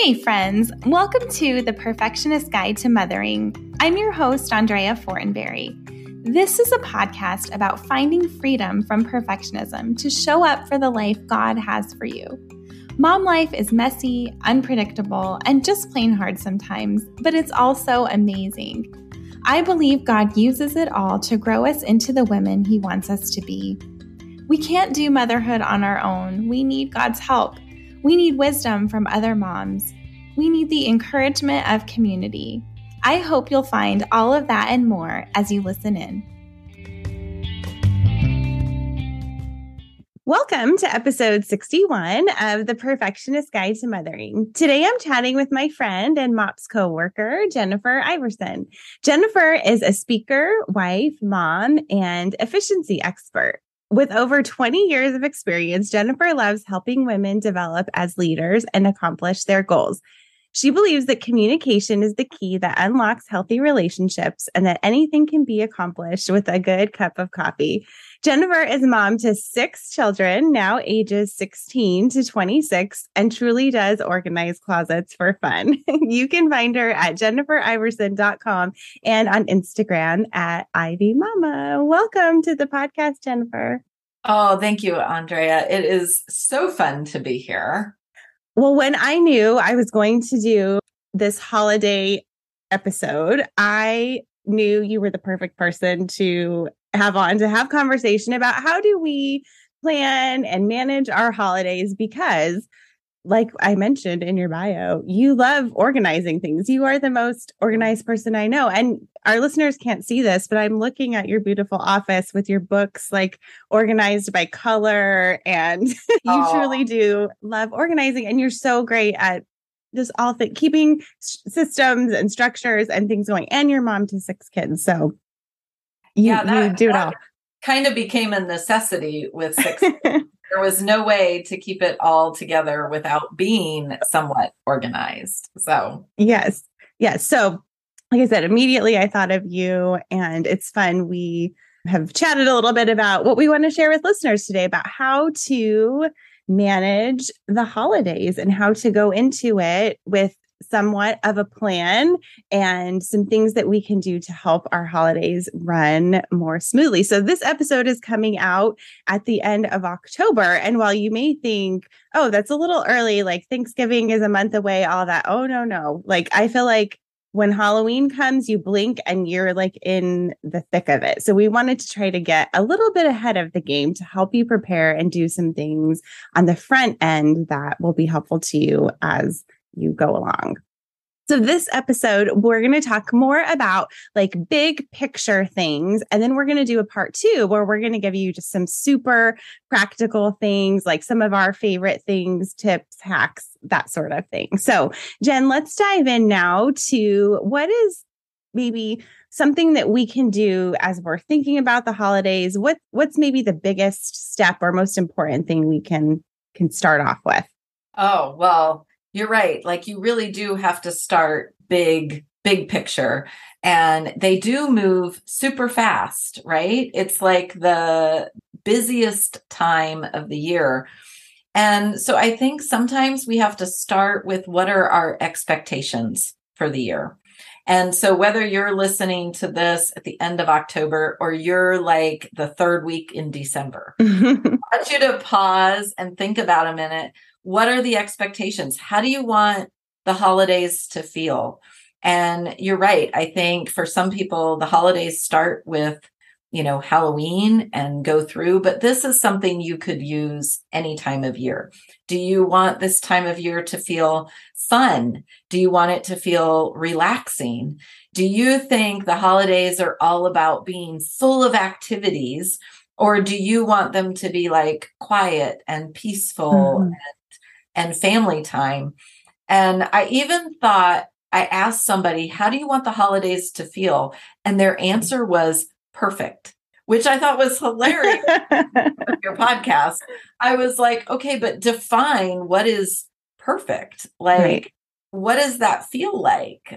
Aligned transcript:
Hey, 0.00 0.14
friends, 0.14 0.70
welcome 0.86 1.28
to 1.28 1.60
The 1.60 1.72
Perfectionist 1.72 2.52
Guide 2.52 2.76
to 2.78 2.88
Mothering. 2.88 3.74
I'm 3.80 3.96
your 3.96 4.12
host, 4.12 4.52
Andrea 4.52 4.94
Fortenberry. 4.94 5.74
This 6.22 6.60
is 6.60 6.70
a 6.70 6.78
podcast 6.78 7.52
about 7.52 7.84
finding 7.84 8.28
freedom 8.28 8.84
from 8.84 9.04
perfectionism 9.04 9.98
to 9.98 10.08
show 10.08 10.46
up 10.46 10.68
for 10.68 10.78
the 10.78 10.88
life 10.88 11.18
God 11.26 11.58
has 11.58 11.94
for 11.94 12.04
you. 12.04 12.26
Mom 12.96 13.24
life 13.24 13.52
is 13.52 13.72
messy, 13.72 14.32
unpredictable, 14.44 15.40
and 15.46 15.64
just 15.64 15.90
plain 15.90 16.12
hard 16.12 16.38
sometimes, 16.38 17.04
but 17.20 17.34
it's 17.34 17.50
also 17.50 18.06
amazing. 18.06 18.94
I 19.46 19.62
believe 19.62 20.04
God 20.04 20.36
uses 20.36 20.76
it 20.76 20.92
all 20.92 21.18
to 21.18 21.36
grow 21.36 21.66
us 21.66 21.82
into 21.82 22.12
the 22.12 22.24
women 22.24 22.64
He 22.64 22.78
wants 22.78 23.10
us 23.10 23.30
to 23.30 23.40
be. 23.40 23.76
We 24.46 24.58
can't 24.58 24.94
do 24.94 25.10
motherhood 25.10 25.60
on 25.60 25.82
our 25.82 25.98
own. 25.98 26.48
We 26.48 26.62
need 26.62 26.94
God's 26.94 27.18
help. 27.18 27.56
We 28.04 28.14
need 28.14 28.38
wisdom 28.38 28.88
from 28.88 29.08
other 29.08 29.34
moms. 29.34 29.92
We 30.38 30.48
need 30.48 30.70
the 30.70 30.86
encouragement 30.86 31.68
of 31.68 31.86
community. 31.86 32.62
I 33.02 33.16
hope 33.16 33.50
you'll 33.50 33.64
find 33.64 34.04
all 34.12 34.32
of 34.32 34.46
that 34.46 34.68
and 34.70 34.86
more 34.86 35.26
as 35.34 35.50
you 35.50 35.62
listen 35.62 35.96
in. 35.96 36.22
Welcome 40.24 40.78
to 40.78 40.94
episode 40.94 41.44
61 41.44 42.28
of 42.40 42.66
The 42.66 42.76
Perfectionist 42.76 43.50
Guide 43.50 43.74
to 43.80 43.88
Mothering. 43.88 44.52
Today 44.54 44.84
I'm 44.84 45.00
chatting 45.00 45.34
with 45.34 45.48
my 45.50 45.70
friend 45.70 46.16
and 46.16 46.36
MOPS 46.36 46.68
co-worker, 46.68 47.46
Jennifer 47.50 48.00
Iverson. 48.04 48.68
Jennifer 49.02 49.54
is 49.66 49.82
a 49.82 49.92
speaker, 49.92 50.52
wife, 50.68 51.14
mom, 51.20 51.80
and 51.90 52.36
efficiency 52.38 53.02
expert. 53.02 53.58
With 53.90 54.12
over 54.12 54.44
20 54.44 54.88
years 54.88 55.16
of 55.16 55.24
experience, 55.24 55.90
Jennifer 55.90 56.32
loves 56.32 56.62
helping 56.64 57.06
women 57.06 57.40
develop 57.40 57.88
as 57.94 58.16
leaders 58.16 58.64
and 58.72 58.86
accomplish 58.86 59.42
their 59.42 59.64
goals. 59.64 60.00
She 60.52 60.70
believes 60.70 61.06
that 61.06 61.20
communication 61.20 62.02
is 62.02 62.14
the 62.14 62.24
key 62.24 62.58
that 62.58 62.74
unlocks 62.78 63.28
healthy 63.28 63.60
relationships 63.60 64.48
and 64.54 64.64
that 64.66 64.80
anything 64.82 65.26
can 65.26 65.44
be 65.44 65.60
accomplished 65.60 66.30
with 66.30 66.48
a 66.48 66.58
good 66.58 66.92
cup 66.92 67.18
of 67.18 67.30
coffee. 67.30 67.86
Jennifer 68.22 68.62
is 68.62 68.82
mom 68.82 69.18
to 69.18 69.34
six 69.34 69.90
children, 69.90 70.50
now 70.50 70.80
ages 70.84 71.34
16 71.34 72.10
to 72.10 72.24
26, 72.24 73.08
and 73.14 73.30
truly 73.30 73.70
does 73.70 74.00
organize 74.00 74.58
closets 74.58 75.14
for 75.14 75.38
fun. 75.42 75.76
you 75.86 76.26
can 76.26 76.50
find 76.50 76.74
her 76.76 76.90
at 76.90 77.16
jenniferiverson.com 77.16 78.72
and 79.04 79.28
on 79.28 79.44
Instagram 79.44 80.24
at 80.32 80.66
Ivy 80.74 81.14
Mama. 81.14 81.84
Welcome 81.84 82.42
to 82.42 82.56
the 82.56 82.66
podcast, 82.66 83.22
Jennifer. 83.22 83.84
Oh, 84.24 84.58
thank 84.58 84.82
you, 84.82 84.96
Andrea. 84.96 85.66
It 85.68 85.84
is 85.84 86.24
so 86.28 86.70
fun 86.70 87.04
to 87.06 87.20
be 87.20 87.38
here. 87.38 87.97
Well, 88.58 88.74
when 88.74 88.96
I 88.98 89.20
knew 89.20 89.56
I 89.56 89.76
was 89.76 89.88
going 89.88 90.20
to 90.20 90.40
do 90.40 90.80
this 91.14 91.38
holiday 91.38 92.24
episode, 92.72 93.44
I 93.56 94.22
knew 94.46 94.82
you 94.82 95.00
were 95.00 95.10
the 95.10 95.18
perfect 95.18 95.56
person 95.56 96.08
to 96.16 96.68
have 96.92 97.14
on 97.14 97.38
to 97.38 97.48
have 97.48 97.68
conversation 97.68 98.32
about 98.32 98.56
how 98.56 98.80
do 98.80 98.98
we 98.98 99.44
plan 99.80 100.44
and 100.44 100.66
manage 100.66 101.08
our 101.08 101.30
holidays 101.30 101.94
because 101.94 102.66
like 103.28 103.50
I 103.60 103.74
mentioned 103.74 104.22
in 104.22 104.38
your 104.38 104.48
bio, 104.48 105.02
you 105.06 105.34
love 105.34 105.70
organizing 105.74 106.40
things. 106.40 106.68
You 106.68 106.84
are 106.84 106.98
the 106.98 107.10
most 107.10 107.52
organized 107.60 108.06
person 108.06 108.34
I 108.34 108.46
know. 108.46 108.68
And 108.68 109.06
our 109.26 109.38
listeners 109.38 109.76
can't 109.76 110.04
see 110.04 110.22
this, 110.22 110.46
but 110.48 110.56
I'm 110.56 110.78
looking 110.78 111.14
at 111.14 111.28
your 111.28 111.40
beautiful 111.40 111.76
office 111.76 112.32
with 112.32 112.48
your 112.48 112.60
books 112.60 113.12
like 113.12 113.38
organized 113.70 114.32
by 114.32 114.46
color. 114.46 115.40
And 115.44 115.88
you 116.24 116.46
truly 116.50 116.84
do 116.84 117.28
love 117.42 117.70
organizing. 117.72 118.26
And 118.26 118.40
you're 118.40 118.48
so 118.48 118.82
great 118.82 119.14
at 119.18 119.44
just 119.94 120.10
all 120.18 120.34
th- 120.34 120.56
keeping 120.56 121.02
systems 121.20 122.14
and 122.14 122.32
structures 122.32 122.88
and 122.88 123.08
things 123.08 123.28
going. 123.28 123.46
And 123.50 123.70
your 123.70 123.82
mom 123.82 124.06
to 124.06 124.20
six 124.20 124.48
kids. 124.48 124.82
So 124.82 125.12
you, 126.14 126.24
yeah, 126.24 126.44
that, 126.44 126.70
you 126.70 126.76
do 126.76 126.88
it 126.88 126.96
all. 126.96 127.12
Kind 127.62 127.86
of 127.86 127.94
became 127.94 128.32
a 128.32 128.40
necessity 128.40 129.28
with 129.34 129.54
six. 129.54 129.82
there 130.50 130.60
was 130.60 130.82
no 130.82 131.04
way 131.04 131.42
to 131.42 131.56
keep 131.56 131.82
it 131.82 131.96
all 132.00 132.34
together 132.34 132.88
without 132.88 133.36
being 133.36 133.96
somewhat 134.08 134.52
organized. 134.66 135.48
So, 135.58 136.06
yes. 136.16 136.64
Yes. 136.98 137.26
So, 137.26 137.62
like 138.10 138.22
I 138.22 138.26
said, 138.26 138.44
immediately 138.44 138.96
I 138.96 139.06
thought 139.06 139.30
of 139.30 139.44
you, 139.46 139.98
and 140.10 140.46
it's 140.46 140.70
fun. 140.70 141.08
We 141.08 141.54
have 141.86 142.12
chatted 142.12 142.48
a 142.48 142.54
little 142.54 142.72
bit 142.72 142.88
about 142.88 143.24
what 143.24 143.36
we 143.36 143.48
want 143.48 143.64
to 143.64 143.70
share 143.70 143.90
with 143.90 144.04
listeners 144.04 144.44
today 144.44 144.64
about 144.64 144.86
how 144.86 145.30
to 145.46 146.08
manage 146.48 147.30
the 147.46 147.64
holidays 147.64 148.38
and 148.38 148.52
how 148.52 148.72
to 148.72 148.90
go 148.90 149.10
into 149.10 149.60
it 149.60 150.00
with 150.06 150.34
somewhat 150.62 151.18
of 151.24 151.38
a 151.38 151.44
plan 151.44 152.16
and 152.50 153.02
some 153.02 153.26
things 153.26 153.54
that 153.54 153.68
we 153.68 153.82
can 153.82 154.00
do 154.00 154.18
to 154.20 154.32
help 154.32 154.66
our 154.72 154.84
holidays 154.84 155.48
run 155.54 156.22
more 156.32 156.60
smoothly. 156.60 157.02
So, 157.02 157.20
this 157.20 157.42
episode 157.42 157.86
is 157.86 158.00
coming 158.00 158.38
out 158.38 158.78
at 159.06 159.24
the 159.24 159.40
end 159.42 159.66
of 159.66 159.84
October. 159.84 160.42
And 160.42 160.78
while 160.78 160.94
you 160.94 161.10
may 161.10 161.34
think, 161.34 161.84
oh, 162.14 162.30
that's 162.30 162.50
a 162.50 162.56
little 162.56 162.84
early, 162.88 163.22
like 163.22 163.46
Thanksgiving 163.48 164.10
is 164.10 164.22
a 164.22 164.28
month 164.28 164.54
away, 164.54 164.84
all 164.84 165.06
that. 165.06 165.24
Oh, 165.28 165.46
no, 165.46 165.64
no. 165.64 166.02
Like, 166.04 166.28
I 166.32 166.48
feel 166.48 166.64
like 166.64 166.98
when 167.32 167.52
Halloween 167.52 168.08
comes, 168.08 168.48
you 168.48 168.58
blink 168.58 168.98
and 169.06 169.28
you're 169.28 169.52
like 169.52 169.78
in 169.82 170.34
the 170.42 170.62
thick 170.72 170.88
of 170.88 171.02
it. 171.02 171.22
So 171.22 171.34
we 171.34 171.46
wanted 171.46 171.78
to 171.80 171.88
try 171.88 172.10
to 172.10 172.20
get 172.20 172.48
a 172.54 172.62
little 172.62 172.92
bit 172.92 173.06
ahead 173.06 173.36
of 173.36 173.52
the 173.52 173.60
game 173.60 173.94
to 173.94 174.04
help 174.04 174.34
you 174.34 174.44
prepare 174.44 174.92
and 174.92 175.12
do 175.12 175.28
some 175.28 175.52
things 175.52 176.00
on 176.34 176.46
the 176.46 176.56
front 176.56 176.96
end 177.00 177.48
that 177.48 177.80
will 177.80 177.92
be 177.92 178.06
helpful 178.06 178.40
to 178.40 178.58
you 178.58 178.90
as 179.02 179.44
you 179.74 179.92
go 179.92 180.10
along. 180.10 180.56
So, 181.28 181.38
this 181.38 181.68
episode, 181.72 182.30
we're 182.36 182.62
going 182.62 182.72
to 182.72 182.80
talk 182.80 183.12
more 183.12 183.42
about 183.42 183.88
like 184.14 184.48
big 184.48 184.90
picture 184.92 185.44
things. 185.44 186.02
And 186.10 186.22
then 186.22 186.34
we're 186.34 186.46
going 186.46 186.56
to 186.56 186.64
do 186.64 186.78
a 186.78 186.86
part 186.86 187.12
two 187.12 187.46
where 187.46 187.66
we're 187.66 187.80
going 187.80 187.92
to 187.92 187.98
give 187.98 188.14
you 188.14 188.32
just 188.32 188.50
some 188.50 188.66
super 188.66 189.36
practical 189.68 190.38
things, 190.40 190.86
like 190.86 191.02
some 191.02 191.20
of 191.20 191.34
our 191.34 191.52
favorite 191.52 192.02
things, 192.06 192.54
tips, 192.54 192.96
hacks, 193.00 193.50
that 193.64 193.90
sort 193.90 194.12
of 194.12 194.26
thing. 194.28 194.56
So, 194.56 194.90
Jen, 195.22 195.50
let's 195.50 195.74
dive 195.74 196.06
in 196.06 196.28
now 196.28 196.70
to 196.88 197.38
what 197.42 197.68
is 197.68 198.04
maybe 198.54 199.04
something 199.28 199.74
that 199.74 199.90
we 199.90 200.06
can 200.06 200.30
do 200.30 200.74
as 200.80 200.98
we're 201.02 201.18
thinking 201.18 201.58
about 201.58 201.84
the 201.84 201.92
holidays. 201.92 202.56
What 202.58 202.78
what's 202.92 203.18
maybe 203.18 203.42
the 203.42 203.52
biggest 203.52 204.32
step 204.32 204.56
or 204.62 204.72
most 204.72 204.96
important 204.96 205.46
thing 205.46 205.68
we 205.68 205.82
can 205.82 206.24
can 206.54 206.70
start 206.70 207.02
off 207.02 207.18
with? 207.26 207.46
Oh, 207.98 208.34
well, 208.38 208.86
you're 209.12 209.28
right. 209.28 209.64
Like 209.64 209.86
you 209.86 210.00
really 210.00 210.30
do 210.30 210.54
have 210.54 210.82
to 210.82 210.92
start 210.92 211.54
big, 211.68 212.24
big 212.44 212.68
picture. 212.68 213.28
And 213.62 214.12
they 214.16 214.38
do 214.38 214.70
move 214.70 215.20
super 215.24 215.68
fast, 215.68 216.40
right? 216.44 216.90
It's 216.94 217.20
like 217.20 217.54
the 217.54 218.30
busiest 218.64 219.40
time 219.50 220.04
of 220.04 220.28
the 220.28 220.38
year. 220.38 220.88
And 221.54 222.00
so 222.00 222.16
I 222.16 222.36
think 222.36 222.62
sometimes 222.62 223.26
we 223.26 223.38
have 223.38 223.56
to 223.56 223.66
start 223.66 224.26
with 224.26 224.46
what 224.46 224.68
are 224.68 224.88
our 224.88 225.16
expectations 225.20 226.34
for 226.54 226.70
the 226.70 226.82
year. 226.82 227.16
And 227.66 227.94
so 227.94 228.14
whether 228.14 228.44
you're 228.44 228.74
listening 228.74 229.34
to 229.34 229.48
this 229.48 229.92
at 229.94 230.04
the 230.04 230.18
end 230.20 230.40
of 230.40 230.48
October 230.48 231.18
or 231.20 231.32
you're 231.32 231.80
like 231.80 232.30
the 232.32 232.48
third 232.48 232.84
week 232.84 233.12
in 233.12 233.30
December, 233.30 233.94
I 234.00 234.04
want 234.04 234.90
you 234.90 235.00
to 235.00 235.18
pause 235.18 235.92
and 235.98 236.16
think 236.16 236.38
about 236.38 236.66
a 236.66 236.74
minute 236.74 237.12
what 237.48 237.66
are 237.66 237.80
the 237.80 237.96
expectations? 237.96 238.76
How 238.76 239.00
do 239.00 239.10
you 239.10 239.24
want 239.24 239.70
the 240.04 240.12
holidays 240.12 240.86
to 240.88 241.02
feel? 241.02 241.62
And 242.02 242.54
you're 242.58 242.76
right. 242.76 243.10
I 243.14 243.30
think 243.30 243.70
for 243.70 243.86
some 243.86 244.10
people, 244.10 244.58
the 244.58 244.66
holidays 244.66 245.24
start 245.24 245.62
with, 245.64 245.98
you 246.50 246.62
know, 246.62 246.80
Halloween 246.80 247.70
and 247.72 248.04
go 248.04 248.22
through, 248.22 248.60
but 248.60 248.82
this 248.82 249.02
is 249.02 249.18
something 249.18 249.62
you 249.62 249.78
could 249.78 250.02
use 250.02 250.60
any 250.74 250.94
time 250.94 251.24
of 251.24 251.38
year. 251.38 251.72
Do 252.06 252.18
you 252.18 252.44
want 252.44 252.80
this 252.80 253.00
time 253.00 253.24
of 253.24 253.40
year 253.40 253.62
to 253.62 253.78
feel 253.78 254.30
fun? 254.54 255.24
Do 255.48 255.58
you 255.58 255.70
want 255.70 255.92
it 255.92 256.04
to 256.04 256.16
feel 256.16 256.74
relaxing? 256.74 257.80
Do 258.12 258.26
you 258.26 258.58
think 258.58 259.06
the 259.06 259.16
holidays 259.16 259.80
are 259.80 259.96
all 260.02 260.26
about 260.26 260.66
being 260.66 261.00
full 261.00 261.42
of 261.42 261.54
activities? 261.54 262.58
Or 262.98 263.22
do 263.22 263.42
you 263.42 263.64
want 263.64 263.94
them 263.94 264.12
to 264.14 264.28
be 264.28 264.50
like 264.50 264.90
quiet 264.98 265.62
and 265.66 265.94
peaceful 265.94 266.52
mm-hmm. 266.52 266.82
and 266.82 267.17
and 267.78 267.96
family 267.96 268.42
time. 268.42 268.92
And 269.48 269.88
I 269.92 270.08
even 270.08 270.52
thought, 270.54 271.06
I 271.32 271.44
asked 271.46 271.86
somebody, 271.86 272.26
How 272.26 272.50
do 272.50 272.58
you 272.58 272.66
want 272.66 272.84
the 272.84 272.90
holidays 272.90 273.52
to 273.52 273.64
feel? 273.64 274.14
And 274.44 274.58
their 274.58 274.78
answer 274.80 275.24
was 275.24 275.66
perfect, 275.94 276.54
which 276.86 277.06
I 277.06 277.18
thought 277.18 277.38
was 277.38 277.58
hilarious. 277.58 278.24
your 279.22 279.36
podcast. 279.36 279.98
I 280.40 280.56
was 280.56 280.78
like, 280.78 281.08
Okay, 281.08 281.38
but 281.38 281.60
define 281.60 282.48
what 282.48 282.66
is 282.66 283.04
perfect. 283.38 284.08
Like, 284.18 284.40
right. 284.40 284.72
what 285.12 285.36
does 285.36 285.58
that 285.58 285.86
feel 285.86 286.20
like? 286.20 286.76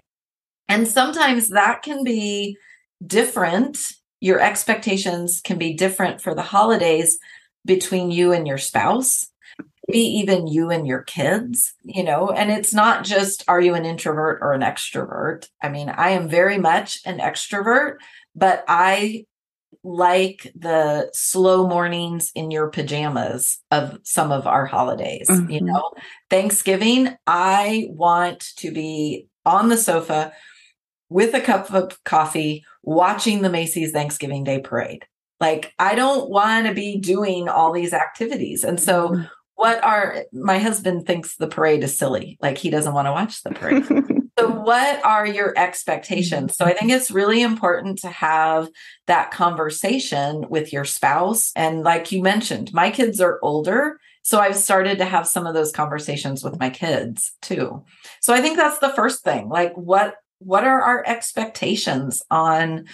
And 0.69 0.87
sometimes 0.87 1.49
that 1.49 1.81
can 1.81 2.03
be 2.03 2.57
different. 3.05 3.79
Your 4.19 4.39
expectations 4.39 5.41
can 5.43 5.57
be 5.57 5.73
different 5.73 6.21
for 6.21 6.35
the 6.35 6.43
holidays 6.43 7.17
between 7.65 8.11
you 8.11 8.33
and 8.33 8.47
your 8.47 8.59
spouse 8.59 9.30
be 9.91 9.99
even 10.19 10.47
you 10.47 10.69
and 10.69 10.87
your 10.87 11.03
kids, 11.03 11.73
you 11.83 12.03
know, 12.03 12.29
and 12.29 12.51
it's 12.51 12.73
not 12.73 13.03
just 13.03 13.43
are 13.47 13.61
you 13.61 13.73
an 13.75 13.85
introvert 13.85 14.39
or 14.41 14.53
an 14.53 14.61
extrovert? 14.61 15.49
I 15.61 15.69
mean, 15.69 15.89
I 15.89 16.09
am 16.09 16.29
very 16.29 16.57
much 16.57 16.99
an 17.05 17.19
extrovert, 17.19 17.97
but 18.35 18.63
I 18.67 19.25
like 19.83 20.51
the 20.55 21.09
slow 21.13 21.67
mornings 21.67 22.31
in 22.35 22.51
your 22.51 22.69
pajamas 22.69 23.59
of 23.71 23.97
some 24.03 24.31
of 24.31 24.45
our 24.45 24.65
holidays. 24.65 25.27
Mm-hmm. 25.29 25.49
You 25.49 25.61
know, 25.61 25.91
Thanksgiving, 26.29 27.15
I 27.25 27.87
want 27.89 28.51
to 28.57 28.71
be 28.71 29.27
on 29.45 29.69
the 29.69 29.77
sofa 29.77 30.33
with 31.09 31.33
a 31.33 31.41
cup 31.41 31.73
of 31.73 32.03
coffee 32.03 32.63
watching 32.83 33.41
the 33.41 33.49
Macy's 33.49 33.91
Thanksgiving 33.91 34.43
Day 34.43 34.59
parade. 34.59 35.05
Like, 35.39 35.73
I 35.79 35.95
don't 35.95 36.29
want 36.29 36.67
to 36.67 36.73
be 36.73 36.99
doing 36.99 37.49
all 37.49 37.73
these 37.73 37.93
activities. 37.93 38.63
And 38.63 38.79
so, 38.79 39.09
mm-hmm. 39.09 39.23
What 39.61 39.83
are 39.83 40.25
my 40.33 40.57
husband 40.57 41.05
thinks 41.05 41.35
the 41.35 41.45
parade 41.45 41.83
is 41.83 41.95
silly? 41.95 42.35
Like, 42.41 42.57
he 42.57 42.71
doesn't 42.71 42.95
want 42.95 43.05
to 43.05 43.11
watch 43.11 43.43
the 43.43 43.51
parade. 43.51 43.85
so, 44.39 44.49
what 44.49 45.05
are 45.05 45.27
your 45.27 45.53
expectations? 45.55 46.57
So, 46.57 46.65
I 46.65 46.73
think 46.73 46.91
it's 46.91 47.11
really 47.11 47.43
important 47.43 47.99
to 47.99 48.07
have 48.07 48.69
that 49.05 49.29
conversation 49.29 50.49
with 50.49 50.73
your 50.73 50.83
spouse. 50.83 51.51
And, 51.55 51.83
like 51.83 52.11
you 52.11 52.23
mentioned, 52.23 52.73
my 52.73 52.89
kids 52.89 53.21
are 53.21 53.37
older. 53.43 53.99
So 54.23 54.39
I've 54.39 54.55
started 54.55 54.97
to 54.97 55.05
have 55.05 55.27
some 55.27 55.45
of 55.45 55.53
those 55.53 55.71
conversations 55.71 56.43
with 56.43 56.59
my 56.59 56.71
kids 56.71 57.31
too. 57.43 57.83
So 58.19 58.33
I 58.33 58.41
think 58.41 58.57
that's 58.57 58.79
the 58.79 58.93
first 58.93 59.23
thing. 59.23 59.49
Like 59.49 59.73
what 59.73 60.15
what 60.37 60.63
are 60.63 60.81
our 60.81 61.03
expectations 61.07 62.21
on 62.29 62.85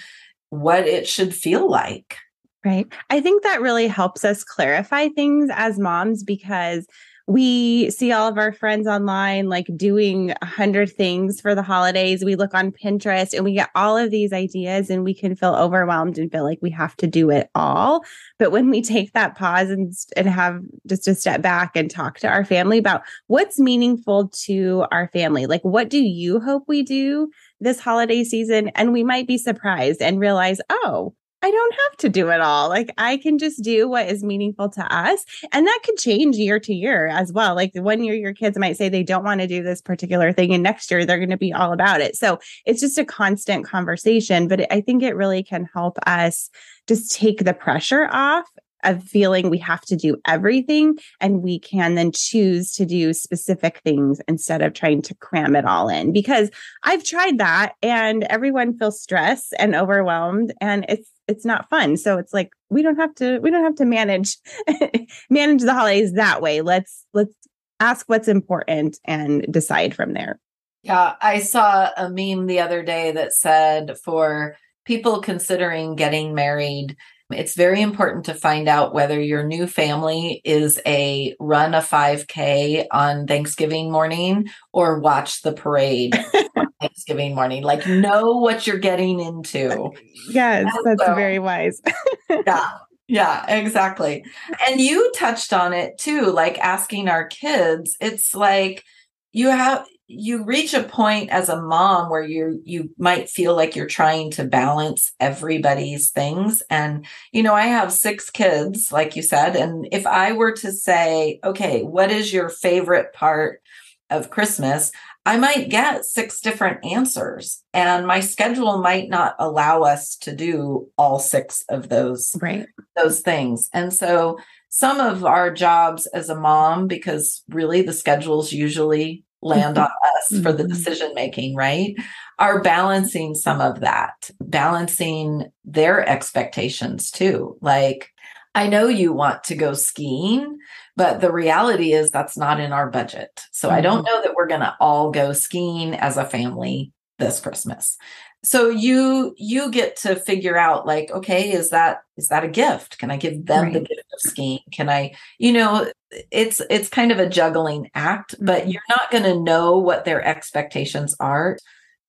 what 0.50 0.88
it 0.88 1.06
should 1.06 1.36
feel 1.36 1.70
like? 1.70 2.18
Right. 2.66 2.88
I 3.10 3.22
think 3.22 3.44
that 3.44 3.62
really 3.62 3.88
helps 3.88 4.26
us 4.26 4.44
clarify 4.44 5.10
things 5.10 5.50
as 5.54 5.80
moms 5.80 6.24
because 6.24 6.86
we 7.28 7.90
see 7.90 8.14
all 8.14 8.30
of 8.30 8.38
our 8.38 8.54
friends 8.54 8.88
online 8.88 9.50
like 9.50 9.68
doing 9.76 10.34
a 10.42 10.46
hundred 10.46 10.90
things 10.90 11.42
for 11.42 11.54
the 11.54 11.62
holidays. 11.62 12.24
We 12.24 12.36
look 12.36 12.54
on 12.54 12.72
Pinterest 12.72 13.34
and 13.34 13.44
we 13.44 13.54
get 13.54 13.70
all 13.76 13.98
of 13.98 14.12
these 14.12 14.32
ideas 14.32 14.90
and 14.90 15.04
we 15.04 15.14
can 15.14 15.36
feel 15.36 15.54
overwhelmed 15.54 16.18
and 16.18 16.32
feel 16.32 16.46
like 16.46 16.60
we 16.62 16.72
have 16.72 16.96
to 16.98 17.08
do 17.08 17.30
it 17.30 17.50
all. 17.54 18.06
But 18.40 18.52
when 18.52 18.70
we 18.70 18.82
take 18.82 19.12
that 19.12 19.38
pause 19.38 19.70
and, 19.70 19.94
and 20.16 20.30
have 20.30 20.62
just 20.88 21.08
a 21.10 21.16
step 21.16 21.42
back 21.42 21.76
and 21.76 21.92
talk 21.92 22.18
to 22.20 22.30
our 22.30 22.46
family 22.46 22.78
about 22.78 23.02
what's 23.28 23.60
meaningful 23.60 24.30
to 24.46 24.86
our 24.92 25.10
family, 25.10 25.48
like 25.48 25.64
what 25.64 25.90
do 25.90 26.00
you 26.00 26.40
hope 26.40 26.64
we 26.68 26.82
do 26.82 27.30
this 27.60 27.82
holiday 27.82 28.24
season? 28.24 28.70
And 28.70 28.94
we 28.94 29.04
might 29.04 29.28
be 29.28 29.38
surprised 29.38 30.02
and 30.02 30.18
realize, 30.18 30.62
oh, 30.70 31.14
I 31.44 31.52
don't 31.52 31.74
have 31.74 31.98
to 31.98 32.10
do 32.10 32.30
it 32.30 32.42
all. 32.42 32.68
Like 32.70 32.92
I 32.98 33.18
can 33.18 33.38
just 33.38 33.64
do 33.64 33.88
what 33.88 34.08
is 34.08 34.24
meaningful 34.24 34.70
to 34.70 34.96
us. 34.96 35.24
And 35.52 35.68
that 35.68 35.80
could 35.84 35.98
change 35.98 36.36
year 36.36 36.60
to 36.60 36.74
year 36.74 37.08
as 37.08 37.32
well. 37.32 37.54
Like 37.54 37.72
one 37.76 38.04
year 38.04 38.16
your 38.16 38.34
kids 38.34 38.58
might 38.58 38.76
say 38.76 38.90
they 38.90 39.04
don't 39.04 39.24
want 39.24 39.42
to 39.42 39.48
do 39.48 39.62
this 39.62 39.82
particular 39.82 40.34
thing 40.34 40.52
and 40.54 40.64
next 40.64 40.90
year 40.90 41.06
they're 41.06 41.20
going 41.20 41.30
to 41.30 41.38
be 41.38 41.54
all 41.54 41.74
about 41.74 42.02
it. 42.02 42.16
So 42.16 42.40
it's 42.66 42.82
just 42.82 42.98
a 42.98 43.06
constant 43.06 43.66
conversation, 43.66 44.48
but 44.48 44.72
I 44.72 44.82
think 44.82 45.04
it 45.04 45.16
really 45.16 45.44
can 45.44 45.70
help 45.72 46.00
us 46.08 46.50
just 46.88 47.12
take 47.12 47.44
the 47.44 47.54
pressure 47.54 48.08
off 48.12 48.48
of 48.84 49.04
feeling 49.04 49.50
we 49.50 49.58
have 49.58 49.82
to 49.82 49.96
do 49.96 50.18
everything 50.26 50.98
and 51.20 51.42
we 51.42 51.60
can 51.60 51.96
then 51.96 52.12
choose 52.12 52.72
to 52.74 52.86
do 52.86 53.14
specific 53.14 53.82
things 53.84 54.22
instead 54.28 54.62
of 54.62 54.74
trying 54.74 55.02
to 55.02 55.16
cram 55.16 55.56
it 55.56 55.66
all 55.66 55.90
in 55.90 56.14
because 56.14 56.50
I've 56.84 57.04
tried 57.04 57.40
that 57.40 57.74
and 57.82 58.24
everyone 58.26 58.78
feels 58.78 59.02
stressed 59.02 59.54
and 59.58 59.76
overwhelmed 59.76 60.54
and 60.62 60.86
it's 60.90 61.10
it's 61.28 61.46
not 61.46 61.70
fun. 61.70 61.98
So 61.98 62.18
it's 62.18 62.34
like 62.34 62.52
we 62.70 62.82
don't 62.82 62.98
have 62.98 63.14
to 63.16 63.40
we 63.40 63.52
don't 63.52 63.64
have 63.64 63.76
to 63.76 63.86
manage 63.86 64.38
manage 65.30 65.62
the 65.62 65.74
holidays 65.74 66.14
that 66.14 66.42
way. 66.42 66.62
Let's 66.62 67.06
let's 67.14 67.34
ask 67.80 68.08
what's 68.08 68.28
important 68.28 68.98
and 69.06 69.46
decide 69.52 69.96
from 69.96 70.14
there. 70.14 70.40
Yeah, 70.84 71.16
I 71.22 71.40
saw 71.40 71.90
a 71.98 72.10
meme 72.10 72.48
the 72.48 72.60
other 72.60 72.84
day 72.84 73.12
that 73.12 73.34
said 73.34 73.98
for 74.04 74.56
people 74.86 75.22
considering 75.22 75.96
getting 75.96 76.34
married, 76.34 76.96
it's 77.30 77.56
very 77.56 77.82
important 77.82 78.26
to 78.26 78.34
find 78.34 78.70
out 78.70 78.94
whether 78.94 79.20
your 79.20 79.44
new 79.44 79.68
family 79.68 80.42
is 80.46 80.80
a 80.86 81.36
run 81.42 81.74
a 81.74 81.82
5K 81.82 82.86
on 82.92 83.28
Thanksgiving 83.28 83.92
morning 83.92 84.48
or 84.72 85.00
watch 85.00 85.42
the 85.42 85.52
parade 85.52 86.18
Thanksgiving 86.82 87.36
morning. 87.36 87.64
Like, 87.64 87.88
know 87.88 88.38
what 88.38 88.68
you're 88.68 88.78
getting 88.78 89.20
into. 89.20 89.92
Yes, 90.30 90.72
and 90.76 90.86
that's 90.86 91.06
so, 91.06 91.16
very 91.16 91.40
wise. 91.40 91.82
yeah. 92.30 92.72
Yeah, 93.10 93.46
exactly. 93.50 94.26
And 94.68 94.82
you 94.82 95.12
touched 95.16 95.54
on 95.54 95.72
it 95.72 95.98
too, 95.98 96.24
like 96.24 96.60
asking 96.60 97.08
our 97.08 97.26
kids. 97.26 97.96
It's 98.02 98.36
like 98.36 98.84
you 99.32 99.50
have 99.50 99.86
you 100.08 100.46
reach 100.46 100.74
a 100.74 100.84
point 100.84 101.30
as 101.30 101.50
a 101.50 101.62
mom 101.62 102.10
where 102.10 102.24
you 102.24 102.62
you 102.64 102.90
might 102.98 103.30
feel 103.30 103.56
like 103.56 103.76
you're 103.76 103.86
trying 103.86 104.32
to 104.32 104.46
balance 104.46 105.12
everybody's 105.20 106.12
things 106.12 106.64
and 106.70 107.06
you 107.34 107.44
know 107.44 107.54
i 107.54 107.64
have 107.64 107.92
six 107.92 108.30
kids 108.30 108.90
like 108.92 109.18
you 109.18 109.22
said 109.22 109.56
and 109.58 109.86
if 109.92 110.08
i 110.08 110.32
were 110.32 110.54
to 110.54 110.72
say 110.72 111.40
okay 111.44 111.84
what 111.84 112.10
is 112.10 112.32
your 112.32 112.48
favorite 112.48 113.12
part 113.14 113.62
of 114.10 114.30
christmas 114.30 114.92
i 115.28 115.38
might 115.38 115.70
get 115.70 116.06
six 116.06 116.42
different 116.42 116.84
answers 116.86 117.64
and 117.74 118.08
my 118.08 118.20
schedule 118.20 118.80
might 118.80 119.10
not 119.10 119.36
allow 119.40 119.82
us 119.82 120.16
to 120.16 120.36
do 120.36 120.88
all 120.98 121.20
six 121.20 121.64
of 121.70 121.90
those 121.90 122.36
right 122.42 122.68
those 122.96 123.20
things 123.20 123.70
and 123.74 123.94
so 123.94 124.38
some 124.70 125.00
of 125.00 125.24
our 125.24 125.52
jobs 125.52 126.06
as 126.08 126.30
a 126.30 126.40
mom 126.40 126.88
because 126.88 127.44
really 127.50 127.82
the 127.82 127.94
schedules 127.94 128.52
usually 128.52 129.24
land 129.42 129.78
on 129.78 129.90
us 130.18 130.42
for 130.42 130.52
the 130.52 130.64
mm-hmm. 130.64 130.74
decision 130.74 131.12
making, 131.14 131.56
right? 131.56 131.96
Are 132.40 132.62
balancing 132.62 133.36
some 133.36 133.62
of 133.62 133.82
that, 133.82 134.30
balancing 134.42 135.52
their 135.64 136.08
expectations 136.08 137.12
too. 137.12 137.58
Like, 137.62 138.10
I 138.56 138.68
know 138.68 138.88
you 138.88 139.14
want 139.14 139.44
to 139.46 139.56
go 139.56 139.74
skiing, 139.74 140.58
but 140.98 141.22
the 141.22 141.32
reality 141.32 141.94
is 141.94 142.12
that's 142.12 142.36
not 142.36 142.60
in 142.60 142.74
our 142.74 142.90
budget. 142.90 143.42
So 143.52 143.70
mm-hmm. 143.70 143.78
I 143.78 143.82
don't 143.82 144.00
mm-hmm. 144.00 144.06
know 144.08 144.22
that 144.24 144.36
we're 144.36 144.48
going 144.48 144.62
to 144.62 144.76
all 144.82 145.12
go 145.12 145.32
skiing 145.32 145.94
as 145.96 146.18
a 146.18 146.26
family 146.26 146.92
this 147.18 147.40
Christmas 147.40 147.98
so 148.44 148.70
you 148.70 149.34
you 149.38 149.72
get 149.72 149.96
to 149.96 150.16
figure 150.16 150.58
out 150.58 150.86
like 150.86 151.12
okay 151.12 151.52
is 151.52 151.70
that 151.72 152.00
is 152.18 152.28
that 152.28 152.44
a 152.44 152.48
gift 152.48 152.98
can 152.98 153.10
i 153.10 153.18
give 153.18 153.46
them 153.46 153.66
right. 153.66 153.74
the 153.74 153.80
gift 153.80 154.06
of 154.14 154.20
skiing 154.20 154.60
can 154.72 154.90
i 154.90 155.14
you 155.40 155.52
know 155.52 155.90
it's 156.32 156.62
it's 156.70 156.90
kind 156.90 157.12
of 157.12 157.20
a 157.20 157.30
juggling 157.30 157.90
act 157.96 158.36
but 158.40 158.62
mm-hmm. 158.62 158.72
you're 158.72 158.82
not 158.90 159.12
going 159.12 159.24
to 159.24 159.40
know 159.40 159.78
what 159.78 160.06
their 160.06 160.24
expectations 160.24 161.16
are 161.20 161.58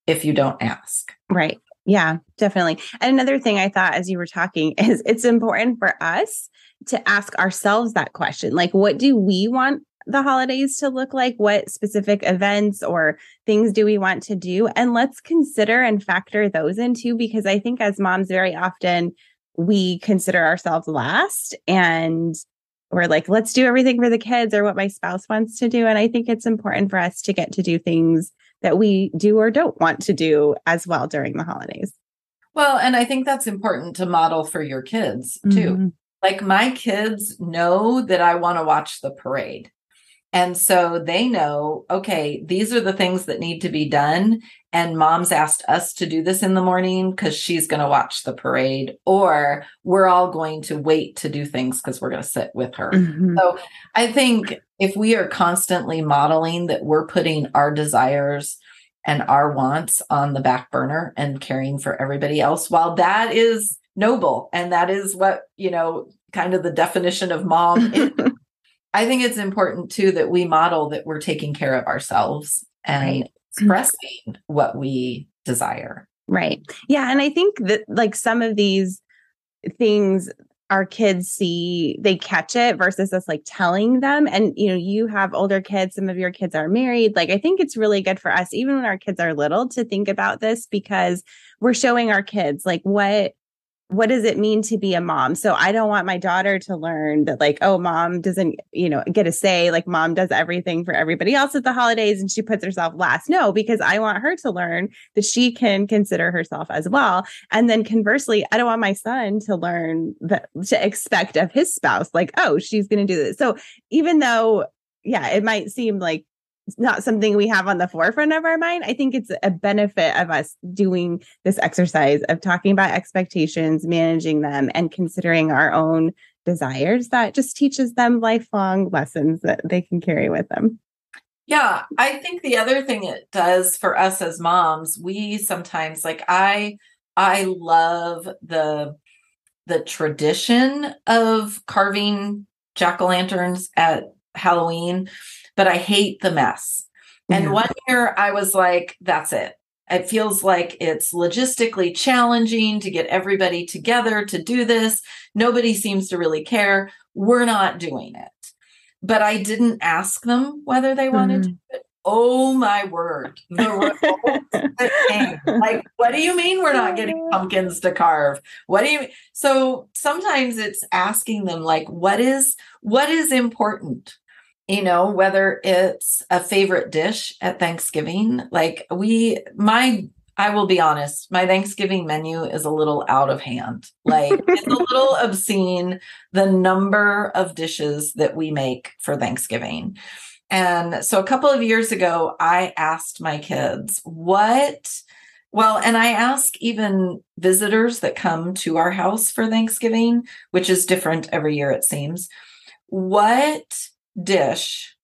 if 0.06 0.24
you 0.24 0.32
don't 0.32 0.62
ask 0.62 1.12
right 1.30 1.58
yeah 1.88 2.18
definitely 2.36 2.78
and 3.00 3.14
another 3.14 3.40
thing 3.40 3.58
i 3.58 3.68
thought 3.68 3.94
as 3.94 4.08
you 4.08 4.16
were 4.16 4.26
talking 4.26 4.72
is 4.78 5.02
it's 5.04 5.24
important 5.24 5.78
for 5.78 6.00
us 6.02 6.48
to 6.86 7.08
ask 7.08 7.36
ourselves 7.36 7.94
that 7.94 8.12
question 8.12 8.54
like 8.54 8.72
what 8.72 8.98
do 8.98 9.16
we 9.16 9.48
want 9.48 9.82
the 10.08 10.22
holidays 10.22 10.78
to 10.78 10.88
look 10.88 11.12
like? 11.12 11.34
What 11.36 11.68
specific 11.70 12.20
events 12.22 12.82
or 12.82 13.18
things 13.46 13.72
do 13.72 13.84
we 13.84 13.98
want 13.98 14.22
to 14.24 14.34
do? 14.34 14.66
And 14.68 14.94
let's 14.94 15.20
consider 15.20 15.82
and 15.82 16.02
factor 16.02 16.48
those 16.48 16.78
into 16.78 17.14
because 17.14 17.44
I 17.46 17.58
think 17.58 17.80
as 17.80 18.00
moms, 18.00 18.28
very 18.28 18.56
often 18.56 19.12
we 19.56 19.98
consider 19.98 20.42
ourselves 20.42 20.88
last 20.88 21.54
and 21.66 22.34
we're 22.90 23.06
like, 23.06 23.28
let's 23.28 23.52
do 23.52 23.66
everything 23.66 24.00
for 24.00 24.08
the 24.08 24.18
kids 24.18 24.54
or 24.54 24.64
what 24.64 24.76
my 24.76 24.88
spouse 24.88 25.28
wants 25.28 25.58
to 25.58 25.68
do. 25.68 25.86
And 25.86 25.98
I 25.98 26.08
think 26.08 26.26
it's 26.28 26.46
important 26.46 26.90
for 26.90 26.98
us 26.98 27.20
to 27.22 27.34
get 27.34 27.52
to 27.52 27.62
do 27.62 27.78
things 27.78 28.32
that 28.62 28.78
we 28.78 29.10
do 29.16 29.38
or 29.38 29.50
don't 29.50 29.80
want 29.80 30.00
to 30.02 30.12
do 30.12 30.54
as 30.66 30.86
well 30.86 31.06
during 31.06 31.36
the 31.36 31.44
holidays. 31.44 31.92
Well, 32.54 32.78
and 32.78 32.96
I 32.96 33.04
think 33.04 33.24
that's 33.24 33.46
important 33.46 33.96
to 33.96 34.06
model 34.06 34.44
for 34.44 34.62
your 34.62 34.82
kids 34.82 35.38
too. 35.50 35.70
Mm-hmm. 35.70 35.88
Like 36.22 36.42
my 36.42 36.72
kids 36.72 37.38
know 37.38 38.02
that 38.02 38.20
I 38.20 38.34
want 38.34 38.58
to 38.58 38.64
watch 38.64 39.00
the 39.00 39.12
parade. 39.12 39.70
And 40.32 40.56
so 40.56 40.98
they 40.98 41.28
know, 41.28 41.86
okay, 41.88 42.42
these 42.44 42.72
are 42.72 42.80
the 42.80 42.92
things 42.92 43.26
that 43.26 43.40
need 43.40 43.60
to 43.60 43.68
be 43.68 43.88
done. 43.88 44.40
And 44.72 44.98
mom's 44.98 45.32
asked 45.32 45.64
us 45.66 45.94
to 45.94 46.06
do 46.06 46.22
this 46.22 46.42
in 46.42 46.54
the 46.54 46.62
morning 46.62 47.10
because 47.10 47.34
she's 47.34 47.66
going 47.66 47.80
to 47.80 47.88
watch 47.88 48.24
the 48.24 48.34
parade, 48.34 48.96
or 49.06 49.64
we're 49.82 50.06
all 50.06 50.30
going 50.30 50.60
to 50.62 50.76
wait 50.76 51.16
to 51.16 51.30
do 51.30 51.46
things 51.46 51.80
because 51.80 52.00
we're 52.00 52.10
going 52.10 52.22
to 52.22 52.28
sit 52.28 52.50
with 52.54 52.74
her. 52.74 52.90
Mm-hmm. 52.90 53.38
So 53.38 53.58
I 53.94 54.12
think 54.12 54.56
if 54.78 54.94
we 54.94 55.16
are 55.16 55.26
constantly 55.26 56.02
modeling 56.02 56.66
that 56.66 56.84
we're 56.84 57.06
putting 57.06 57.48
our 57.54 57.72
desires 57.72 58.58
and 59.06 59.22
our 59.22 59.52
wants 59.52 60.02
on 60.10 60.34
the 60.34 60.40
back 60.40 60.70
burner 60.70 61.14
and 61.16 61.40
caring 61.40 61.78
for 61.78 62.00
everybody 62.00 62.40
else, 62.40 62.70
while 62.70 62.94
that 62.96 63.34
is 63.34 63.78
noble 63.96 64.50
and 64.52 64.72
that 64.72 64.90
is 64.90 65.16
what, 65.16 65.42
you 65.56 65.70
know, 65.70 66.10
kind 66.32 66.52
of 66.52 66.62
the 66.62 66.70
definition 66.70 67.32
of 67.32 67.46
mom 67.46 67.90
I 68.94 69.06
think 69.06 69.22
it's 69.22 69.38
important 69.38 69.90
too 69.90 70.12
that 70.12 70.30
we 70.30 70.44
model 70.44 70.88
that 70.90 71.06
we're 71.06 71.20
taking 71.20 71.54
care 71.54 71.74
of 71.74 71.86
ourselves 71.86 72.64
and 72.84 73.22
right. 73.22 73.30
Expressing 73.58 74.36
what 74.46 74.76
we 74.76 75.28
desire. 75.44 76.08
Right. 76.26 76.62
Yeah. 76.88 77.10
And 77.10 77.20
I 77.20 77.30
think 77.30 77.56
that 77.60 77.84
like 77.88 78.14
some 78.14 78.42
of 78.42 78.56
these 78.56 79.00
things 79.78 80.30
our 80.70 80.84
kids 80.84 81.28
see 81.28 81.96
they 82.00 82.16
catch 82.16 82.54
it 82.54 82.76
versus 82.76 83.12
us 83.12 83.26
like 83.26 83.42
telling 83.46 84.00
them 84.00 84.26
and 84.26 84.52
you 84.56 84.68
know 84.68 84.74
you 84.74 85.06
have 85.06 85.32
older 85.32 85.60
kids 85.60 85.94
some 85.94 86.08
of 86.08 86.18
your 86.18 86.30
kids 86.30 86.54
are 86.54 86.68
married 86.68 87.16
like 87.16 87.30
i 87.30 87.38
think 87.38 87.58
it's 87.58 87.76
really 87.76 88.02
good 88.02 88.20
for 88.20 88.30
us 88.30 88.52
even 88.52 88.76
when 88.76 88.84
our 88.84 88.98
kids 88.98 89.18
are 89.18 89.34
little 89.34 89.66
to 89.66 89.84
think 89.84 90.08
about 90.08 90.40
this 90.40 90.66
because 90.66 91.22
we're 91.60 91.74
showing 91.74 92.10
our 92.10 92.22
kids 92.22 92.66
like 92.66 92.82
what 92.82 93.32
what 93.88 94.10
does 94.10 94.24
it 94.24 94.36
mean 94.36 94.60
to 94.62 94.76
be 94.76 94.92
a 94.92 95.00
mom? 95.00 95.34
So 95.34 95.54
I 95.54 95.72
don't 95.72 95.88
want 95.88 96.06
my 96.06 96.18
daughter 96.18 96.58
to 96.58 96.76
learn 96.76 97.24
that 97.24 97.40
like, 97.40 97.56
oh, 97.62 97.78
mom 97.78 98.20
doesn't, 98.20 98.56
you 98.72 98.88
know, 98.88 99.02
get 99.10 99.26
a 99.26 99.32
say, 99.32 99.70
like 99.70 99.86
mom 99.86 100.12
does 100.12 100.30
everything 100.30 100.84
for 100.84 100.92
everybody 100.92 101.34
else 101.34 101.54
at 101.54 101.64
the 101.64 101.72
holidays 101.72 102.20
and 102.20 102.30
she 102.30 102.42
puts 102.42 102.62
herself 102.62 102.92
last. 102.96 103.30
No, 103.30 103.50
because 103.50 103.80
I 103.80 103.98
want 103.98 104.18
her 104.18 104.36
to 104.36 104.50
learn 104.50 104.90
that 105.14 105.24
she 105.24 105.50
can 105.52 105.86
consider 105.86 106.30
herself 106.30 106.66
as 106.70 106.86
well. 106.86 107.26
And 107.50 107.70
then 107.70 107.82
conversely, 107.82 108.44
I 108.52 108.58
don't 108.58 108.66
want 108.66 108.80
my 108.80 108.92
son 108.92 109.40
to 109.46 109.56
learn 109.56 110.14
that 110.20 110.50
to 110.66 110.86
expect 110.86 111.38
of 111.38 111.50
his 111.50 111.74
spouse, 111.74 112.10
like, 112.12 112.30
oh, 112.36 112.58
she's 112.58 112.88
going 112.88 113.06
to 113.06 113.10
do 113.10 113.22
this. 113.22 113.38
So 113.38 113.56
even 113.90 114.18
though 114.18 114.66
yeah, 115.04 115.28
it 115.28 115.42
might 115.42 115.70
seem 115.70 115.98
like 115.98 116.24
not 116.76 117.02
something 117.02 117.36
we 117.36 117.48
have 117.48 117.68
on 117.68 117.78
the 117.78 117.88
forefront 117.88 118.32
of 118.32 118.44
our 118.44 118.58
mind. 118.58 118.84
I 118.84 118.92
think 118.92 119.14
it's 119.14 119.30
a 119.42 119.50
benefit 119.50 120.20
of 120.20 120.30
us 120.30 120.56
doing 120.74 121.22
this 121.44 121.58
exercise 121.60 122.22
of 122.28 122.40
talking 122.40 122.72
about 122.72 122.90
expectations, 122.90 123.86
managing 123.86 124.40
them, 124.40 124.70
and 124.74 124.90
considering 124.90 125.50
our 125.50 125.72
own 125.72 126.12
desires 126.44 127.08
that 127.08 127.34
just 127.34 127.56
teaches 127.56 127.94
them 127.94 128.20
lifelong 128.20 128.88
lessons 128.90 129.40
that 129.42 129.60
they 129.64 129.82
can 129.82 130.00
carry 130.00 130.28
with 130.28 130.48
them. 130.48 130.78
Yeah, 131.46 131.84
I 131.96 132.14
think 132.14 132.42
the 132.42 132.58
other 132.58 132.82
thing 132.82 133.04
it 133.04 133.28
does 133.32 133.76
for 133.76 133.98
us 133.98 134.20
as 134.20 134.38
moms, 134.38 134.98
we 135.02 135.38
sometimes 135.38 136.04
like 136.04 136.22
I 136.28 136.76
I 137.16 137.44
love 137.44 138.28
the 138.42 138.96
the 139.66 139.80
tradition 139.80 140.94
of 141.06 141.62
carving 141.66 142.46
jack-o'-lanterns 142.74 143.68
at 143.76 144.04
Halloween 144.34 145.08
but 145.58 145.66
I 145.66 145.76
hate 145.76 146.20
the 146.20 146.30
mess. 146.30 146.84
And 147.28 147.46
yeah. 147.46 147.50
one 147.50 147.68
year 147.88 148.14
I 148.16 148.30
was 148.30 148.54
like, 148.54 148.96
that's 149.00 149.32
it. 149.32 149.54
It 149.90 150.08
feels 150.08 150.44
like 150.44 150.76
it's 150.80 151.12
logistically 151.12 151.96
challenging 151.96 152.78
to 152.78 152.92
get 152.92 153.06
everybody 153.06 153.66
together 153.66 154.24
to 154.26 154.40
do 154.40 154.64
this. 154.64 155.02
Nobody 155.34 155.74
seems 155.74 156.10
to 156.10 156.16
really 156.16 156.44
care. 156.44 156.92
We're 157.14 157.44
not 157.44 157.80
doing 157.80 158.14
it. 158.14 158.28
But 159.02 159.20
I 159.20 159.42
didn't 159.42 159.80
ask 159.82 160.22
them 160.22 160.62
whether 160.64 160.94
they 160.94 161.08
wanted 161.08 161.42
mm-hmm. 161.42 161.76
to. 161.76 161.82
Oh 162.04 162.54
my 162.54 162.84
word. 162.84 163.40
Like, 165.46 165.84
what 165.96 166.12
do 166.12 166.20
you 166.20 166.36
mean 166.36 166.62
we're 166.62 166.72
not 166.72 166.94
getting 166.94 167.28
pumpkins 167.32 167.80
to 167.80 167.90
carve? 167.90 168.40
What 168.68 168.82
do 168.82 168.90
you 168.90 169.00
mean? 169.00 169.10
So 169.32 169.88
sometimes 169.92 170.56
it's 170.56 170.84
asking 170.92 171.46
them 171.46 171.62
like, 171.62 171.88
what 171.88 172.20
is 172.20 172.54
what 172.80 173.08
is 173.10 173.32
important? 173.32 174.14
You 174.68 174.82
know, 174.82 175.10
whether 175.10 175.60
it's 175.64 176.22
a 176.30 176.40
favorite 176.40 176.90
dish 176.90 177.34
at 177.40 177.58
Thanksgiving. 177.58 178.42
Like 178.52 178.86
we, 178.90 179.38
my, 179.56 180.06
I 180.36 180.50
will 180.50 180.66
be 180.66 180.78
honest, 180.78 181.32
my 181.32 181.46
Thanksgiving 181.46 182.06
menu 182.06 182.44
is 182.44 182.66
a 182.66 182.70
little 182.70 183.04
out 183.08 183.30
of 183.30 183.40
hand. 183.40 183.90
Like 184.04 184.38
it's 184.46 184.66
a 184.66 184.70
little 184.92 185.16
obscene 185.16 186.00
the 186.32 186.52
number 186.52 187.30
of 187.34 187.54
dishes 187.54 188.12
that 188.14 188.36
we 188.36 188.50
make 188.50 188.92
for 189.00 189.16
Thanksgiving. 189.16 189.96
And 190.50 191.04
so 191.04 191.18
a 191.18 191.26
couple 191.26 191.50
of 191.50 191.62
years 191.62 191.90
ago, 191.90 192.36
I 192.38 192.72
asked 192.76 193.20
my 193.20 193.38
kids, 193.38 194.00
what, 194.04 195.00
well, 195.50 195.78
and 195.78 195.96
I 195.96 196.08
ask 196.08 196.56
even 196.58 197.22
visitors 197.38 198.00
that 198.00 198.16
come 198.16 198.54
to 198.54 198.76
our 198.76 198.90
house 198.90 199.30
for 199.30 199.46
Thanksgiving, 199.46 200.26
which 200.50 200.68
is 200.70 200.86
different 200.86 201.28
every 201.32 201.56
year, 201.56 201.70
it 201.70 201.84
seems. 201.84 202.28
What 202.86 203.88
dish 204.22 204.96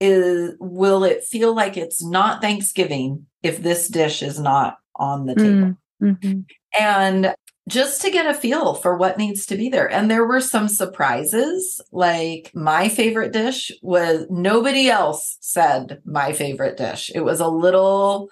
is 0.00 0.54
will 0.58 1.04
it 1.04 1.24
feel 1.24 1.54
like 1.54 1.76
it's 1.76 2.02
not 2.02 2.40
Thanksgiving 2.40 3.26
if 3.42 3.62
this 3.62 3.88
dish 3.88 4.22
is 4.22 4.40
not 4.40 4.78
on 4.96 5.26
the 5.26 5.34
table? 5.34 5.76
Mm, 6.02 6.18
mm-hmm. 6.18 6.40
And 6.78 7.34
just 7.68 8.02
to 8.02 8.10
get 8.10 8.26
a 8.26 8.34
feel 8.34 8.74
for 8.74 8.96
what 8.96 9.18
needs 9.18 9.46
to 9.46 9.56
be 9.56 9.68
there. 9.68 9.90
And 9.90 10.10
there 10.10 10.26
were 10.26 10.40
some 10.40 10.68
surprises. 10.68 11.80
Like 11.92 12.50
my 12.54 12.88
favorite 12.88 13.32
dish 13.32 13.70
was 13.82 14.26
nobody 14.28 14.88
else 14.88 15.38
said 15.40 16.00
my 16.04 16.32
favorite 16.32 16.76
dish. 16.76 17.10
It 17.14 17.20
was 17.20 17.40
a 17.40 17.48
little 17.48 18.28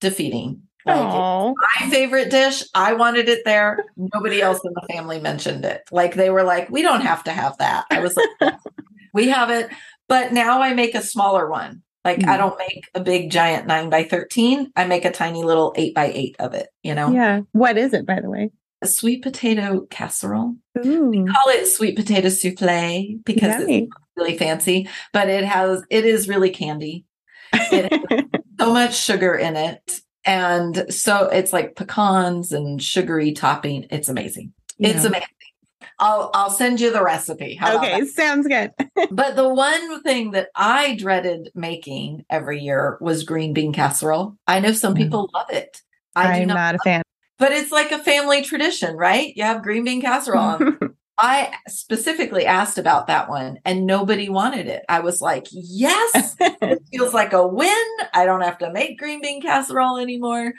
defeating. 0.00 0.62
Like 0.84 1.54
my 1.80 1.90
favorite 1.90 2.30
dish, 2.30 2.64
I 2.74 2.94
wanted 2.94 3.28
it 3.28 3.44
there. 3.44 3.84
Nobody 3.96 4.42
else 4.42 4.60
in 4.64 4.72
the 4.72 4.86
family 4.92 5.20
mentioned 5.20 5.64
it. 5.64 5.82
Like 5.92 6.14
they 6.14 6.30
were 6.30 6.42
like, 6.42 6.70
we 6.70 6.82
don't 6.82 7.02
have 7.02 7.22
to 7.24 7.30
have 7.30 7.56
that. 7.58 7.84
I 7.90 8.00
was 8.00 8.16
like, 8.16 8.54
we 9.12 9.28
have 9.28 9.50
it. 9.50 9.70
But 10.08 10.32
now 10.32 10.60
I 10.60 10.74
make 10.74 10.94
a 10.94 11.02
smaller 11.02 11.48
one. 11.48 11.82
Like 12.04 12.18
mm. 12.18 12.28
I 12.28 12.36
don't 12.36 12.58
make 12.58 12.88
a 12.94 13.00
big 13.00 13.30
giant 13.30 13.66
nine 13.66 13.88
by 13.88 14.04
13. 14.04 14.72
I 14.74 14.86
make 14.86 15.04
a 15.04 15.12
tiny 15.12 15.44
little 15.44 15.72
eight 15.76 15.94
by 15.94 16.10
eight 16.12 16.36
of 16.38 16.54
it, 16.54 16.68
you 16.82 16.94
know? 16.94 17.12
Yeah. 17.12 17.42
What 17.52 17.78
is 17.78 17.92
it, 17.92 18.06
by 18.06 18.20
the 18.20 18.28
way? 18.28 18.50
A 18.82 18.86
sweet 18.88 19.22
potato 19.22 19.86
casserole. 19.88 20.56
Ooh. 20.84 21.10
We 21.10 21.24
call 21.24 21.48
it 21.48 21.66
sweet 21.66 21.94
potato 21.94 22.28
souffle 22.28 23.20
because 23.24 23.62
it's 23.68 23.92
really 24.16 24.36
fancy, 24.36 24.88
but 25.12 25.28
it 25.28 25.44
has, 25.44 25.84
it 25.88 26.04
is 26.04 26.28
really 26.28 26.50
candy. 26.50 27.04
It 27.52 27.92
has 27.92 28.24
so 28.58 28.72
much 28.72 28.98
sugar 28.98 29.34
in 29.34 29.54
it. 29.54 30.00
And 30.24 30.86
so 30.92 31.28
it's 31.28 31.52
like 31.52 31.76
pecans 31.76 32.52
and 32.52 32.82
sugary 32.82 33.32
topping. 33.32 33.86
It's 33.90 34.08
amazing. 34.08 34.52
Yeah. 34.78 34.90
It's 34.90 35.04
amazing. 35.04 35.28
I'll 35.98 36.30
I'll 36.34 36.50
send 36.50 36.80
you 36.80 36.92
the 36.92 37.02
recipe. 37.02 37.54
How 37.54 37.78
okay, 37.78 38.04
sounds 38.06 38.46
good. 38.46 38.72
but 39.10 39.36
the 39.36 39.48
one 39.48 40.02
thing 40.02 40.32
that 40.32 40.48
I 40.54 40.96
dreaded 40.96 41.50
making 41.54 42.24
every 42.30 42.60
year 42.60 42.98
was 43.00 43.24
green 43.24 43.52
bean 43.52 43.72
casserole. 43.72 44.36
I 44.46 44.60
know 44.60 44.72
some 44.72 44.94
mm. 44.94 44.98
people 44.98 45.30
love 45.34 45.50
it. 45.50 45.82
I 46.14 46.38
am 46.38 46.48
not, 46.48 46.54
not 46.54 46.74
a 46.74 46.78
fan. 46.78 47.00
It. 47.00 47.06
But 47.38 47.52
it's 47.52 47.72
like 47.72 47.90
a 47.92 47.98
family 47.98 48.42
tradition, 48.42 48.96
right? 48.96 49.32
You 49.36 49.44
have 49.44 49.62
green 49.62 49.84
bean 49.84 50.00
casserole. 50.00 50.58
I 51.18 51.52
specifically 51.68 52.46
asked 52.46 52.78
about 52.78 53.06
that 53.06 53.28
one 53.28 53.58
and 53.64 53.86
nobody 53.86 54.28
wanted 54.28 54.66
it. 54.66 54.84
I 54.88 55.00
was 55.00 55.20
like, 55.20 55.46
yes, 55.50 56.36
it 56.40 56.82
feels 56.92 57.12
like 57.12 57.32
a 57.32 57.46
win. 57.46 57.86
I 58.14 58.24
don't 58.24 58.40
have 58.40 58.58
to 58.58 58.72
make 58.72 58.98
green 58.98 59.20
bean 59.20 59.42
casserole 59.42 59.98
anymore. 59.98 60.54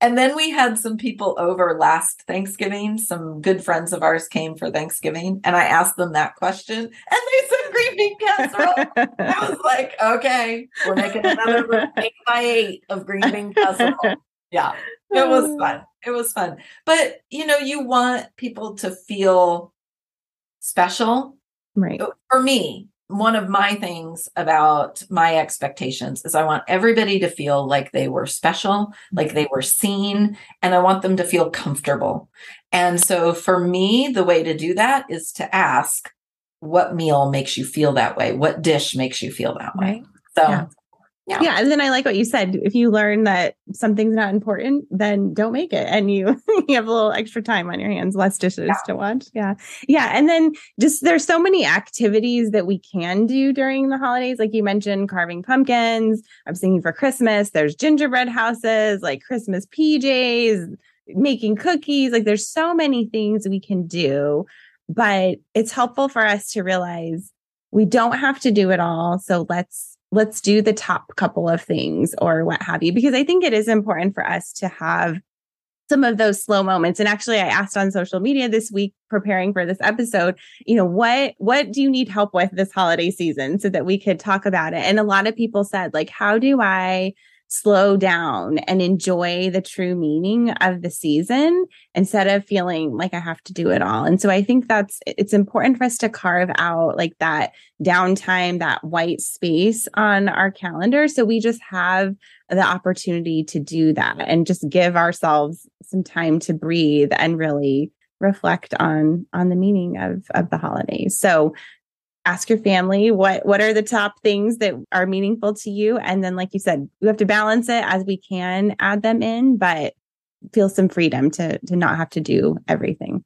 And 0.00 0.16
then 0.16 0.34
we 0.34 0.50
had 0.50 0.78
some 0.78 0.96
people 0.96 1.36
over 1.38 1.76
last 1.78 2.22
Thanksgiving. 2.22 2.98
Some 2.98 3.42
good 3.42 3.62
friends 3.62 3.92
of 3.92 4.02
ours 4.02 4.28
came 4.28 4.56
for 4.56 4.70
Thanksgiving, 4.70 5.40
and 5.42 5.56
I 5.56 5.64
asked 5.64 5.96
them 5.96 6.12
that 6.12 6.36
question, 6.36 6.78
and 6.78 6.88
they 6.88 7.48
said 7.48 7.72
green 7.72 7.96
bean 7.96 8.18
casserole. 8.18 9.08
I 9.18 9.48
was 9.48 9.58
like, 9.64 9.94
okay, 10.00 10.68
we're 10.86 10.94
making 10.94 11.26
another 11.26 11.90
eight 11.98 12.12
by 12.26 12.40
eight 12.42 12.84
of 12.88 13.06
green 13.06 13.28
bean 13.32 13.52
casserole. 13.52 14.16
Yeah, 14.52 14.74
it 15.10 15.28
was 15.28 15.46
fun. 15.58 15.82
It 16.06 16.10
was 16.10 16.32
fun. 16.32 16.58
But 16.86 17.20
you 17.30 17.44
know, 17.44 17.58
you 17.58 17.82
want 17.82 18.26
people 18.36 18.76
to 18.76 18.92
feel 18.92 19.72
special. 20.60 21.36
Right. 21.74 22.00
For 22.30 22.42
me, 22.42 22.88
one 23.08 23.36
of 23.36 23.48
my 23.48 23.74
things 23.74 24.28
about 24.36 25.02
my 25.08 25.36
expectations 25.36 26.24
is 26.24 26.34
I 26.34 26.44
want 26.44 26.64
everybody 26.68 27.18
to 27.20 27.30
feel 27.30 27.66
like 27.66 27.92
they 27.92 28.08
were 28.08 28.26
special, 28.26 28.92
like 29.12 29.32
they 29.32 29.48
were 29.50 29.62
seen, 29.62 30.36
and 30.60 30.74
I 30.74 30.78
want 30.80 31.02
them 31.02 31.16
to 31.16 31.24
feel 31.24 31.50
comfortable. 31.50 32.28
And 32.70 33.00
so 33.00 33.32
for 33.32 33.60
me, 33.60 34.08
the 34.08 34.24
way 34.24 34.42
to 34.42 34.56
do 34.56 34.74
that 34.74 35.06
is 35.08 35.32
to 35.32 35.54
ask, 35.54 36.10
what 36.60 36.94
meal 36.94 37.30
makes 37.30 37.56
you 37.56 37.64
feel 37.64 37.92
that 37.92 38.16
way? 38.16 38.32
What 38.32 38.60
dish 38.60 38.94
makes 38.94 39.22
you 39.22 39.30
feel 39.30 39.56
that 39.58 39.76
way? 39.76 40.02
So 40.36 40.42
yeah. 40.42 40.66
Yeah. 41.28 41.42
yeah. 41.42 41.60
And 41.60 41.70
then 41.70 41.80
I 41.80 41.90
like 41.90 42.06
what 42.06 42.16
you 42.16 42.24
said. 42.24 42.58
If 42.62 42.74
you 42.74 42.90
learn 42.90 43.24
that 43.24 43.56
something's 43.72 44.14
not 44.14 44.32
important, 44.32 44.86
then 44.90 45.34
don't 45.34 45.52
make 45.52 45.74
it. 45.74 45.86
And 45.86 46.10
you 46.10 46.40
you 46.68 46.74
have 46.74 46.88
a 46.88 46.92
little 46.92 47.12
extra 47.12 47.42
time 47.42 47.68
on 47.68 47.78
your 47.78 47.90
hands, 47.90 48.16
less 48.16 48.38
dishes 48.38 48.66
yeah. 48.68 48.74
to 48.86 48.96
watch. 48.96 49.26
Yeah. 49.34 49.54
Yeah. 49.86 50.10
And 50.14 50.28
then 50.28 50.52
just 50.80 51.04
there's 51.04 51.26
so 51.26 51.38
many 51.38 51.66
activities 51.66 52.50
that 52.52 52.66
we 52.66 52.78
can 52.78 53.26
do 53.26 53.52
during 53.52 53.90
the 53.90 53.98
holidays. 53.98 54.38
Like 54.38 54.54
you 54.54 54.62
mentioned, 54.62 55.10
carving 55.10 55.42
pumpkins. 55.42 56.22
I'm 56.46 56.54
singing 56.54 56.80
for 56.80 56.92
Christmas. 56.92 57.50
There's 57.50 57.74
gingerbread 57.74 58.30
houses, 58.30 59.02
like 59.02 59.20
Christmas 59.20 59.66
PJs, 59.66 60.76
making 61.08 61.56
cookies. 61.56 62.10
Like 62.10 62.24
there's 62.24 62.48
so 62.48 62.74
many 62.74 63.06
things 63.06 63.46
we 63.46 63.60
can 63.60 63.86
do. 63.86 64.46
But 64.88 65.40
it's 65.52 65.72
helpful 65.72 66.08
for 66.08 66.24
us 66.24 66.52
to 66.52 66.62
realize 66.62 67.30
we 67.70 67.84
don't 67.84 68.16
have 68.18 68.40
to 68.40 68.50
do 68.50 68.70
it 68.70 68.80
all. 68.80 69.18
So 69.18 69.44
let's 69.50 69.97
let's 70.10 70.40
do 70.40 70.62
the 70.62 70.72
top 70.72 71.14
couple 71.16 71.48
of 71.48 71.62
things 71.62 72.14
or 72.20 72.44
what 72.44 72.62
have 72.62 72.82
you 72.82 72.92
because 72.92 73.14
i 73.14 73.24
think 73.24 73.44
it 73.44 73.52
is 73.52 73.68
important 73.68 74.14
for 74.14 74.26
us 74.26 74.52
to 74.52 74.68
have 74.68 75.18
some 75.88 76.04
of 76.04 76.18
those 76.18 76.44
slow 76.44 76.62
moments. 76.62 77.00
And 77.00 77.08
actually 77.08 77.38
i 77.38 77.46
asked 77.46 77.76
on 77.76 77.90
social 77.90 78.20
media 78.20 78.48
this 78.48 78.70
week 78.70 78.94
preparing 79.08 79.52
for 79.52 79.64
this 79.64 79.78
episode 79.80 80.36
you 80.66 80.76
know 80.76 80.84
what 80.84 81.34
what 81.38 81.72
do 81.72 81.80
you 81.80 81.90
need 81.90 82.08
help 82.08 82.34
with 82.34 82.50
this 82.52 82.72
holiday 82.72 83.10
season 83.10 83.58
so 83.58 83.68
that 83.70 83.86
we 83.86 83.98
could 83.98 84.20
talk 84.20 84.44
about 84.46 84.74
it? 84.74 84.84
And 84.84 84.98
a 84.98 85.04
lot 85.04 85.26
of 85.26 85.36
people 85.36 85.64
said 85.64 85.94
like 85.94 86.10
how 86.10 86.38
do 86.38 86.60
i 86.60 87.12
slow 87.48 87.96
down 87.96 88.58
and 88.58 88.80
enjoy 88.80 89.50
the 89.50 89.62
true 89.62 89.94
meaning 89.94 90.50
of 90.50 90.82
the 90.82 90.90
season 90.90 91.64
instead 91.94 92.26
of 92.26 92.44
feeling 92.44 92.92
like 92.92 93.14
I 93.14 93.20
have 93.20 93.42
to 93.44 93.52
do 93.52 93.70
it 93.70 93.82
all. 93.82 94.04
And 94.04 94.20
so 94.20 94.28
I 94.28 94.42
think 94.42 94.68
that's 94.68 95.00
it's 95.06 95.32
important 95.32 95.78
for 95.78 95.84
us 95.84 95.96
to 95.98 96.08
carve 96.08 96.50
out 96.58 96.96
like 96.96 97.14
that 97.18 97.52
downtime, 97.82 98.58
that 98.58 98.84
white 98.84 99.20
space 99.20 99.88
on 99.94 100.28
our 100.28 100.50
calendar. 100.50 101.08
So 101.08 101.24
we 101.24 101.40
just 101.40 101.60
have 101.68 102.14
the 102.50 102.62
opportunity 102.62 103.44
to 103.44 103.58
do 103.58 103.92
that 103.94 104.16
and 104.20 104.46
just 104.46 104.68
give 104.68 104.96
ourselves 104.96 105.66
some 105.82 106.04
time 106.04 106.38
to 106.40 106.54
breathe 106.54 107.10
and 107.12 107.38
really 107.38 107.90
reflect 108.20 108.74
on 108.80 109.26
on 109.32 109.48
the 109.48 109.56
meaning 109.56 109.96
of 109.96 110.24
of 110.34 110.50
the 110.50 110.58
holidays. 110.58 111.18
So 111.18 111.54
ask 112.28 112.50
your 112.50 112.58
family 112.58 113.10
what 113.10 113.46
what 113.46 113.62
are 113.62 113.72
the 113.72 113.82
top 113.82 114.20
things 114.22 114.58
that 114.58 114.74
are 114.92 115.06
meaningful 115.06 115.54
to 115.54 115.70
you? 115.70 115.96
And 115.96 116.22
then 116.22 116.36
like 116.36 116.52
you 116.52 116.60
said 116.60 116.88
we 117.00 117.06
have 117.08 117.16
to 117.16 117.24
balance 117.24 117.68
it 117.70 117.82
as 117.86 118.04
we 118.04 118.18
can 118.18 118.76
add 118.80 119.02
them 119.02 119.22
in 119.22 119.56
but 119.56 119.94
feel 120.52 120.68
some 120.68 120.90
freedom 120.90 121.30
to 121.32 121.58
to 121.58 121.74
not 121.74 121.96
have 121.96 122.10
to 122.10 122.20
do 122.20 122.58
everything. 122.68 123.24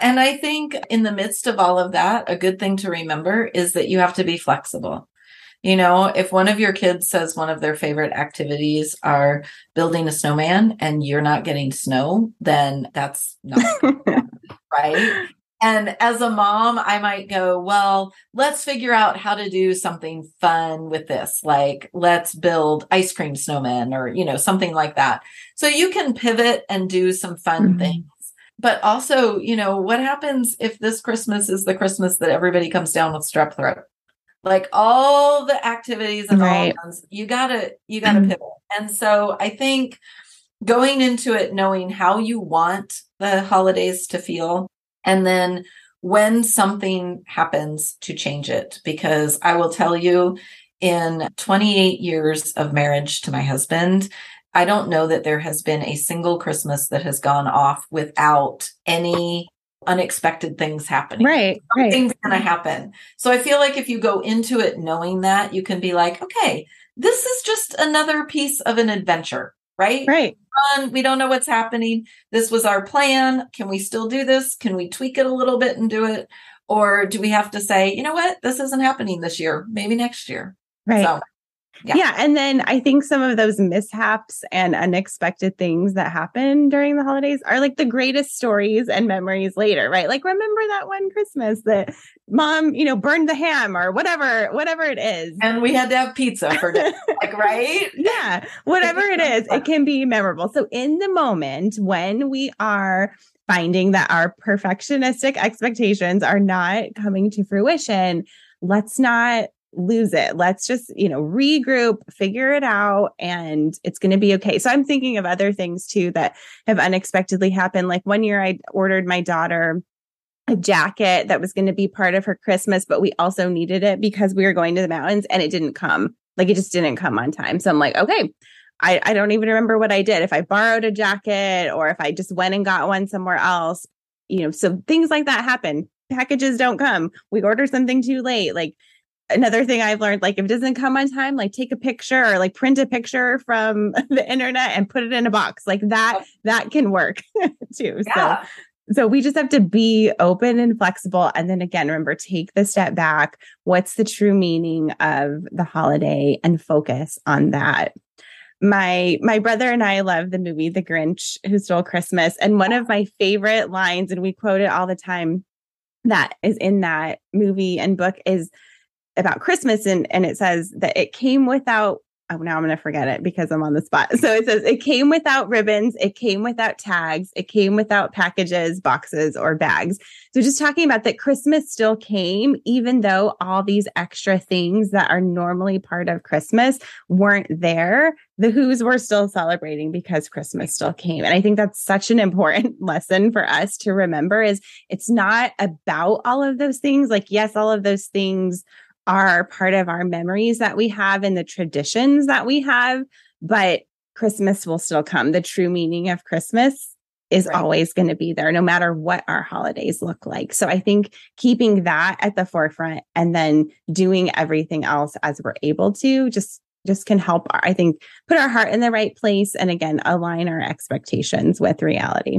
And 0.00 0.18
i 0.18 0.36
think 0.36 0.76
in 0.88 1.02
the 1.02 1.12
midst 1.12 1.46
of 1.46 1.58
all 1.58 1.78
of 1.78 1.92
that 1.92 2.24
a 2.26 2.36
good 2.36 2.58
thing 2.58 2.78
to 2.78 2.90
remember 2.90 3.46
is 3.46 3.72
that 3.72 3.88
you 3.88 3.98
have 3.98 4.14
to 4.14 4.24
be 4.24 4.38
flexible. 4.38 5.08
You 5.62 5.76
know 5.76 6.06
if 6.06 6.32
one 6.32 6.48
of 6.48 6.58
your 6.58 6.72
kids 6.72 7.10
says 7.10 7.36
one 7.36 7.50
of 7.50 7.60
their 7.60 7.74
favorite 7.74 8.12
activities 8.12 8.96
are 9.02 9.44
building 9.74 10.08
a 10.08 10.12
snowman 10.12 10.78
and 10.80 11.04
you're 11.04 11.20
not 11.20 11.44
getting 11.44 11.70
snow 11.70 12.32
then 12.40 12.88
that's 12.94 13.36
not 13.44 13.62
right 14.72 15.28
and 15.60 15.96
as 15.98 16.20
a 16.20 16.30
mom, 16.30 16.78
I 16.78 17.00
might 17.00 17.28
go, 17.28 17.58
well, 17.58 18.14
let's 18.32 18.64
figure 18.64 18.92
out 18.92 19.16
how 19.16 19.34
to 19.34 19.50
do 19.50 19.74
something 19.74 20.30
fun 20.40 20.88
with 20.88 21.08
this. 21.08 21.40
Like, 21.42 21.90
let's 21.92 22.34
build 22.34 22.86
ice 22.92 23.12
cream 23.12 23.34
snowmen 23.34 23.92
or, 23.92 24.06
you 24.06 24.24
know, 24.24 24.36
something 24.36 24.72
like 24.72 24.94
that. 24.96 25.22
So 25.56 25.66
you 25.66 25.90
can 25.90 26.14
pivot 26.14 26.64
and 26.68 26.88
do 26.88 27.12
some 27.12 27.36
fun 27.36 27.70
mm-hmm. 27.70 27.78
things. 27.78 28.04
But 28.60 28.82
also, 28.84 29.38
you 29.38 29.56
know, 29.56 29.80
what 29.80 30.00
happens 30.00 30.56
if 30.60 30.78
this 30.78 31.00
Christmas 31.00 31.48
is 31.48 31.64
the 31.64 31.74
Christmas 31.74 32.18
that 32.18 32.30
everybody 32.30 32.70
comes 32.70 32.92
down 32.92 33.12
with 33.12 33.22
strep 33.22 33.54
throat? 33.54 33.78
Like 34.44 34.68
all 34.72 35.44
the 35.44 35.66
activities 35.66 36.26
and 36.30 36.40
right. 36.40 36.74
all 36.78 36.90
those, 36.90 37.04
you 37.10 37.26
gotta, 37.26 37.74
you 37.88 38.00
gotta 38.00 38.20
mm-hmm. 38.20 38.30
pivot. 38.30 38.46
And 38.78 38.90
so 38.90 39.36
I 39.40 39.48
think 39.48 39.98
going 40.64 41.00
into 41.00 41.34
it 41.34 41.52
knowing 41.52 41.90
how 41.90 42.18
you 42.18 42.38
want 42.38 43.02
the 43.18 43.42
holidays 43.42 44.06
to 44.08 44.18
feel 44.18 44.68
and 45.04 45.26
then 45.26 45.64
when 46.00 46.44
something 46.44 47.22
happens 47.26 47.96
to 48.02 48.14
change 48.14 48.50
it, 48.50 48.80
because 48.84 49.38
I 49.42 49.56
will 49.56 49.70
tell 49.70 49.96
you, 49.96 50.38
in 50.80 51.28
28 51.36 52.00
years 52.00 52.52
of 52.52 52.72
marriage 52.72 53.22
to 53.22 53.32
my 53.32 53.42
husband, 53.42 54.08
I 54.54 54.64
don't 54.64 54.88
know 54.88 55.08
that 55.08 55.24
there 55.24 55.40
has 55.40 55.62
been 55.62 55.82
a 55.82 55.96
single 55.96 56.38
Christmas 56.38 56.88
that 56.88 57.02
has 57.02 57.18
gone 57.20 57.48
off 57.48 57.84
without 57.90 58.70
any 58.86 59.48
unexpected 59.86 60.56
things 60.58 60.86
happening. 60.86 61.26
Right. 61.26 61.60
Something's 61.76 62.12
right. 62.12 62.30
going 62.30 62.40
to 62.40 62.48
happen. 62.48 62.92
So 63.16 63.30
I 63.30 63.38
feel 63.38 63.58
like 63.58 63.76
if 63.76 63.88
you 63.88 63.98
go 63.98 64.20
into 64.20 64.60
it 64.60 64.78
knowing 64.78 65.22
that, 65.22 65.54
you 65.54 65.62
can 65.62 65.80
be 65.80 65.94
like, 65.94 66.22
okay, 66.22 66.66
this 66.96 67.24
is 67.24 67.42
just 67.42 67.74
another 67.78 68.24
piece 68.24 68.60
of 68.60 68.78
an 68.78 68.88
adventure 68.88 69.54
right? 69.78 70.06
Right. 70.06 70.36
We 70.90 71.02
don't 71.02 71.18
know 71.18 71.28
what's 71.28 71.46
happening. 71.46 72.06
This 72.32 72.50
was 72.50 72.64
our 72.64 72.84
plan. 72.84 73.48
Can 73.52 73.68
we 73.68 73.78
still 73.78 74.08
do 74.08 74.24
this? 74.24 74.56
Can 74.56 74.74
we 74.74 74.88
tweak 74.88 75.16
it 75.16 75.26
a 75.26 75.32
little 75.32 75.58
bit 75.58 75.76
and 75.76 75.88
do 75.88 76.04
it? 76.04 76.28
Or 76.68 77.06
do 77.06 77.20
we 77.20 77.30
have 77.30 77.50
to 77.52 77.60
say, 77.60 77.94
you 77.94 78.02
know 78.02 78.12
what, 78.12 78.38
this 78.42 78.60
isn't 78.60 78.80
happening 78.80 79.20
this 79.20 79.40
year, 79.40 79.64
maybe 79.70 79.94
next 79.94 80.28
year? 80.28 80.56
Right. 80.86 81.04
So 81.04 81.20
yeah. 81.84 81.96
yeah. 81.96 82.14
And 82.18 82.36
then 82.36 82.62
I 82.62 82.80
think 82.80 83.04
some 83.04 83.22
of 83.22 83.36
those 83.36 83.58
mishaps 83.58 84.44
and 84.50 84.74
unexpected 84.74 85.56
things 85.58 85.94
that 85.94 86.12
happen 86.12 86.68
during 86.68 86.96
the 86.96 87.04
holidays 87.04 87.40
are 87.44 87.60
like 87.60 87.76
the 87.76 87.84
greatest 87.84 88.36
stories 88.36 88.88
and 88.88 89.06
memories 89.06 89.56
later, 89.56 89.88
right? 89.90 90.08
Like 90.08 90.24
remember 90.24 90.60
that 90.68 90.86
one 90.86 91.10
Christmas 91.10 91.62
that 91.62 91.94
mom, 92.28 92.74
you 92.74 92.84
know, 92.84 92.96
burned 92.96 93.28
the 93.28 93.34
ham 93.34 93.76
or 93.76 93.92
whatever, 93.92 94.48
whatever 94.52 94.82
it 94.82 94.98
is. 94.98 95.36
And 95.40 95.62
we 95.62 95.74
had 95.74 95.90
to 95.90 95.96
have 95.96 96.14
pizza 96.14 96.54
for 96.58 96.72
dinner, 96.72 96.96
like, 97.22 97.36
right? 97.36 97.90
Yeah. 97.94 98.44
Whatever 98.64 99.00
it 99.00 99.20
is, 99.20 99.46
it 99.50 99.64
can 99.64 99.84
be 99.84 100.04
memorable. 100.04 100.50
So 100.52 100.66
in 100.70 100.98
the 100.98 101.12
moment 101.12 101.76
when 101.78 102.30
we 102.30 102.50
are 102.58 103.12
finding 103.46 103.92
that 103.92 104.10
our 104.10 104.34
perfectionistic 104.46 105.36
expectations 105.36 106.22
are 106.22 106.40
not 106.40 106.94
coming 106.94 107.30
to 107.30 107.44
fruition, 107.44 108.24
let's 108.60 108.98
not 108.98 109.48
lose 109.72 110.12
it. 110.12 110.36
Let's 110.36 110.66
just, 110.66 110.92
you 110.96 111.08
know, 111.08 111.22
regroup, 111.22 111.98
figure 112.10 112.52
it 112.52 112.64
out, 112.64 113.12
and 113.18 113.74
it's 113.84 113.98
going 113.98 114.12
to 114.12 114.18
be 114.18 114.34
okay. 114.34 114.58
So 114.58 114.70
I'm 114.70 114.84
thinking 114.84 115.18
of 115.18 115.26
other 115.26 115.52
things 115.52 115.86
too 115.86 116.10
that 116.12 116.36
have 116.66 116.78
unexpectedly 116.78 117.50
happened. 117.50 117.88
Like 117.88 118.02
one 118.04 118.22
year 118.22 118.42
I 118.42 118.58
ordered 118.72 119.06
my 119.06 119.20
daughter 119.20 119.82
a 120.48 120.56
jacket 120.56 121.28
that 121.28 121.40
was 121.40 121.52
going 121.52 121.66
to 121.66 121.72
be 121.72 121.86
part 121.86 122.14
of 122.14 122.24
her 122.24 122.34
Christmas, 122.42 122.84
but 122.86 123.00
we 123.00 123.12
also 123.18 123.48
needed 123.48 123.82
it 123.82 124.00
because 124.00 124.34
we 124.34 124.44
were 124.44 124.54
going 124.54 124.74
to 124.74 124.80
the 124.80 124.88
mountains 124.88 125.26
and 125.28 125.42
it 125.42 125.50
didn't 125.50 125.74
come. 125.74 126.16
Like 126.36 126.48
it 126.48 126.54
just 126.54 126.72
didn't 126.72 126.96
come 126.96 127.18
on 127.18 127.30
time. 127.30 127.60
So 127.60 127.68
I'm 127.68 127.78
like, 127.78 127.96
okay, 127.96 128.32
I, 128.80 129.00
I 129.02 129.12
don't 129.12 129.32
even 129.32 129.48
remember 129.48 129.78
what 129.78 129.92
I 129.92 130.02
did. 130.02 130.22
If 130.22 130.32
I 130.32 130.40
borrowed 130.40 130.84
a 130.84 130.90
jacket 130.90 131.70
or 131.72 131.88
if 131.88 131.96
I 132.00 132.12
just 132.12 132.32
went 132.32 132.54
and 132.54 132.64
got 132.64 132.88
one 132.88 133.08
somewhere 133.08 133.36
else, 133.36 133.86
you 134.28 134.40
know, 134.40 134.50
so 134.50 134.82
things 134.86 135.10
like 135.10 135.26
that 135.26 135.44
happen. 135.44 135.88
Packages 136.10 136.56
don't 136.56 136.78
come. 136.78 137.10
We 137.30 137.42
order 137.42 137.66
something 137.66 138.02
too 138.02 138.22
late. 138.22 138.54
Like 138.54 138.74
another 139.30 139.64
thing 139.64 139.82
I've 139.82 140.00
learned, 140.00 140.22
like 140.22 140.38
if 140.38 140.44
it 140.44 140.48
doesn't 140.48 140.74
come 140.74 140.96
on 140.96 141.10
time, 141.10 141.36
like 141.36 141.52
take 141.52 141.72
a 141.72 141.76
picture 141.76 142.24
or 142.24 142.38
like 142.38 142.54
print 142.54 142.78
a 142.78 142.86
picture 142.86 143.38
from 143.40 143.92
the 144.08 144.30
internet 144.30 144.76
and 144.76 144.88
put 144.88 145.02
it 145.02 145.12
in 145.12 145.26
a 145.26 145.30
box. 145.30 145.66
Like 145.66 145.80
that, 145.88 146.20
oh. 146.20 146.24
that 146.44 146.70
can 146.70 146.90
work 146.90 147.22
too. 147.76 148.02
Yeah. 148.06 148.42
So 148.42 148.48
so 148.90 149.06
we 149.06 149.20
just 149.20 149.36
have 149.36 149.50
to 149.50 149.60
be 149.60 150.12
open 150.18 150.58
and 150.58 150.78
flexible. 150.78 151.30
And 151.34 151.50
then 151.50 151.60
again, 151.60 151.88
remember, 151.88 152.14
take 152.14 152.54
the 152.54 152.64
step 152.64 152.94
back. 152.94 153.38
What's 153.64 153.94
the 153.94 154.04
true 154.04 154.32
meaning 154.32 154.92
of 154.92 155.44
the 155.52 155.64
holiday 155.64 156.38
and 156.42 156.60
focus 156.60 157.18
on 157.26 157.50
that? 157.50 157.92
My 158.60 159.18
my 159.20 159.38
brother 159.38 159.70
and 159.70 159.84
I 159.84 160.00
love 160.00 160.30
the 160.30 160.38
movie 160.38 160.68
The 160.68 160.82
Grinch 160.82 161.36
Who 161.46 161.58
Stole 161.58 161.82
Christmas. 161.82 162.36
And 162.40 162.58
one 162.58 162.72
of 162.72 162.88
my 162.88 163.04
favorite 163.18 163.70
lines, 163.70 164.10
and 164.10 164.22
we 164.22 164.32
quote 164.32 164.60
it 164.60 164.70
all 164.70 164.86
the 164.86 164.96
time, 164.96 165.44
that 166.04 166.34
is 166.42 166.56
in 166.56 166.80
that 166.80 167.18
movie 167.32 167.78
and 167.78 167.96
book 167.96 168.16
is 168.24 168.50
about 169.18 169.40
Christmas 169.40 169.86
and 169.86 170.10
and 170.12 170.24
it 170.24 170.36
says 170.36 170.72
that 170.76 170.96
it 170.96 171.12
came 171.12 171.46
without 171.46 172.00
oh 172.30 172.36
now 172.36 172.56
I'm 172.56 172.62
going 172.62 172.76
to 172.76 172.82
forget 172.82 173.08
it 173.08 173.22
because 173.22 173.50
I'm 173.50 173.62
on 173.62 173.74
the 173.74 173.82
spot. 173.82 174.08
So 174.18 174.34
it 174.34 174.46
says 174.46 174.64
it 174.64 174.82
came 174.82 175.10
without 175.10 175.48
ribbons, 175.48 175.96
it 176.00 176.16
came 176.16 176.42
without 176.42 176.78
tags, 176.78 177.30
it 177.36 177.48
came 177.48 177.76
without 177.76 178.12
packages, 178.12 178.80
boxes 178.80 179.36
or 179.36 179.54
bags. 179.54 179.98
So 180.34 180.42
just 180.42 180.58
talking 180.58 180.84
about 180.84 181.04
that 181.04 181.18
Christmas 181.18 181.70
still 181.72 181.96
came 181.96 182.56
even 182.64 183.00
though 183.00 183.36
all 183.40 183.62
these 183.62 183.86
extra 183.96 184.38
things 184.38 184.90
that 184.90 185.10
are 185.10 185.20
normally 185.20 185.78
part 185.78 186.08
of 186.08 186.24
Christmas 186.24 186.78
weren't 187.08 187.46
there. 187.48 188.14
The 188.38 188.50
Who's 188.50 188.82
were 188.82 188.98
still 188.98 189.28
celebrating 189.28 189.90
because 189.90 190.28
Christmas 190.28 190.74
still 190.74 190.92
came. 190.92 191.24
And 191.24 191.34
I 191.34 191.40
think 191.40 191.56
that's 191.56 191.82
such 191.82 192.10
an 192.10 192.18
important 192.18 192.76
lesson 192.80 193.32
for 193.32 193.48
us 193.48 193.76
to 193.78 193.92
remember 193.92 194.42
is 194.42 194.60
it's 194.88 195.08
not 195.08 195.52
about 195.58 196.20
all 196.24 196.42
of 196.42 196.58
those 196.58 196.78
things. 196.78 197.08
Like 197.08 197.30
yes, 197.30 197.56
all 197.56 197.70
of 197.70 197.82
those 197.82 198.06
things 198.06 198.64
are 199.08 199.44
part 199.44 199.74
of 199.74 199.88
our 199.88 200.04
memories 200.04 200.58
that 200.58 200.76
we 200.76 200.86
have 200.88 201.24
and 201.24 201.36
the 201.36 201.42
traditions 201.42 202.26
that 202.26 202.46
we 202.46 202.60
have, 202.60 203.02
but 203.42 203.82
Christmas 204.14 204.66
will 204.66 204.78
still 204.78 205.02
come. 205.02 205.32
The 205.32 205.40
true 205.40 205.70
meaning 205.70 206.10
of 206.10 206.24
Christmas 206.24 206.94
is 207.30 207.46
right. 207.46 207.56
always 207.56 207.92
going 207.92 208.08
to 208.08 208.14
be 208.14 208.32
there, 208.32 208.52
no 208.52 208.60
matter 208.60 208.92
what 208.92 209.24
our 209.26 209.42
holidays 209.42 210.02
look 210.02 210.26
like. 210.26 210.52
So 210.52 210.66
I 210.66 210.78
think 210.78 211.14
keeping 211.36 211.84
that 211.84 212.16
at 212.20 212.36
the 212.36 212.44
forefront 212.46 213.00
and 213.14 213.34
then 213.34 213.68
doing 213.90 214.34
everything 214.36 214.84
else 214.84 215.16
as 215.22 215.40
we're 215.42 215.54
able 215.62 215.92
to 215.94 216.30
just 216.30 216.60
just 216.86 217.06
can 217.06 217.18
help 217.18 217.48
i 217.50 217.72
think 217.72 218.00
put 218.28 218.38
our 218.38 218.48
heart 218.48 218.72
in 218.72 218.78
the 218.78 218.90
right 218.90 219.16
place 219.16 219.56
and 219.56 219.68
again 219.68 220.00
align 220.06 220.48
our 220.48 220.60
expectations 220.60 221.60
with 221.60 221.82
reality 221.82 222.38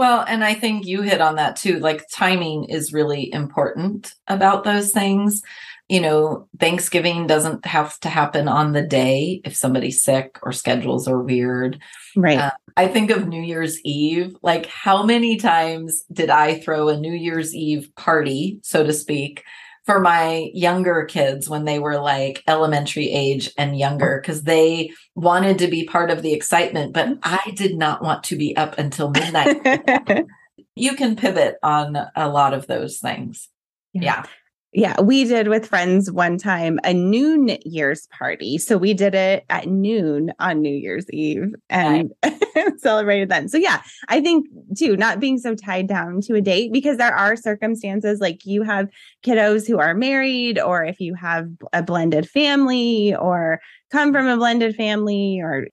well, 0.00 0.24
and 0.26 0.42
I 0.42 0.54
think 0.54 0.86
you 0.86 1.02
hit 1.02 1.20
on 1.20 1.34
that 1.34 1.56
too. 1.56 1.78
Like 1.78 2.06
timing 2.10 2.64
is 2.64 2.94
really 2.94 3.30
important 3.34 4.14
about 4.28 4.64
those 4.64 4.92
things 4.92 5.42
you 5.90 6.00
know, 6.00 6.46
Thanksgiving 6.60 7.26
doesn't 7.26 7.66
have 7.66 7.98
to 8.00 8.08
happen 8.08 8.46
on 8.46 8.72
the 8.72 8.82
day 8.82 9.40
if 9.44 9.56
somebody's 9.56 10.04
sick 10.04 10.38
or 10.40 10.52
schedules 10.52 11.08
are 11.08 11.20
weird. 11.20 11.80
Right. 12.14 12.38
Uh, 12.38 12.52
I 12.76 12.86
think 12.86 13.10
of 13.10 13.26
New 13.26 13.42
Year's 13.42 13.80
Eve. 13.80 14.36
Like, 14.40 14.66
how 14.66 15.02
many 15.02 15.36
times 15.36 16.04
did 16.12 16.30
I 16.30 16.60
throw 16.60 16.88
a 16.88 16.96
New 16.96 17.12
Year's 17.12 17.52
Eve 17.56 17.90
party, 17.96 18.60
so 18.62 18.84
to 18.84 18.92
speak, 18.92 19.42
for 19.84 19.98
my 19.98 20.52
younger 20.54 21.06
kids 21.06 21.48
when 21.48 21.64
they 21.64 21.80
were 21.80 21.98
like 21.98 22.44
elementary 22.46 23.10
age 23.10 23.50
and 23.58 23.76
younger? 23.76 24.20
Because 24.22 24.44
they 24.44 24.92
wanted 25.16 25.58
to 25.58 25.66
be 25.66 25.86
part 25.86 26.12
of 26.12 26.22
the 26.22 26.32
excitement, 26.32 26.92
but 26.92 27.18
I 27.24 27.52
did 27.56 27.76
not 27.76 28.00
want 28.00 28.22
to 28.24 28.36
be 28.36 28.56
up 28.56 28.78
until 28.78 29.10
midnight. 29.10 30.24
you 30.76 30.94
can 30.94 31.16
pivot 31.16 31.56
on 31.64 31.98
a 32.14 32.28
lot 32.28 32.54
of 32.54 32.68
those 32.68 32.98
things. 32.98 33.48
yeah. 33.92 34.02
yeah. 34.02 34.24
Yeah, 34.72 35.00
we 35.00 35.24
did 35.24 35.48
with 35.48 35.66
friends 35.66 36.12
one 36.12 36.38
time 36.38 36.78
a 36.84 36.94
noon 36.94 37.58
year's 37.64 38.06
party. 38.16 38.56
So 38.56 38.78
we 38.78 38.94
did 38.94 39.16
it 39.16 39.44
at 39.50 39.66
noon 39.66 40.32
on 40.38 40.60
New 40.60 40.72
Year's 40.72 41.10
Eve 41.10 41.54
and 41.68 42.12
right. 42.24 42.40
celebrated 42.78 43.28
then. 43.30 43.48
So 43.48 43.58
yeah, 43.58 43.82
I 44.08 44.20
think 44.20 44.46
too, 44.78 44.96
not 44.96 45.18
being 45.18 45.38
so 45.38 45.56
tied 45.56 45.88
down 45.88 46.20
to 46.22 46.34
a 46.34 46.40
date 46.40 46.72
because 46.72 46.98
there 46.98 47.14
are 47.14 47.34
circumstances 47.34 48.20
like 48.20 48.46
you 48.46 48.62
have 48.62 48.88
kiddos 49.26 49.66
who 49.66 49.80
are 49.80 49.92
married, 49.94 50.60
or 50.60 50.84
if 50.84 51.00
you 51.00 51.14
have 51.14 51.48
a 51.72 51.82
blended 51.82 52.28
family 52.28 53.12
or 53.16 53.60
come 53.90 54.12
from 54.12 54.28
a 54.28 54.36
blended 54.36 54.76
family, 54.76 55.40
or 55.42 55.66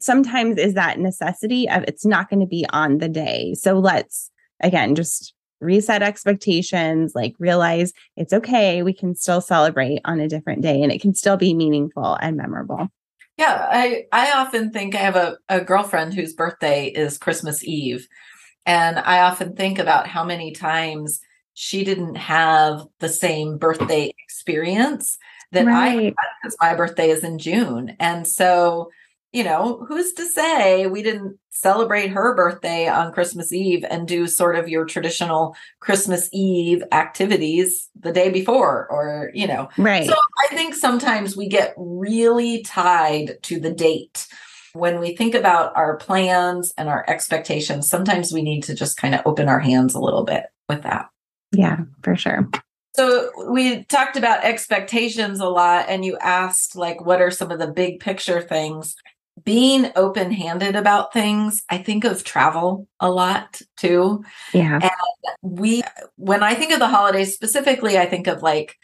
sometimes 0.00 0.58
is 0.58 0.74
that 0.74 0.98
necessity 0.98 1.68
of 1.68 1.84
it's 1.84 2.04
not 2.04 2.28
going 2.28 2.40
to 2.40 2.46
be 2.46 2.66
on 2.70 2.98
the 2.98 3.08
day. 3.08 3.54
So 3.54 3.78
let's 3.78 4.32
again 4.60 4.96
just 4.96 5.32
reset 5.62 6.02
expectations, 6.02 7.14
like 7.14 7.34
realize 7.38 7.92
it's 8.16 8.32
okay. 8.32 8.82
We 8.82 8.92
can 8.92 9.14
still 9.14 9.40
celebrate 9.40 10.00
on 10.04 10.20
a 10.20 10.28
different 10.28 10.62
day 10.62 10.82
and 10.82 10.92
it 10.92 11.00
can 11.00 11.14
still 11.14 11.36
be 11.36 11.54
meaningful 11.54 12.16
and 12.20 12.36
memorable. 12.36 12.88
Yeah, 13.38 13.66
I, 13.70 14.04
I 14.12 14.32
often 14.32 14.70
think 14.70 14.94
I 14.94 14.98
have 14.98 15.16
a, 15.16 15.38
a 15.48 15.60
girlfriend 15.60 16.14
whose 16.14 16.34
birthday 16.34 16.86
is 16.86 17.18
Christmas 17.18 17.64
Eve. 17.64 18.06
And 18.66 18.98
I 18.98 19.20
often 19.22 19.56
think 19.56 19.78
about 19.78 20.06
how 20.06 20.24
many 20.24 20.52
times 20.52 21.20
she 21.54 21.84
didn't 21.84 22.16
have 22.16 22.86
the 23.00 23.08
same 23.08 23.58
birthday 23.58 24.12
experience 24.24 25.18
that 25.52 25.66
right. 25.66 26.14
I 26.18 26.24
because 26.42 26.56
my 26.60 26.74
birthday 26.74 27.10
is 27.10 27.24
in 27.24 27.38
June. 27.38 27.96
And 28.00 28.26
so 28.26 28.90
you 29.32 29.42
know, 29.42 29.84
who's 29.88 30.12
to 30.14 30.26
say 30.26 30.86
we 30.86 31.02
didn't 31.02 31.38
celebrate 31.50 32.08
her 32.08 32.34
birthday 32.34 32.86
on 32.86 33.12
Christmas 33.12 33.52
Eve 33.52 33.84
and 33.88 34.06
do 34.06 34.26
sort 34.26 34.56
of 34.56 34.68
your 34.68 34.84
traditional 34.84 35.56
Christmas 35.80 36.28
Eve 36.32 36.82
activities 36.92 37.88
the 37.98 38.12
day 38.12 38.30
before 38.30 38.86
or, 38.90 39.30
you 39.32 39.46
know. 39.46 39.68
Right. 39.78 40.06
So 40.06 40.14
I 40.14 40.54
think 40.54 40.74
sometimes 40.74 41.36
we 41.36 41.48
get 41.48 41.74
really 41.76 42.62
tied 42.62 43.42
to 43.44 43.58
the 43.58 43.72
date. 43.72 44.26
When 44.74 45.00
we 45.00 45.16
think 45.16 45.34
about 45.34 45.76
our 45.76 45.96
plans 45.96 46.72
and 46.76 46.88
our 46.88 47.04
expectations, 47.08 47.88
sometimes 47.88 48.32
we 48.32 48.42
need 48.42 48.62
to 48.64 48.74
just 48.74 48.96
kind 48.96 49.14
of 49.14 49.22
open 49.24 49.48
our 49.48 49.60
hands 49.60 49.94
a 49.94 50.00
little 50.00 50.24
bit 50.24 50.44
with 50.68 50.82
that. 50.82 51.08
Yeah, 51.52 51.78
for 52.02 52.16
sure. 52.16 52.48
So 52.94 53.30
we 53.50 53.84
talked 53.84 54.16
about 54.16 54.44
expectations 54.44 55.40
a 55.40 55.48
lot 55.48 55.86
and 55.88 56.04
you 56.04 56.18
asked 56.18 56.76
like 56.76 57.04
what 57.04 57.22
are 57.22 57.30
some 57.30 57.50
of 57.50 57.58
the 57.58 57.70
big 57.70 58.00
picture 58.00 58.42
things? 58.42 58.94
Being 59.44 59.90
open 59.96 60.30
handed 60.30 60.76
about 60.76 61.12
things, 61.12 61.62
I 61.70 61.78
think 61.78 62.04
of 62.04 62.22
travel 62.24 62.86
a 63.00 63.10
lot 63.10 63.60
too. 63.76 64.24
Yeah. 64.52 64.78
And 64.82 64.90
we, 65.42 65.82
when 66.16 66.42
I 66.42 66.54
think 66.54 66.72
of 66.72 66.78
the 66.78 66.88
holidays 66.88 67.34
specifically, 67.34 67.98
I 67.98 68.06
think 68.06 68.26
of 68.26 68.42
like 68.42 68.76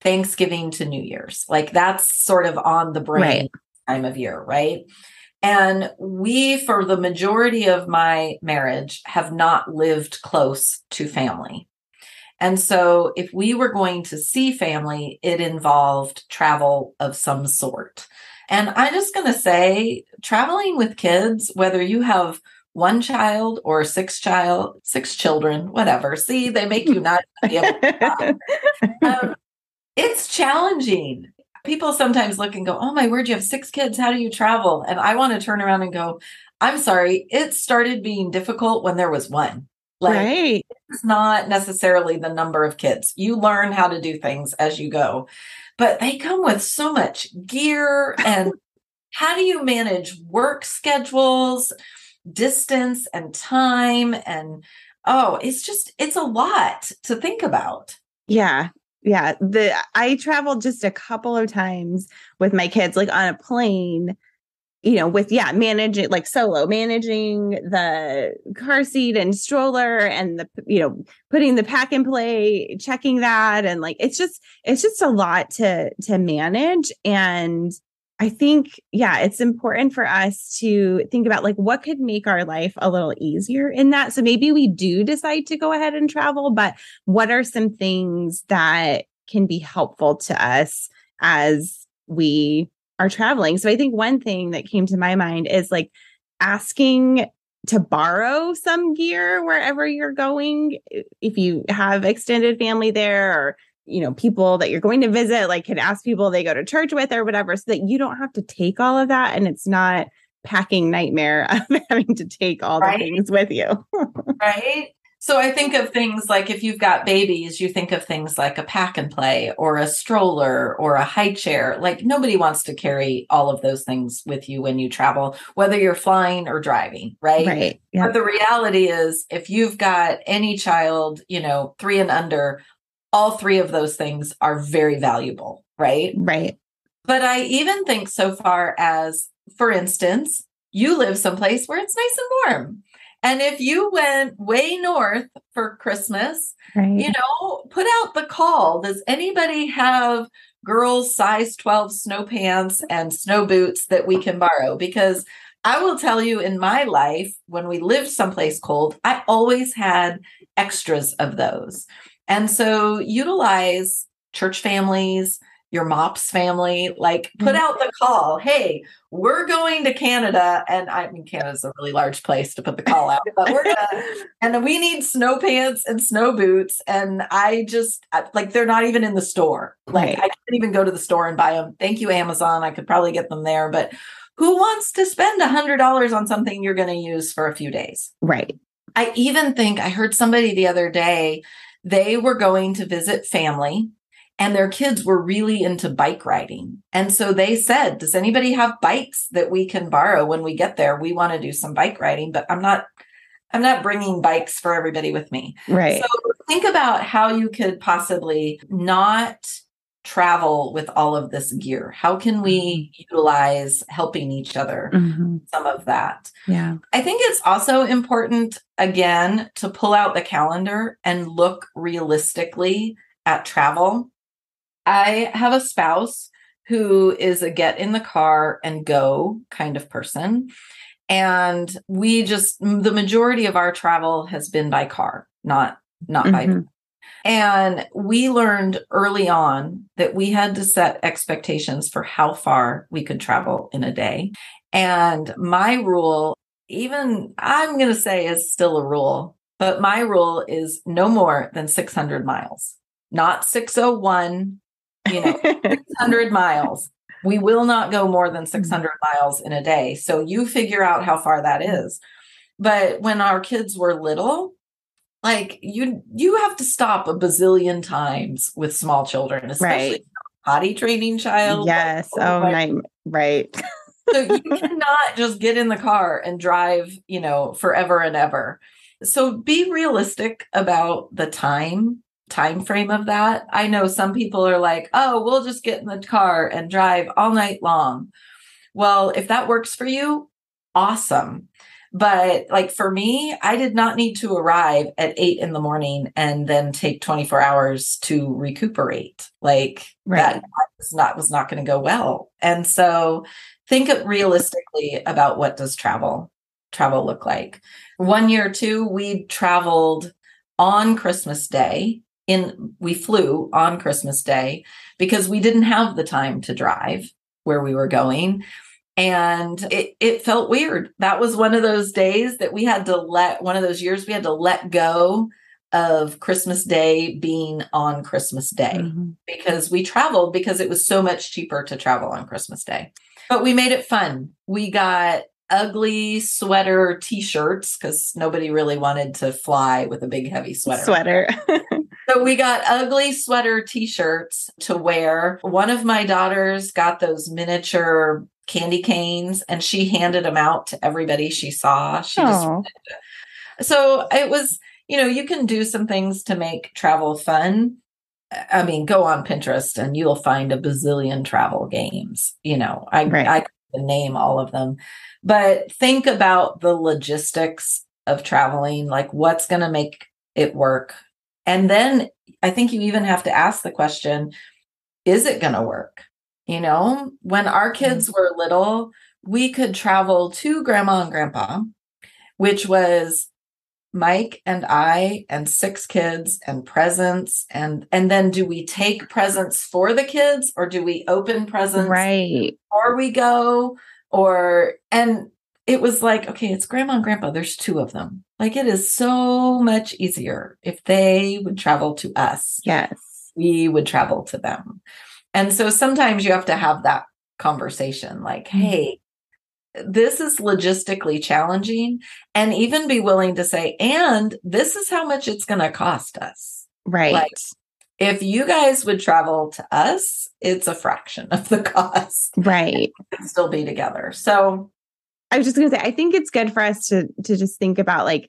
Thanksgiving 0.00 0.70
to 0.72 0.84
New 0.84 1.02
Year's. 1.02 1.46
Like 1.48 1.72
that's 1.72 2.22
sort 2.22 2.46
of 2.46 2.58
on 2.58 2.92
the 2.92 3.00
brain 3.00 3.22
right. 3.22 3.50
time 3.88 4.04
of 4.04 4.16
year, 4.16 4.40
right? 4.40 4.84
And 5.42 5.90
we, 5.98 6.64
for 6.64 6.84
the 6.84 6.96
majority 6.96 7.68
of 7.68 7.86
my 7.88 8.36
marriage, 8.40 9.02
have 9.04 9.30
not 9.30 9.74
lived 9.74 10.22
close 10.22 10.80
to 10.92 11.06
family. 11.06 11.68
And 12.40 12.58
so, 12.58 13.12
if 13.14 13.30
we 13.32 13.52
were 13.52 13.68
going 13.68 14.04
to 14.04 14.18
see 14.18 14.52
family, 14.52 15.18
it 15.22 15.40
involved 15.40 16.28
travel 16.30 16.94
of 16.98 17.14
some 17.14 17.46
sort. 17.46 18.06
And 18.48 18.70
I'm 18.70 18.92
just 18.92 19.14
going 19.14 19.26
to 19.26 19.38
say 19.38 20.04
traveling 20.22 20.76
with 20.76 20.96
kids, 20.96 21.50
whether 21.54 21.80
you 21.80 22.02
have 22.02 22.40
one 22.72 23.00
child 23.00 23.60
or 23.64 23.84
six 23.84 24.18
child, 24.20 24.80
six 24.82 25.14
children, 25.14 25.70
whatever. 25.72 26.16
See, 26.16 26.50
they 26.50 26.66
make 26.66 26.88
you 26.88 27.00
not 27.00 27.24
be 27.42 27.56
able 27.56 27.78
to 27.80 28.36
um, 29.02 29.34
it's 29.96 30.28
challenging. 30.28 31.32
People 31.64 31.92
sometimes 31.92 32.38
look 32.38 32.54
and 32.54 32.66
go, 32.66 32.76
Oh 32.78 32.92
my 32.92 33.06
word, 33.06 33.28
you 33.28 33.34
have 33.34 33.44
six 33.44 33.70
kids. 33.70 33.96
How 33.96 34.12
do 34.12 34.18
you 34.18 34.28
travel? 34.28 34.84
And 34.86 34.98
I 34.98 35.14
want 35.14 35.32
to 35.32 35.44
turn 35.44 35.62
around 35.62 35.82
and 35.82 35.92
go, 35.92 36.20
I'm 36.60 36.78
sorry, 36.78 37.26
it 37.30 37.54
started 37.54 38.02
being 38.02 38.30
difficult 38.30 38.84
when 38.84 38.96
there 38.96 39.10
was 39.10 39.30
one. 39.30 39.68
Like 40.00 40.16
right. 40.16 40.66
it's 40.90 41.04
not 41.04 41.48
necessarily 41.48 42.18
the 42.18 42.32
number 42.32 42.64
of 42.64 42.76
kids. 42.76 43.14
You 43.16 43.36
learn 43.36 43.72
how 43.72 43.88
to 43.88 44.00
do 44.00 44.18
things 44.18 44.52
as 44.54 44.78
you 44.78 44.90
go 44.90 45.28
but 45.76 46.00
they 46.00 46.18
come 46.18 46.42
with 46.42 46.62
so 46.62 46.92
much 46.92 47.28
gear 47.46 48.14
and 48.24 48.52
how 49.12 49.34
do 49.34 49.42
you 49.42 49.64
manage 49.64 50.18
work 50.28 50.64
schedules 50.64 51.72
distance 52.30 53.06
and 53.14 53.34
time? 53.34 54.14
And 54.26 54.64
oh 55.06 55.38
it's 55.42 55.62
just 55.62 55.92
it's 55.98 56.16
a 56.16 56.22
lot 56.22 56.90
to 57.04 57.16
think 57.16 57.42
about. 57.42 57.96
Yeah 58.26 58.70
yeah 59.04 59.34
the 59.40 59.72
i 59.94 60.16
traveled 60.16 60.62
just 60.62 60.82
a 60.82 60.90
couple 60.90 61.36
of 61.36 61.52
times 61.52 62.08
with 62.40 62.52
my 62.52 62.66
kids 62.66 62.96
like 62.96 63.12
on 63.12 63.28
a 63.28 63.36
plane 63.36 64.16
you 64.84 64.96
know, 64.96 65.08
with 65.08 65.32
yeah, 65.32 65.50
managing 65.52 66.10
like 66.10 66.26
solo, 66.26 66.66
managing 66.66 67.50
the 67.50 68.34
car 68.54 68.84
seat 68.84 69.16
and 69.16 69.34
stroller 69.34 69.98
and 69.98 70.38
the 70.38 70.48
you 70.66 70.78
know, 70.78 71.04
putting 71.30 71.54
the 71.54 71.64
pack 71.64 71.92
and 71.92 72.04
play, 72.04 72.76
checking 72.78 73.20
that 73.20 73.64
and 73.64 73.80
like 73.80 73.96
it's 73.98 74.18
just 74.18 74.42
it's 74.64 74.82
just 74.82 75.00
a 75.00 75.08
lot 75.08 75.50
to 75.52 75.90
to 76.02 76.18
manage 76.18 76.92
and 77.04 77.72
I 78.20 78.28
think 78.28 78.80
yeah, 78.92 79.20
it's 79.20 79.40
important 79.40 79.92
for 79.92 80.06
us 80.06 80.56
to 80.60 81.04
think 81.10 81.26
about 81.26 81.42
like 81.42 81.56
what 81.56 81.82
could 81.82 81.98
make 81.98 82.26
our 82.26 82.44
life 82.44 82.74
a 82.76 82.90
little 82.90 83.14
easier 83.18 83.68
in 83.68 83.90
that. 83.90 84.12
So 84.12 84.22
maybe 84.22 84.52
we 84.52 84.68
do 84.68 85.02
decide 85.02 85.46
to 85.46 85.56
go 85.56 85.72
ahead 85.72 85.94
and 85.94 86.08
travel, 86.08 86.50
but 86.50 86.74
what 87.06 87.30
are 87.30 87.42
some 87.42 87.70
things 87.70 88.44
that 88.48 89.06
can 89.28 89.46
be 89.46 89.58
helpful 89.58 90.16
to 90.16 90.44
us 90.44 90.88
as 91.20 91.86
we 92.06 92.70
are 92.98 93.08
traveling. 93.08 93.58
So 93.58 93.68
I 93.68 93.76
think 93.76 93.94
one 93.94 94.20
thing 94.20 94.50
that 94.50 94.66
came 94.66 94.86
to 94.86 94.96
my 94.96 95.14
mind 95.14 95.48
is 95.48 95.70
like 95.70 95.90
asking 96.40 97.26
to 97.66 97.80
borrow 97.80 98.52
some 98.54 98.94
gear 98.94 99.44
wherever 99.44 99.86
you're 99.86 100.12
going 100.12 100.78
if 101.20 101.38
you 101.38 101.64
have 101.68 102.04
extended 102.04 102.58
family 102.58 102.90
there 102.90 103.32
or 103.32 103.56
you 103.86 104.00
know 104.00 104.12
people 104.12 104.58
that 104.58 104.70
you're 104.70 104.80
going 104.80 105.00
to 105.00 105.08
visit 105.08 105.48
like 105.48 105.64
can 105.64 105.78
ask 105.78 106.04
people 106.04 106.30
they 106.30 106.44
go 106.44 106.52
to 106.52 106.64
church 106.64 106.92
with 106.92 107.12
or 107.12 107.24
whatever 107.24 107.56
so 107.56 107.64
that 107.68 107.88
you 107.88 107.96
don't 107.98 108.18
have 108.18 108.32
to 108.32 108.42
take 108.42 108.80
all 108.80 108.98
of 108.98 109.08
that 109.08 109.36
and 109.36 109.48
it's 109.48 109.66
not 109.66 110.08
packing 110.42 110.90
nightmare 110.90 111.46
of 111.70 111.80
having 111.88 112.14
to 112.14 112.26
take 112.26 112.62
all 112.62 112.80
right? 112.80 112.98
the 112.98 113.04
things 113.04 113.30
with 113.30 113.50
you 113.50 113.86
right 114.40 114.88
so 115.24 115.38
I 115.38 115.52
think 115.52 115.72
of 115.72 115.88
things 115.88 116.28
like 116.28 116.50
if 116.50 116.62
you've 116.62 116.78
got 116.78 117.06
babies, 117.06 117.58
you 117.58 117.70
think 117.70 117.92
of 117.92 118.04
things 118.04 118.36
like 118.36 118.58
a 118.58 118.62
pack 118.62 118.98
and 118.98 119.10
play 119.10 119.54
or 119.56 119.78
a 119.78 119.86
stroller 119.86 120.76
or 120.76 120.96
a 120.96 121.02
high 121.02 121.32
chair. 121.32 121.78
Like 121.80 122.04
nobody 122.04 122.36
wants 122.36 122.62
to 122.64 122.74
carry 122.74 123.26
all 123.30 123.48
of 123.48 123.62
those 123.62 123.84
things 123.84 124.22
with 124.26 124.50
you 124.50 124.60
when 124.60 124.78
you 124.78 124.90
travel, 124.90 125.34
whether 125.54 125.78
you're 125.78 125.94
flying 125.94 126.46
or 126.46 126.60
driving, 126.60 127.16
right? 127.22 127.46
Right. 127.46 127.80
But 127.94 128.12
the 128.12 128.22
reality 128.22 128.88
is 128.88 129.24
if 129.30 129.48
you've 129.48 129.78
got 129.78 130.18
any 130.26 130.58
child, 130.58 131.22
you 131.26 131.40
know, 131.40 131.74
3 131.78 132.00
and 132.00 132.10
under, 132.10 132.60
all 133.10 133.38
three 133.38 133.60
of 133.60 133.70
those 133.70 133.96
things 133.96 134.34
are 134.42 134.58
very 134.58 134.98
valuable, 134.98 135.64
right? 135.78 136.12
Right. 136.18 136.58
But 137.06 137.22
I 137.22 137.44
even 137.44 137.84
think 137.84 138.10
so 138.10 138.36
far 138.36 138.74
as 138.76 139.30
for 139.56 139.70
instance, 139.70 140.44
you 140.70 140.98
live 140.98 141.16
someplace 141.16 141.66
where 141.66 141.78
it's 141.78 141.96
nice 141.96 142.18
and 142.18 142.28
warm 142.52 142.82
and 143.24 143.40
if 143.40 143.58
you 143.58 143.90
went 143.90 144.38
way 144.38 144.76
north 144.76 145.28
for 145.54 145.76
Christmas, 145.76 146.54
right. 146.76 146.88
you 146.88 147.08
know, 147.08 147.64
put 147.70 147.86
out 147.86 148.12
the 148.12 148.26
call. 148.26 148.82
Does 148.82 149.02
anybody 149.06 149.66
have 149.66 150.28
girls 150.62 151.16
size 151.16 151.56
12 151.56 151.92
snow 151.92 152.24
pants 152.24 152.84
and 152.90 153.12
snow 153.12 153.46
boots 153.46 153.86
that 153.86 154.06
we 154.06 154.22
can 154.22 154.38
borrow? 154.38 154.76
Because 154.76 155.24
I 155.64 155.82
will 155.82 155.98
tell 155.98 156.20
you 156.20 156.40
in 156.40 156.58
my 156.58 156.84
life, 156.84 157.34
when 157.46 157.66
we 157.66 157.78
lived 157.78 158.10
someplace 158.10 158.60
cold, 158.60 158.96
I 159.04 159.22
always 159.26 159.74
had 159.74 160.20
extras 160.58 161.14
of 161.14 161.38
those. 161.38 161.86
And 162.28 162.50
so 162.50 162.98
utilize 162.98 164.06
church 164.34 164.60
families, 164.60 165.40
your 165.74 165.84
MOPS 165.84 166.30
family, 166.30 166.94
like 166.96 167.32
put 167.40 167.48
mm-hmm. 167.48 167.56
out 167.56 167.78
the 167.80 167.90
call. 168.00 168.38
Hey, 168.38 168.84
we're 169.10 169.44
going 169.44 169.82
to 169.84 169.92
Canada. 169.92 170.64
And 170.68 170.88
I 170.88 171.10
mean, 171.10 171.24
Canada's 171.24 171.64
a 171.64 171.72
really 171.76 171.90
large 171.90 172.22
place 172.22 172.54
to 172.54 172.62
put 172.62 172.76
the 172.76 172.82
call 172.84 173.10
out, 173.10 173.22
but 173.34 173.50
we're 173.50 173.64
gonna, 173.64 174.04
and 174.40 174.64
we 174.64 174.78
need 174.78 175.02
snow 175.02 175.38
pants 175.38 175.82
and 175.84 176.00
snow 176.00 176.34
boots. 176.34 176.80
And 176.86 177.22
I 177.30 177.66
just 177.68 178.06
like, 178.34 178.52
they're 178.52 178.64
not 178.64 178.84
even 178.84 179.02
in 179.02 179.14
the 179.14 179.20
store. 179.20 179.76
Like, 179.88 180.06
right. 180.06 180.18
I 180.18 180.28
can't 180.28 180.54
even 180.54 180.70
go 180.72 180.84
to 180.84 180.92
the 180.92 180.98
store 180.98 181.26
and 181.26 181.36
buy 181.36 181.54
them. 181.54 181.74
Thank 181.80 182.00
you, 182.00 182.10
Amazon. 182.10 182.62
I 182.62 182.70
could 182.70 182.86
probably 182.86 183.12
get 183.12 183.28
them 183.28 183.42
there, 183.42 183.68
but 183.68 183.92
who 184.36 184.56
wants 184.56 184.92
to 184.92 185.04
spend 185.04 185.42
a 185.42 185.48
hundred 185.48 185.78
dollars 185.78 186.12
on 186.12 186.28
something 186.28 186.62
you're 186.62 186.74
going 186.74 186.88
to 186.88 186.94
use 186.94 187.32
for 187.32 187.48
a 187.48 187.56
few 187.56 187.70
days? 187.70 188.12
Right. 188.20 188.56
I 188.94 189.12
even 189.16 189.54
think 189.54 189.80
I 189.80 189.88
heard 189.88 190.14
somebody 190.14 190.54
the 190.54 190.68
other 190.68 190.88
day, 190.88 191.42
they 191.82 192.16
were 192.16 192.34
going 192.34 192.74
to 192.74 192.86
visit 192.86 193.26
family 193.26 193.90
and 194.38 194.54
their 194.54 194.68
kids 194.68 195.04
were 195.04 195.22
really 195.22 195.62
into 195.62 195.88
bike 195.88 196.26
riding. 196.26 196.82
And 196.92 197.12
so 197.12 197.32
they 197.32 197.56
said, 197.56 197.98
Does 197.98 198.14
anybody 198.14 198.52
have 198.52 198.80
bikes 198.80 199.28
that 199.32 199.50
we 199.50 199.66
can 199.66 199.90
borrow 199.90 200.24
when 200.24 200.42
we 200.42 200.54
get 200.54 200.76
there? 200.76 200.98
We 200.98 201.12
want 201.12 201.32
to 201.32 201.40
do 201.40 201.52
some 201.52 201.74
bike 201.74 202.00
riding, 202.00 202.32
but 202.32 202.46
I'm 202.48 202.62
not. 202.62 202.86
I'm 203.52 203.62
not 203.62 203.84
bringing 203.84 204.20
bikes 204.20 204.58
for 204.58 204.74
everybody 204.74 205.12
with 205.12 205.30
me. 205.30 205.54
Right. 205.68 206.02
So 206.02 206.32
think 206.48 206.64
about 206.64 207.04
how 207.04 207.36
you 207.36 207.48
could 207.48 207.78
possibly 207.78 208.60
not 208.68 209.46
travel 210.04 210.72
with 210.72 210.88
all 210.94 211.16
of 211.16 211.30
this 211.30 211.52
gear? 211.54 211.90
How 211.90 212.16
can 212.16 212.42
we 212.42 212.60
mm-hmm. 212.60 213.02
utilize 213.10 213.82
helping 213.88 214.30
each 214.30 214.56
other 214.56 214.90
mm-hmm. 214.92 215.38
some 215.52 215.66
of 215.66 215.86
that? 215.86 216.30
Yeah. 216.46 216.76
I 216.92 217.00
think 217.00 217.22
it's 217.24 217.40
also 217.44 217.82
important, 217.82 218.58
again, 218.78 219.50
to 219.56 219.70
pull 219.70 219.94
out 219.94 220.14
the 220.14 220.22
calendar 220.22 220.98
and 221.02 221.26
look 221.26 221.66
realistically 221.74 222.96
at 223.26 223.46
travel. 223.46 224.10
I 224.86 225.30
have 225.34 225.52
a 225.52 225.60
spouse 225.60 226.30
who 226.66 227.14
is 227.18 227.42
a 227.42 227.50
get 227.50 227.78
in 227.78 227.92
the 227.92 228.00
car 228.00 228.58
and 228.64 228.86
go 228.86 229.40
kind 229.50 229.76
of 229.76 229.90
person. 229.90 230.50
And 231.08 231.76
we 231.88 232.24
just, 232.24 232.58
the 232.60 232.92
majority 232.92 233.46
of 233.46 233.56
our 233.56 233.72
travel 233.72 234.26
has 234.26 234.48
been 234.48 234.70
by 234.70 234.86
car, 234.86 235.28
not 235.42 235.78
not 236.06 236.26
mm-hmm. 236.26 236.60
by 236.60 236.64
and 237.24 237.88
we 237.94 238.28
learned 238.28 238.80
early 238.90 239.28
on 239.28 239.86
that 239.96 240.14
we 240.14 240.30
had 240.30 240.54
to 240.56 240.64
set 240.64 241.00
expectations 241.02 241.88
for 241.88 242.02
how 242.02 242.34
far 242.34 242.86
we 242.90 243.02
could 243.02 243.20
travel 243.20 243.70
in 243.72 243.82
a 243.82 243.92
day. 243.92 244.32
And 244.72 245.34
my 245.38 245.74
rule, 245.74 246.36
even 246.68 247.32
I'm 247.38 247.78
going 247.78 247.88
to 247.88 247.94
say 247.94 248.26
is 248.26 248.52
still 248.52 248.76
a 248.76 248.86
rule, 248.86 249.36
but 249.58 249.80
my 249.80 250.00
rule 250.00 250.44
is 250.46 250.82
no 250.84 251.08
more 251.08 251.50
than 251.54 251.66
600 251.66 252.26
miles, 252.26 252.74
not 253.10 253.46
601, 253.46 254.60
you 255.10 255.20
know, 255.20 255.38
600 255.68 256.32
miles. 256.32 256.90
We 257.24 257.38
will 257.38 257.64
not 257.64 257.90
go 257.90 258.06
more 258.06 258.28
than 258.30 258.44
mm-hmm. 258.44 258.50
600 258.50 258.90
miles 259.02 259.40
in 259.40 259.52
a 259.52 259.62
day. 259.62 259.94
So 259.94 260.20
you 260.20 260.46
figure 260.46 260.82
out 260.82 261.04
how 261.04 261.18
far 261.18 261.42
that 261.42 261.60
mm-hmm. 261.60 261.86
is. 261.86 262.00
But 262.58 263.00
when 263.00 263.20
our 263.20 263.40
kids 263.40 263.76
were 263.76 264.00
little, 264.00 264.54
like 265.24 265.58
you 265.62 266.02
you 266.14 266.36
have 266.36 266.54
to 266.56 266.64
stop 266.64 267.08
a 267.08 267.14
bazillion 267.14 267.82
times 267.82 268.52
with 268.54 268.76
small 268.76 269.04
children 269.04 269.50
especially 269.50 269.90
right. 269.90 270.04
potty 270.44 270.74
training 270.74 271.18
child 271.18 271.66
yes 271.66 272.10
like, 272.16 272.28
oh, 272.28 272.42
oh 272.44 272.80
right 273.06 273.56
so 274.12 274.20
you 274.20 274.40
cannot 274.58 275.16
just 275.16 275.40
get 275.40 275.56
in 275.56 275.68
the 275.68 275.76
car 275.76 276.22
and 276.24 276.38
drive 276.38 276.96
you 277.08 277.18
know 277.18 277.54
forever 277.54 277.98
and 277.98 278.14
ever 278.14 278.60
so 279.02 279.36
be 279.36 279.70
realistic 279.72 280.46
about 280.52 281.08
the 281.12 281.26
time 281.26 282.03
time 282.30 282.64
frame 282.64 282.90
of 282.90 283.06
that 283.06 283.46
i 283.52 283.66
know 283.66 283.86
some 283.86 284.12
people 284.12 284.46
are 284.46 284.58
like 284.58 284.88
oh 284.92 285.22
we'll 285.22 285.44
just 285.44 285.62
get 285.62 285.80
in 285.80 285.86
the 285.86 285.98
car 285.98 286.48
and 286.48 286.70
drive 286.70 287.06
all 287.16 287.32
night 287.32 287.62
long 287.62 288.10
well 288.72 289.10
if 289.10 289.28
that 289.28 289.48
works 289.48 289.74
for 289.74 289.86
you 289.86 290.28
awesome 290.74 291.48
but 291.96 292.46
like 292.50 292.72
for 292.72 292.90
me, 292.90 293.36
I 293.40 293.54
did 293.54 293.76
not 293.76 293.94
need 293.94 294.14
to 294.14 294.36
arrive 294.36 294.88
at 294.98 295.14
eight 295.16 295.38
in 295.38 295.52
the 295.52 295.60
morning 295.60 296.12
and 296.16 296.48
then 296.48 296.72
take 296.72 297.00
24 297.00 297.40
hours 297.40 297.98
to 298.02 298.34
recuperate. 298.34 299.30
Like 299.40 299.86
right. 300.04 300.34
that 300.34 300.42
was 300.76 300.92
not 300.92 301.16
was 301.16 301.30
not 301.30 301.48
going 301.48 301.64
to 301.64 301.70
go 301.70 301.78
well. 301.78 302.32
And 302.42 302.66
so 302.66 303.24
think 303.68 303.88
realistically 304.04 305.04
about 305.06 305.38
what 305.38 305.56
does 305.56 305.76
travel 305.76 306.32
travel 306.72 307.06
look 307.06 307.24
like. 307.24 307.60
One 307.98 308.28
year 308.28 308.46
or 308.46 308.50
two, 308.50 308.88
we 308.88 309.26
traveled 309.26 310.12
on 310.58 310.96
Christmas 310.96 311.46
Day. 311.46 312.00
In 312.26 312.74
we 312.78 312.94
flew 312.94 313.50
on 313.52 313.78
Christmas 313.78 314.22
Day 314.22 314.64
because 314.98 315.28
we 315.28 315.40
didn't 315.40 315.64
have 315.64 315.94
the 315.94 316.04
time 316.04 316.40
to 316.42 316.54
drive 316.54 317.12
where 317.42 317.62
we 317.62 317.74
were 317.74 317.88
going 317.88 318.44
and 318.96 319.60
it, 319.72 319.96
it 319.98 320.22
felt 320.22 320.50
weird. 320.50 320.90
That 320.98 321.18
was 321.18 321.36
one 321.36 321.54
of 321.54 321.62
those 321.62 321.92
days 321.92 322.38
that 322.38 322.52
we 322.52 322.64
had 322.64 322.86
to 322.86 322.96
let, 322.96 323.42
one 323.42 323.56
of 323.56 323.62
those 323.62 323.82
years 323.82 324.06
we 324.06 324.12
had 324.12 324.22
to 324.22 324.32
let 324.32 324.70
go 324.70 325.30
of 325.72 326.20
Christmas 326.20 326.64
Day 326.64 327.16
being 327.16 327.62
on 327.72 328.04
Christmas 328.04 328.50
Day 328.50 328.76
mm-hmm. 328.76 329.10
because 329.26 329.70
we 329.70 329.82
traveled 329.82 330.32
because 330.32 330.60
it 330.60 330.68
was 330.68 330.86
so 330.86 331.02
much 331.02 331.32
cheaper 331.32 331.64
to 331.64 331.76
travel 331.76 332.10
on 332.10 332.28
Christmas 332.28 332.62
Day. 332.62 332.92
But 333.28 333.42
we 333.42 333.52
made 333.52 333.72
it 333.72 333.86
fun. 333.86 334.30
We 334.46 334.70
got 334.70 335.22
ugly 335.50 336.20
sweater 336.20 336.98
t-shirts 337.02 337.76
because 337.76 338.12
nobody 338.14 338.50
really 338.50 338.78
wanted 338.78 339.16
to 339.16 339.32
fly 339.32 339.86
with 339.86 340.02
a 340.02 340.08
big 340.08 340.30
heavy 340.30 340.54
sweater. 340.54 340.84
Sweater. 340.84 341.28
so 342.14 342.22
we 342.22 342.36
got 342.36 342.62
ugly 342.66 343.12
sweater 343.12 343.62
t-shirts 343.62 344.50
to 344.60 344.76
wear. 344.76 345.38
One 345.42 345.70
of 345.70 345.84
my 345.84 346.04
daughters 346.04 346.70
got 346.70 347.00
those 347.00 347.30
miniature 347.30 348.26
candy 348.46 348.82
canes 348.82 349.42
and 349.42 349.62
she 349.62 349.88
handed 349.88 350.24
them 350.24 350.36
out 350.36 350.68
to 350.68 350.84
everybody 350.84 351.30
she 351.30 351.50
saw. 351.50 352.02
She 352.02 352.20
Aww. 352.20 352.64
just 352.64 353.68
so 353.68 354.06
it 354.12 354.30
was, 354.30 354.58
you 354.88 354.96
know, 354.96 355.06
you 355.06 355.24
can 355.24 355.46
do 355.46 355.64
some 355.64 355.86
things 355.86 356.22
to 356.24 356.36
make 356.36 356.74
travel 356.74 357.16
fun. 357.16 357.78
I 358.52 358.64
mean, 358.64 358.84
go 358.84 359.04
on 359.04 359.24
Pinterest 359.24 359.76
and 359.78 359.96
you'll 359.96 360.16
find 360.16 360.52
a 360.52 360.58
bazillion 360.58 361.24
travel 361.24 361.66
games. 361.66 362.34
You 362.42 362.58
know, 362.58 362.86
I 362.90 363.04
right. 363.04 363.26
I 363.26 363.46
can 363.74 363.86
name 363.86 364.16
all 364.16 364.40
of 364.40 364.50
them, 364.52 364.76
but 365.22 365.72
think 365.72 366.06
about 366.06 366.60
the 366.60 366.74
logistics 366.74 367.84
of 368.06 368.22
traveling, 368.22 368.86
like 368.86 369.12
what's 369.12 369.46
going 369.46 369.62
to 369.62 369.70
make 369.70 370.06
it 370.34 370.54
work. 370.54 370.94
And 371.46 371.68
then 371.68 372.08
I 372.42 372.50
think 372.50 372.72
you 372.72 372.80
even 372.82 373.04
have 373.04 373.22
to 373.24 373.32
ask 373.32 373.62
the 373.62 373.70
question, 373.70 374.32
is 375.04 375.26
it 375.26 375.40
going 375.40 375.54
to 375.54 375.62
work? 375.62 376.04
You 376.46 376.60
know, 376.60 377.12
when 377.22 377.46
our 377.46 377.70
kids 377.70 378.08
mm. 378.08 378.14
were 378.14 378.34
little, 378.36 378.90
we 379.22 379.50
could 379.50 379.74
travel 379.74 380.30
to 380.30 380.62
grandma 380.62 381.02
and 381.02 381.10
grandpa, 381.10 381.62
which 382.36 382.66
was 382.66 383.30
Mike 383.94 384.42
and 384.44 384.66
I 384.68 385.24
and 385.28 385.48
six 385.48 385.86
kids 385.86 386.40
and 386.46 386.66
presents 386.66 387.46
and 387.48 387.86
and 387.92 388.10
then 388.10 388.32
do 388.32 388.44
we 388.44 388.66
take 388.66 389.08
presents 389.08 389.62
for 389.62 389.92
the 389.92 390.02
kids 390.02 390.52
or 390.56 390.68
do 390.68 390.82
we 390.82 391.04
open 391.06 391.46
presents 391.46 391.88
right 391.88 392.58
or 392.72 392.96
we 392.96 393.12
go 393.12 393.78
or 394.10 394.74
and 394.90 395.30
it 395.66 395.80
was 395.80 396.02
like 396.02 396.28
okay 396.28 396.52
it's 396.52 396.66
grandma 396.66 396.94
and 396.94 397.04
grandpa 397.04 397.30
there's 397.30 397.56
two 397.56 397.78
of 397.78 397.92
them 397.92 398.24
like 398.38 398.56
it 398.56 398.66
is 398.66 398.90
so 398.90 399.60
much 399.60 399.94
easier 399.94 400.58
if 400.62 400.82
they 400.84 401.40
would 401.42 401.58
travel 401.58 401.94
to 401.94 402.12
us 402.16 402.60
yes 402.64 403.32
we 403.34 403.68
would 403.68 403.86
travel 403.86 404.22
to 404.22 404.38
them 404.38 404.80
and 405.34 405.52
so 405.52 405.68
sometimes 405.68 406.24
you 406.24 406.32
have 406.32 406.46
to 406.46 406.56
have 406.56 406.84
that 406.84 407.04
conversation 407.38 408.22
like, 408.22 408.48
mm-hmm. 408.48 408.60
hey, 408.60 409.00
this 409.84 410.20
is 410.20 410.36
logistically 410.36 411.22
challenging, 411.22 411.98
and 412.34 412.54
even 412.54 412.86
be 412.86 413.00
willing 413.00 413.34
to 413.34 413.44
say, 413.44 413.76
and 413.80 414.36
this 414.44 414.76
is 414.76 414.88
how 414.88 415.04
much 415.04 415.26
it's 415.26 415.44
going 415.44 415.60
to 415.60 415.70
cost 415.70 416.16
us. 416.18 416.68
Right. 416.86 417.12
Like, 417.12 417.32
if 417.98 418.22
you 418.22 418.46
guys 418.46 418.84
would 418.84 419.00
travel 419.00 419.50
to 419.52 419.66
us, 419.72 420.28
it's 420.40 420.68
a 420.68 420.74
fraction 420.74 421.26
of 421.32 421.48
the 421.48 421.62
cost. 421.62 422.34
Right. 422.36 422.92
still 423.22 423.48
be 423.48 423.64
together. 423.64 424.12
So 424.12 424.70
I 425.30 425.38
was 425.38 425.46
just 425.46 425.56
going 425.56 425.68
to 425.68 425.76
say, 425.76 425.82
I 425.82 425.90
think 425.90 426.14
it's 426.14 426.30
good 426.30 426.52
for 426.52 426.62
us 426.62 426.86
to 426.88 427.08
to 427.24 427.36
just 427.36 427.58
think 427.58 427.78
about 427.78 428.04
like 428.04 428.28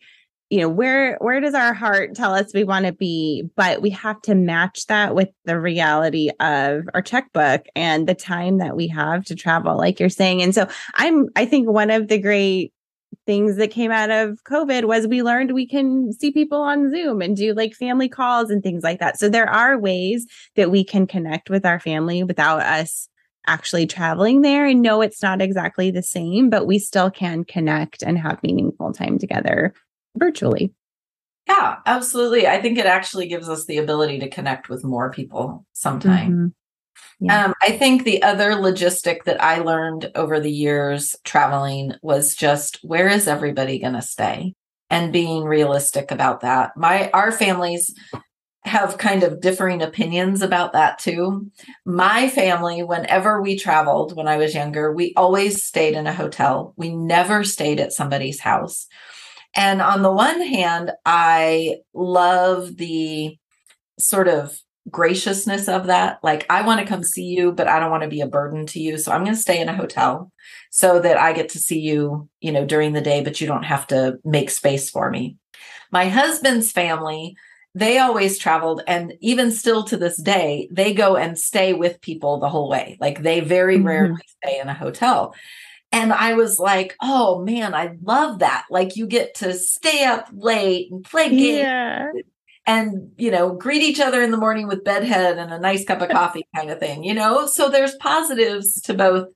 you 0.50 0.60
know 0.60 0.70
where 0.70 1.18
where 1.22 1.40
does 1.40 1.54
our 1.54 1.74
heart 1.74 2.16
tell 2.16 2.34
us 2.34 2.54
we 2.54 2.64
want 2.64 2.86
to 2.86 2.92
be 2.92 3.44
but 3.56 3.82
we 3.82 3.90
have 3.90 4.22
to 4.22 4.36
match 4.36 4.86
that 4.88 5.16
with 5.16 5.30
the 5.46 5.60
reality 5.60 6.30
of 6.40 6.84
our 6.94 7.02
checkbook 7.02 7.66
and 7.76 8.08
the 8.08 8.14
time 8.14 8.60
that 8.60 8.76
we 8.76 8.88
have 8.88 9.26
to 9.26 9.36
travel 9.36 9.76
like 9.78 10.00
you're 10.00 10.10
saying. 10.10 10.42
And 10.42 10.54
so 10.54 10.68
i'm 10.96 11.28
i 11.36 11.46
think 11.46 11.68
one 11.68 11.90
of 11.90 12.08
the 12.08 12.20
great 12.20 12.72
things 13.26 13.56
that 13.58 13.72
came 13.72 13.92
out 13.92 14.12
of 14.12 14.38
covid 14.44 14.86
was 14.86 15.08
we 15.08 15.24
learned 15.24 15.52
we 15.52 15.68
can 15.68 16.14
see 16.14 16.32
people 16.32 16.62
on 16.62 16.92
zoom 16.92 17.22
and 17.22 17.36
do 17.36 17.54
like 17.54 17.74
family 17.74 18.10
calls 18.10 18.52
and 18.52 18.62
things 18.62 18.84
like 18.84 19.00
that. 19.00 19.18
So 19.18 19.30
there 19.30 19.50
are 19.50 19.80
ways 19.80 20.28
that 20.56 20.70
we 20.70 20.84
can 20.84 21.08
connect 21.08 21.50
with 21.50 21.66
our 21.66 21.80
family 21.80 22.24
without 22.24 22.62
us 22.62 23.10
actually 23.48 23.86
traveling 23.86 24.42
there 24.42 24.66
and 24.66 24.82
know 24.82 25.02
it's 25.02 25.22
not 25.22 25.42
exactly 25.42 25.92
the 25.92 26.04
same 26.04 26.50
but 26.50 26.66
we 26.66 26.80
still 26.80 27.10
can 27.10 27.44
connect 27.44 28.04
and 28.04 28.18
have 28.18 28.42
meaningful 28.44 28.94
time 28.94 29.18
together 29.18 29.74
virtually. 30.18 30.74
Yeah, 31.48 31.78
absolutely. 31.86 32.48
I 32.48 32.60
think 32.60 32.78
it 32.78 32.88
actually 32.88 33.28
gives 33.28 33.48
us 33.48 33.66
the 33.66 33.78
ability 33.78 34.20
to 34.20 34.30
connect 34.30 34.68
with 34.68 34.84
more 34.84 35.12
people 35.12 35.66
sometime. 35.74 36.32
Mm-hmm. 36.32 36.48
Yeah. 37.20 37.46
Um, 37.46 37.54
I 37.62 37.72
think 37.72 38.04
the 38.04 38.24
other 38.24 38.52
logistic 38.52 39.24
that 39.26 39.42
I 39.44 39.60
learned 39.60 40.12
over 40.16 40.40
the 40.40 40.52
years 40.52 41.16
traveling 41.24 41.94
was 42.02 42.36
just 42.36 42.80
where 42.84 43.08
is 43.08 43.28
everybody 43.28 43.80
going 43.80 43.94
to 43.94 44.02
stay 44.02 44.56
and 44.90 45.14
being 45.14 45.44
realistic 45.44 46.12
about 46.12 46.42
that. 46.42 46.72
My 46.76 47.10
our 47.12 47.32
families 47.32 47.94
have 48.66 48.98
kind 48.98 49.24
of 49.24 49.42
differing 49.42 49.82
opinions 49.82 50.42
about 50.42 50.74
that 50.74 50.98
too. 50.98 51.52
My 51.86 52.28
family, 52.30 52.82
whenever 52.84 53.42
we 53.42 53.58
traveled 53.58 54.16
when 54.16 54.28
I 54.28 54.38
was 54.38 54.56
younger, 54.56 54.92
we 54.92 55.14
always 55.16 55.64
stayed 55.64 55.94
in 55.94 56.08
a 56.08 56.14
hotel. 56.14 56.74
We 56.76 56.96
never 56.96 57.44
stayed 57.44 57.80
at 57.80 57.94
somebody's 57.94 58.40
house. 58.40 58.88
And 59.56 59.82
on 59.82 60.02
the 60.02 60.12
one 60.12 60.42
hand, 60.42 60.92
I 61.06 61.78
love 61.94 62.76
the 62.76 63.38
sort 64.00 64.28
of 64.28 64.58
graciousness 64.90 65.68
of 65.68 65.88
that. 65.88 66.20
Like, 66.24 66.46
I 66.50 66.62
want 66.64 66.80
to 66.80 66.86
come 66.86 67.04
see 67.04 67.24
you, 67.24 67.52
but 67.52 67.68
I 67.68 67.80
don't 67.80 67.92
want 67.92 68.04
to 68.04 68.10
be 68.10 68.22
a 68.22 68.28
burden 68.28 68.66
to 68.68 68.80
you. 68.80 68.98
So 68.98 69.12
I'm 69.12 69.24
going 69.24 69.36
to 69.36 69.42
stay 69.42 69.60
in 69.60 69.70
a 69.70 69.76
hotel 69.76 70.32
so 70.72 71.00
that 71.00 71.18
I 71.18 71.34
get 71.34 71.50
to 71.50 71.60
see 71.60 71.80
you, 71.80 72.30
you 72.42 72.52
know, 72.52 72.66
during 72.66 72.94
the 72.94 73.02
day, 73.02 73.24
but 73.24 73.40
you 73.40 73.48
don't 73.48 73.64
have 73.64 73.88
to 73.88 74.18
make 74.24 74.50
space 74.50 74.90
for 74.90 75.10
me. 75.10 75.38
My 75.92 76.10
husband's 76.10 76.72
family 76.72 77.36
they 77.76 78.00
always 78.00 78.40
traveled 78.40 78.82
and 78.88 79.14
even 79.20 79.52
still 79.52 79.84
to 79.84 79.98
this 79.98 80.20
day 80.20 80.68
they 80.72 80.94
go 80.94 81.18
and 81.18 81.38
stay 81.38 81.74
with 81.74 82.02
people 82.02 82.40
the 82.40 82.50
whole 82.50 82.70
way 82.70 82.98
like 83.00 83.22
they 83.22 83.42
very 83.42 83.76
mm-hmm. 83.76 83.88
rarely 83.88 84.22
stay 84.44 84.60
in 84.60 84.70
a 84.70 84.74
hotel 84.74 85.36
and 85.92 86.12
i 86.12 86.34
was 86.34 86.58
like 86.58 86.96
oh 87.02 87.44
man 87.44 87.76
i 87.76 87.96
love 88.02 88.40
that 88.40 88.66
like 88.72 88.96
you 88.96 89.06
get 89.06 89.36
to 89.36 89.54
stay 89.54 90.06
up 90.06 90.28
late 90.34 90.90
and 90.90 91.04
play 91.04 91.30
games 91.30 91.60
yeah. 91.60 92.12
and 92.66 93.12
you 93.18 93.30
know 93.30 93.54
greet 93.54 93.84
each 93.84 94.00
other 94.00 94.24
in 94.24 94.32
the 94.32 94.38
morning 94.38 94.68
with 94.68 94.84
bedhead 94.84 95.38
and 95.38 95.52
a 95.52 95.60
nice 95.60 95.86
cup 95.86 96.02
of 96.02 96.10
coffee 96.10 96.48
kind 96.56 96.72
of 96.72 96.80
thing 96.80 97.04
you 97.04 97.14
know 97.14 97.46
so 97.46 97.70
there's 97.70 97.96
positives 97.96 98.82
to 98.82 98.94
both 98.94 99.28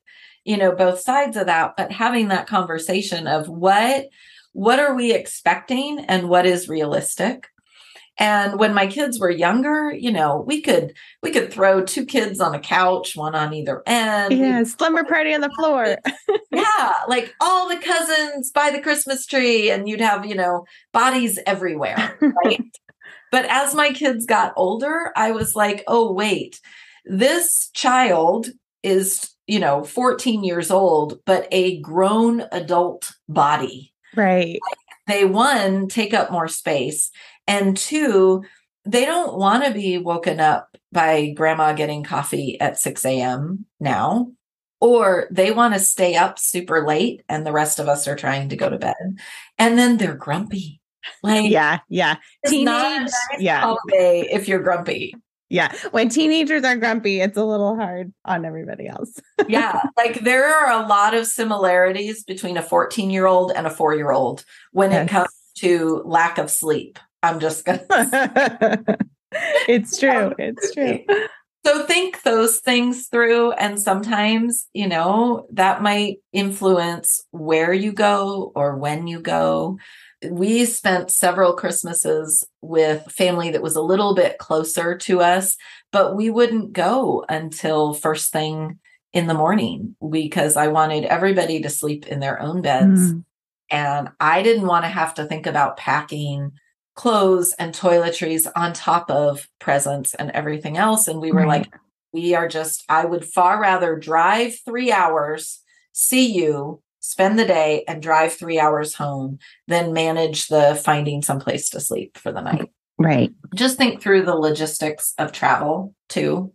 you 0.45 0.58
know 0.58 0.71
both 0.71 0.99
sides 0.99 1.36
of 1.36 1.45
that 1.47 1.73
but 1.75 1.91
having 1.91 2.30
that 2.30 2.47
conversation 2.47 3.28
of 3.28 3.49
what 3.49 4.08
what 4.54 4.80
are 4.80 4.95
we 4.95 5.13
expecting 5.13 5.99
and 5.99 6.28
what 6.28 6.45
is 6.45 6.67
realistic 6.67 7.47
and 8.19 8.60
when 8.60 8.73
my 8.73 8.86
kids 8.86 9.17
were 9.17 9.29
younger, 9.29 9.93
you 9.93 10.12
know, 10.12 10.43
we 10.45 10.62
could 10.62 10.93
we 11.23 11.32
could 11.32 11.53
throw 11.53 11.84
two 11.84 12.05
kids 12.05 12.41
on 12.41 12.53
a 12.53 12.60
couch, 12.60 13.15
one 13.15 13.34
on 13.34 13.53
either 13.53 13.82
end. 13.88 14.38
Yeah, 14.38 14.62
slumber 14.63 15.05
party 15.05 15.34
on 15.34 15.39
the 15.39 15.49
floor. 15.58 15.95
yeah, 16.51 16.93
like 17.08 17.34
all 17.39 17.69
the 17.69 17.77
cousins 17.77 18.51
by 18.51 18.71
the 18.71 18.82
Christmas 18.82 19.25
tree, 19.25 19.71
and 19.71 19.88
you'd 19.88 20.01
have, 20.01 20.25
you 20.25 20.36
know, 20.36 20.65
bodies 20.91 21.39
everywhere. 21.47 22.17
Right. 22.43 22.62
but 23.32 23.45
as 23.45 23.73
my 23.73 23.93
kids 23.93 24.25
got 24.25 24.53
older, 24.58 25.13
I 25.15 25.32
was 25.32 25.55
like, 25.55 25.86
oh, 25.88 26.12
wait, 26.12 26.60
this 27.05 27.69
child 27.73 28.47
is, 28.84 29.34
you 29.47 29.60
know, 29.60 29.86
14 29.86 30.43
years 30.43 30.71
old, 30.71 31.19
but 31.25 31.47
a 31.51 31.79
grown 31.79 32.43
adult 32.51 33.13
body. 33.29 33.93
Right. 34.13 34.60
They 35.08 35.23
one 35.25 35.88
take 35.88 36.13
up 36.13 36.32
more 36.32 36.47
space 36.47 37.12
and 37.49 37.75
two, 37.75 38.43
they 38.85 39.05
don't 39.05 39.35
want 39.35 39.65
to 39.65 39.73
be 39.73 39.97
woken 39.97 40.39
up 40.39 40.77
by 40.91 41.31
grandma 41.31 41.73
getting 41.73 42.03
coffee 42.03 42.62
at 42.62 42.79
6 42.79 43.03
a.m. 43.05 43.65
now, 43.79 44.31
or 44.79 45.27
they 45.31 45.51
want 45.51 45.73
to 45.73 45.79
stay 45.79 46.15
up 46.15 46.38
super 46.38 46.85
late 46.85 47.23
and 47.27 47.45
the 47.45 47.51
rest 47.51 47.79
of 47.79 47.89
us 47.89 48.07
are 48.07 48.15
trying 48.15 48.49
to 48.49 48.55
go 48.55 48.69
to 48.69 48.77
bed. 48.77 49.17
And 49.57 49.77
then 49.77 49.97
they're 49.97 50.15
grumpy. 50.15 50.79
Like, 51.23 51.49
yeah, 51.49 51.79
yeah. 51.89 52.17
Teenage, 52.45 52.67
nice 52.67 53.13
yeah. 53.39 53.62
Holiday 53.62 54.27
if 54.31 54.47
you're 54.47 54.62
grumpy. 54.62 55.15
Yeah. 55.49 55.73
When 55.89 56.09
teenagers 56.09 56.63
are 56.63 56.75
grumpy, 56.75 57.21
it's 57.21 57.38
a 57.38 57.43
little 57.43 57.75
hard 57.75 58.13
on 58.25 58.45
everybody 58.45 58.88
else. 58.88 59.19
yeah. 59.47 59.81
Like 59.97 60.19
there 60.19 60.45
are 60.45 60.83
a 60.83 60.88
lot 60.88 61.15
of 61.15 61.25
similarities 61.25 62.23
between 62.23 62.57
a 62.57 62.62
14 62.62 63.09
year 63.09 63.25
old 63.25 63.51
and 63.55 63.65
a 63.65 63.71
four 63.71 63.95
year 63.95 64.12
old 64.12 64.45
when 64.71 64.91
yes. 64.91 65.05
it 65.05 65.09
comes 65.09 65.29
to 65.55 66.03
lack 66.05 66.38
of 66.38 66.51
sleep. 66.51 66.99
I'm 67.23 67.39
just 67.39 67.65
gonna. 67.65 67.86
it's 69.67 69.99
true. 69.99 70.34
It's 70.38 70.73
true. 70.73 70.99
So 71.65 71.86
think 71.86 72.23
those 72.23 72.60
things 72.60 73.08
through, 73.08 73.51
and 73.53 73.79
sometimes 73.79 74.67
you 74.73 74.88
know 74.88 75.47
that 75.51 75.82
might 75.82 76.17
influence 76.32 77.25
where 77.32 77.73
you 77.73 77.91
go 77.91 78.51
or 78.55 78.77
when 78.77 79.08
you 79.08 79.19
go. 79.19 79.77
We 80.29 80.65
spent 80.65 81.12
several 81.12 81.53
Christmases 81.53 82.45
with 82.62 83.10
family 83.12 83.51
that 83.51 83.62
was 83.62 83.77
a 83.77 83.82
little 83.82 84.15
bit 84.15 84.38
closer 84.38 84.97
to 84.97 85.21
us, 85.21 85.55
but 85.91 86.15
we 86.15 86.29
wouldn't 86.29 86.73
go 86.73 87.25
until 87.29 87.93
first 87.93 88.32
thing 88.32 88.79
in 89.13 89.27
the 89.27 89.34
morning 89.34 89.95
because 90.12 90.55
I 90.55 90.67
wanted 90.67 91.05
everybody 91.05 91.62
to 91.62 91.69
sleep 91.69 92.08
in 92.08 92.19
their 92.19 92.41
own 92.41 92.62
beds. 92.62 93.13
Mm. 93.13 93.23
And 93.71 94.10
I 94.19 94.43
didn't 94.43 94.67
want 94.67 94.86
to 94.86 94.89
have 94.89 95.13
to 95.15 95.25
think 95.25 95.47
about 95.47 95.77
packing 95.77 96.51
clothes 96.99 97.55
and 97.57 97.73
toiletries 97.73 98.45
on 98.57 98.73
top 98.73 99.09
of 99.09 99.47
presents 99.57 100.13
and 100.15 100.31
everything 100.31 100.75
else. 100.75 101.07
And 101.07 101.21
we 101.21 101.31
were 101.31 101.45
right. 101.45 101.62
like, 101.62 101.73
we 102.12 102.35
are 102.35 102.49
just, 102.49 102.83
I 102.89 103.05
would 103.05 103.23
far 103.23 103.62
rather 103.62 103.95
drive 103.95 104.57
three 104.65 104.91
hours, 104.91 105.62
see 105.93 106.29
you, 106.29 106.81
spend 106.99 107.39
the 107.39 107.45
day, 107.45 107.85
and 107.88 108.03
drive 108.03 108.33
three 108.33 108.59
hours 108.59 108.95
home 108.95 109.39
than 109.65 109.93
manage 109.93 110.47
the 110.47 110.77
finding 110.83 111.21
someplace 111.21 111.69
to 111.69 111.79
sleep 111.79 112.17
for 112.17 112.33
the 112.33 112.41
night. 112.41 112.69
Right. 112.97 113.31
Just 113.55 113.77
think 113.77 114.01
through 114.01 114.23
the 114.23 114.35
logistics 114.35 115.13
of 115.17 115.31
travel 115.31 115.95
too. 116.09 116.51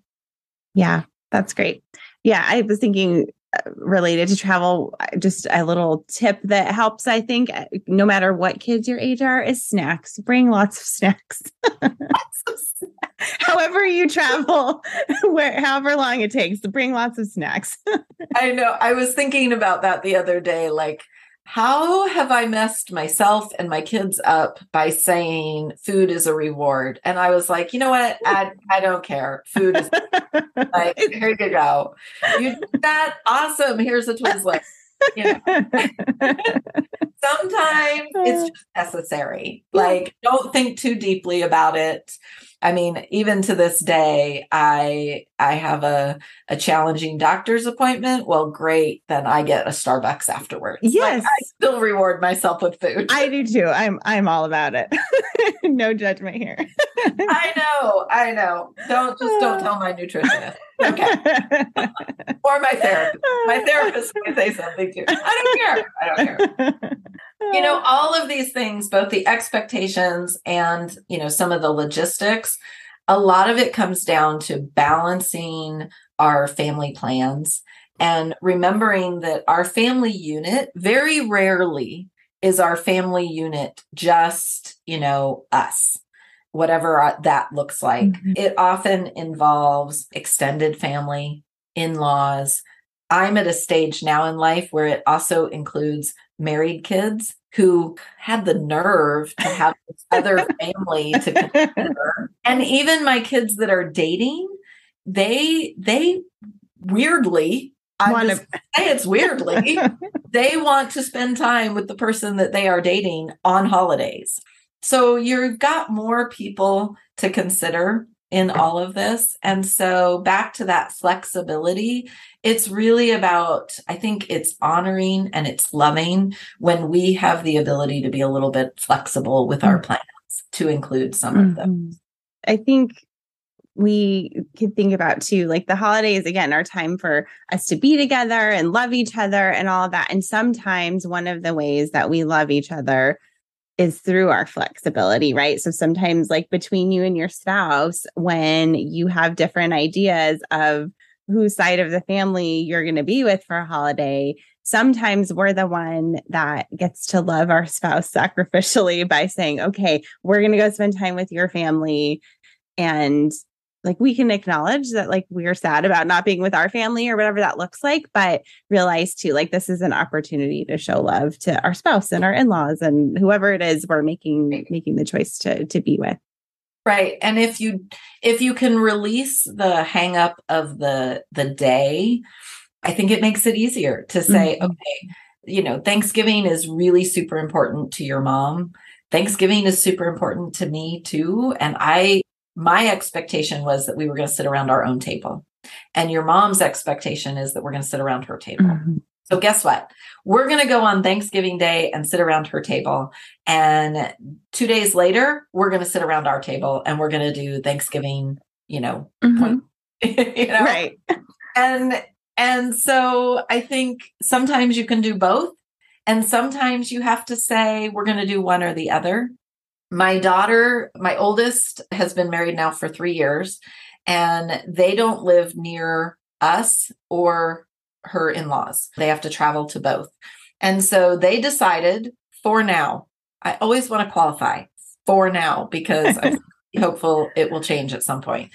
Yeah, 0.74 1.04
that's 1.30 1.54
great. 1.54 1.82
Yeah, 2.22 2.44
I 2.46 2.60
was 2.60 2.80
thinking 2.80 3.28
related 3.76 4.28
to 4.28 4.36
travel, 4.36 4.94
just 5.18 5.46
a 5.50 5.64
little 5.64 6.04
tip 6.08 6.40
that 6.44 6.74
helps, 6.74 7.06
I 7.06 7.20
think, 7.20 7.50
no 7.86 8.04
matter 8.04 8.32
what 8.32 8.60
kids 8.60 8.88
your 8.88 8.98
age 8.98 9.22
are, 9.22 9.42
is 9.42 9.64
snacks. 9.64 10.18
Bring 10.18 10.50
lots 10.50 10.80
of 10.80 10.86
snacks. 10.86 11.42
however 13.18 13.84
you 13.84 14.08
travel, 14.08 14.82
where 15.24 15.60
however 15.60 15.96
long 15.96 16.20
it 16.20 16.30
takes, 16.30 16.60
bring 16.60 16.92
lots 16.92 17.18
of 17.18 17.26
snacks. 17.26 17.76
I 18.36 18.52
know. 18.52 18.76
I 18.80 18.92
was 18.92 19.14
thinking 19.14 19.52
about 19.52 19.82
that 19.82 20.02
the 20.02 20.16
other 20.16 20.40
day. 20.40 20.70
Like, 20.70 21.04
how 21.44 22.08
have 22.08 22.32
I 22.32 22.46
messed 22.46 22.90
myself 22.90 23.52
and 23.58 23.68
my 23.68 23.82
kids 23.82 24.20
up 24.24 24.60
by 24.72 24.90
saying 24.90 25.72
food 25.80 26.10
is 26.10 26.26
a 26.26 26.34
reward? 26.34 27.00
And 27.04 27.18
I 27.18 27.30
was 27.30 27.50
like, 27.50 27.72
you 27.72 27.78
know 27.78 27.90
what? 27.90 28.18
I, 28.24 28.52
I 28.70 28.80
don't 28.80 29.04
care. 29.04 29.44
Food 29.46 29.76
is 29.76 29.90
like, 30.56 30.98
here 30.98 31.36
you 31.38 31.50
go. 31.50 31.94
You 32.40 32.56
did 32.56 32.64
that? 32.82 33.16
Awesome. 33.26 33.78
Here's 33.78 34.08
a 34.08 34.14
Twizzler. 34.14 34.60
You 35.16 35.24
know? 35.24 35.40
Sometimes 37.22 38.10
it's 38.14 38.42
uh. 38.42 38.48
just 38.48 38.66
necessary. 38.74 39.64
Like, 39.72 40.14
don't 40.22 40.52
think 40.52 40.78
too 40.78 40.94
deeply 40.94 41.42
about 41.42 41.76
it. 41.76 42.16
I 42.64 42.72
mean, 42.72 43.06
even 43.10 43.42
to 43.42 43.54
this 43.54 43.78
day, 43.78 44.48
I 44.50 45.26
I 45.38 45.52
have 45.52 45.84
a 45.84 46.18
a 46.48 46.56
challenging 46.56 47.18
doctor's 47.18 47.66
appointment. 47.66 48.26
Well, 48.26 48.50
great, 48.50 49.02
then 49.06 49.26
I 49.26 49.42
get 49.42 49.66
a 49.66 49.70
Starbucks 49.70 50.30
afterwards. 50.30 50.78
Yes, 50.80 51.22
like, 51.22 51.30
I 51.30 51.44
still 51.44 51.78
reward 51.78 52.22
myself 52.22 52.62
with 52.62 52.80
food. 52.80 53.08
I 53.10 53.28
do 53.28 53.44
too. 53.46 53.66
I'm 53.66 54.00
I'm 54.06 54.28
all 54.28 54.46
about 54.46 54.74
it. 54.74 54.88
no 55.62 55.92
judgment 55.92 56.38
here. 56.38 56.56
I 57.04 57.52
know, 57.54 58.06
I 58.10 58.32
know. 58.32 58.72
Don't 58.88 59.18
just 59.18 59.40
don't 59.40 59.60
tell 59.60 59.78
my 59.78 59.92
nutritionist. 59.92 60.56
Okay. 60.82 61.04
or 62.44 62.60
my 62.60 62.72
therapist. 62.72 63.24
My 63.44 63.62
therapist 63.64 64.14
can 64.24 64.34
say 64.34 64.54
something 64.54 64.90
too. 64.90 65.04
I 65.06 65.42
don't 65.44 65.58
care. 65.58 65.92
I 66.00 66.24
don't 66.24 66.58
care 66.58 66.96
you 67.40 67.60
know 67.60 67.80
all 67.84 68.14
of 68.14 68.28
these 68.28 68.52
things 68.52 68.88
both 68.88 69.10
the 69.10 69.26
expectations 69.26 70.38
and 70.46 70.96
you 71.08 71.18
know 71.18 71.28
some 71.28 71.52
of 71.52 71.62
the 71.62 71.70
logistics 71.70 72.58
a 73.06 73.18
lot 73.18 73.50
of 73.50 73.58
it 73.58 73.72
comes 73.72 74.04
down 74.04 74.38
to 74.40 74.58
balancing 74.58 75.88
our 76.18 76.46
family 76.46 76.92
plans 76.92 77.62
and 78.00 78.34
remembering 78.40 79.20
that 79.20 79.44
our 79.46 79.64
family 79.64 80.12
unit 80.12 80.70
very 80.74 81.28
rarely 81.28 82.08
is 82.40 82.60
our 82.60 82.76
family 82.76 83.26
unit 83.26 83.82
just 83.94 84.80
you 84.86 84.98
know 84.98 85.44
us 85.52 85.98
whatever 86.54 87.16
that 87.24 87.52
looks 87.52 87.82
like. 87.82 88.06
Mm-hmm. 88.06 88.32
it 88.36 88.54
often 88.56 89.08
involves 89.16 90.06
extended 90.12 90.76
family 90.76 91.42
in-laws. 91.74 92.62
I'm 93.10 93.36
at 93.36 93.48
a 93.48 93.52
stage 93.52 94.04
now 94.04 94.26
in 94.26 94.36
life 94.36 94.68
where 94.70 94.86
it 94.86 95.02
also 95.04 95.46
includes 95.46 96.14
married 96.38 96.84
kids 96.84 97.34
who 97.54 97.96
had 98.18 98.44
the 98.44 98.54
nerve 98.54 99.34
to 99.36 99.48
have 99.48 99.74
this 99.88 100.04
other 100.10 100.46
family 100.60 101.12
to 101.12 101.32
consider. 101.32 102.30
And 102.44 102.62
even 102.62 103.04
my 103.04 103.20
kids 103.20 103.56
that 103.56 103.70
are 103.70 103.88
dating, 103.88 104.48
they 105.06 105.74
they 105.78 106.22
weirdly 106.80 107.74
I 108.00 108.26
just 108.26 108.42
say 108.42 108.90
it's 108.90 109.06
weirdly 109.06 109.78
they 110.30 110.56
want 110.56 110.90
to 110.92 111.02
spend 111.02 111.36
time 111.36 111.74
with 111.74 111.88
the 111.88 111.94
person 111.94 112.36
that 112.36 112.52
they 112.52 112.68
are 112.68 112.80
dating 112.80 113.30
on 113.44 113.66
holidays. 113.66 114.40
So 114.82 115.16
you've 115.16 115.58
got 115.58 115.90
more 115.90 116.28
people 116.28 116.96
to 117.18 117.30
consider 117.30 118.06
in 118.34 118.50
all 118.50 118.80
of 118.80 118.94
this. 118.94 119.36
And 119.44 119.64
so 119.64 120.18
back 120.18 120.54
to 120.54 120.64
that 120.64 120.90
flexibility, 120.90 122.10
it's 122.42 122.68
really 122.68 123.12
about, 123.12 123.78
I 123.86 123.94
think 123.94 124.26
it's 124.28 124.56
honoring 124.60 125.30
and 125.32 125.46
it's 125.46 125.72
loving 125.72 126.34
when 126.58 126.88
we 126.88 127.12
have 127.12 127.44
the 127.44 127.58
ability 127.58 128.02
to 128.02 128.10
be 128.10 128.20
a 128.20 128.28
little 128.28 128.50
bit 128.50 128.72
flexible 128.76 129.46
with 129.46 129.62
our 129.62 129.78
mm. 129.78 129.84
plans 129.84 130.02
to 130.50 130.66
include 130.66 131.14
some 131.14 131.36
mm-hmm. 131.36 131.50
of 131.50 131.54
them. 131.54 131.90
I 132.48 132.56
think 132.56 133.06
we 133.76 134.32
could 134.58 134.74
think 134.74 134.92
about 134.92 135.20
too 135.20 135.46
like 135.46 135.68
the 135.68 135.76
holidays 135.76 136.26
again 136.26 136.52
are 136.52 136.64
time 136.64 136.98
for 136.98 137.28
us 137.52 137.66
to 137.66 137.76
be 137.76 137.96
together 137.96 138.50
and 138.50 138.72
love 138.72 138.92
each 138.92 139.16
other 139.16 139.50
and 139.50 139.68
all 139.68 139.84
of 139.84 139.90
that 139.90 140.06
and 140.10 140.24
sometimes 140.24 141.08
one 141.08 141.26
of 141.26 141.42
the 141.42 141.52
ways 141.52 141.90
that 141.90 142.08
we 142.08 142.22
love 142.22 142.52
each 142.52 142.70
other 142.70 143.18
is 143.76 144.00
through 144.00 144.30
our 144.30 144.46
flexibility, 144.46 145.34
right? 145.34 145.60
So 145.60 145.70
sometimes, 145.70 146.30
like 146.30 146.48
between 146.50 146.92
you 146.92 147.02
and 147.02 147.16
your 147.16 147.28
spouse, 147.28 148.04
when 148.14 148.74
you 148.74 149.06
have 149.08 149.36
different 149.36 149.72
ideas 149.72 150.40
of 150.50 150.90
whose 151.26 151.56
side 151.56 151.80
of 151.80 151.90
the 151.90 152.02
family 152.02 152.60
you're 152.60 152.82
going 152.82 152.96
to 152.96 153.02
be 153.02 153.24
with 153.24 153.42
for 153.44 153.56
a 153.56 153.66
holiday, 153.66 154.34
sometimes 154.62 155.32
we're 155.32 155.52
the 155.52 155.66
one 155.66 156.20
that 156.28 156.66
gets 156.76 157.06
to 157.06 157.20
love 157.20 157.50
our 157.50 157.66
spouse 157.66 158.10
sacrificially 158.12 159.08
by 159.08 159.26
saying, 159.26 159.60
okay, 159.60 160.02
we're 160.22 160.40
going 160.40 160.52
to 160.52 160.58
go 160.58 160.70
spend 160.70 160.98
time 160.98 161.14
with 161.14 161.32
your 161.32 161.48
family. 161.48 162.20
And 162.76 163.32
like 163.84 164.00
we 164.00 164.14
can 164.14 164.30
acknowledge 164.30 164.90
that 164.92 165.08
like 165.08 165.26
we're 165.30 165.54
sad 165.54 165.84
about 165.84 166.06
not 166.06 166.24
being 166.24 166.40
with 166.40 166.54
our 166.54 166.68
family 166.68 167.08
or 167.08 167.16
whatever 167.16 167.40
that 167.40 167.58
looks 167.58 167.84
like, 167.84 168.04
but 168.12 168.42
realize 168.70 169.14
too, 169.14 169.32
like 169.32 169.50
this 169.50 169.68
is 169.68 169.82
an 169.82 169.92
opportunity 169.92 170.64
to 170.64 170.78
show 170.78 171.00
love 171.00 171.38
to 171.40 171.62
our 171.62 171.74
spouse 171.74 172.10
and 172.10 172.24
our 172.24 172.32
in-laws 172.32 172.80
and 172.82 173.18
whoever 173.18 173.52
it 173.52 173.62
is 173.62 173.86
we're 173.88 174.02
making 174.02 174.66
making 174.70 174.96
the 174.96 175.04
choice 175.04 175.38
to 175.38 175.66
to 175.66 175.80
be 175.80 175.98
with. 175.98 176.16
Right. 176.86 177.16
And 177.22 177.38
if 177.38 177.60
you 177.60 177.86
if 178.22 178.42
you 178.42 178.54
can 178.54 178.78
release 178.78 179.44
the 179.44 179.84
hang 179.84 180.16
up 180.16 180.42
of 180.48 180.78
the 180.78 181.24
the 181.32 181.48
day, 181.48 182.22
I 182.82 182.92
think 182.92 183.10
it 183.10 183.22
makes 183.22 183.46
it 183.46 183.56
easier 183.56 184.04
to 184.10 184.22
say, 184.22 184.58
mm-hmm. 184.60 184.66
okay, 184.66 185.08
you 185.46 185.62
know, 185.62 185.80
Thanksgiving 185.80 186.46
is 186.46 186.68
really 186.68 187.04
super 187.04 187.38
important 187.38 187.92
to 187.94 188.04
your 188.04 188.20
mom. 188.20 188.72
Thanksgiving 189.10 189.64
is 189.64 189.82
super 189.82 190.06
important 190.06 190.54
to 190.56 190.66
me 190.66 191.00
too. 191.02 191.54
And 191.60 191.76
I, 191.78 192.22
my 192.56 192.88
expectation 192.88 193.64
was 193.64 193.86
that 193.86 193.96
we 193.96 194.08
were 194.08 194.14
going 194.14 194.28
to 194.28 194.34
sit 194.34 194.46
around 194.46 194.70
our 194.70 194.84
own 194.84 195.00
table. 195.00 195.44
And 195.94 196.10
your 196.10 196.24
mom's 196.24 196.60
expectation 196.60 197.36
is 197.36 197.54
that 197.54 197.62
we're 197.62 197.72
going 197.72 197.82
to 197.82 197.88
sit 197.88 198.00
around 198.00 198.26
her 198.26 198.36
table. 198.36 198.64
Mm-hmm. 198.64 198.96
So 199.24 199.40
guess 199.40 199.64
what? 199.64 199.90
We're 200.24 200.48
going 200.48 200.60
to 200.60 200.66
go 200.66 200.82
on 200.82 201.02
Thanksgiving 201.02 201.56
Day 201.56 201.90
and 201.90 202.06
sit 202.06 202.20
around 202.20 202.48
her 202.48 202.60
table. 202.60 203.12
And 203.46 204.14
two 204.52 204.66
days 204.66 204.94
later, 204.94 205.48
we're 205.52 205.70
going 205.70 205.82
to 205.82 205.88
sit 205.88 206.02
around 206.02 206.26
our 206.26 206.40
table 206.40 206.82
and 206.84 206.98
we're 206.98 207.08
going 207.08 207.32
to 207.32 207.40
do 207.40 207.62
Thanksgiving, 207.62 208.38
you 208.68 208.80
know, 208.80 209.10
mm-hmm. 209.22 209.58
you 210.02 210.46
know? 210.46 210.60
right. 210.60 210.98
And 211.56 212.04
and 212.36 212.74
so 212.74 213.44
I 213.48 213.60
think 213.60 214.02
sometimes 214.22 214.76
you 214.76 214.84
can 214.84 215.00
do 215.00 215.14
both. 215.14 215.54
And 216.06 216.24
sometimes 216.24 216.92
you 216.92 217.00
have 217.00 217.24
to 217.26 217.36
say, 217.36 217.88
we're 217.88 218.04
going 218.04 218.18
to 218.18 218.26
do 218.26 218.42
one 218.42 218.62
or 218.62 218.74
the 218.74 218.90
other. 218.90 219.30
My 219.94 220.18
daughter, 220.18 220.90
my 220.96 221.16
oldest, 221.16 221.80
has 221.92 222.14
been 222.14 222.28
married 222.28 222.56
now 222.56 222.72
for 222.72 222.88
three 222.88 223.12
years, 223.12 223.60
and 224.08 224.60
they 224.66 224.96
don't 224.96 225.22
live 225.22 225.54
near 225.54 226.18
us 226.40 226.90
or 227.08 227.68
her 228.02 228.28
in 228.28 228.48
laws. 228.48 228.90
They 228.96 229.06
have 229.06 229.20
to 229.20 229.30
travel 229.30 229.66
to 229.66 229.78
both. 229.78 230.08
And 230.60 230.82
so 230.82 231.16
they 231.16 231.40
decided 231.40 232.10
for 232.42 232.64
now, 232.64 233.06
I 233.40 233.56
always 233.60 233.88
want 233.88 234.06
to 234.06 234.12
qualify 234.12 234.64
for 235.06 235.30
now 235.30 235.68
because 235.70 236.18
I'm 236.20 236.38
hopeful 236.76 237.30
it 237.36 237.52
will 237.52 237.62
change 237.62 237.94
at 237.94 238.02
some 238.02 238.20
point. 238.20 238.50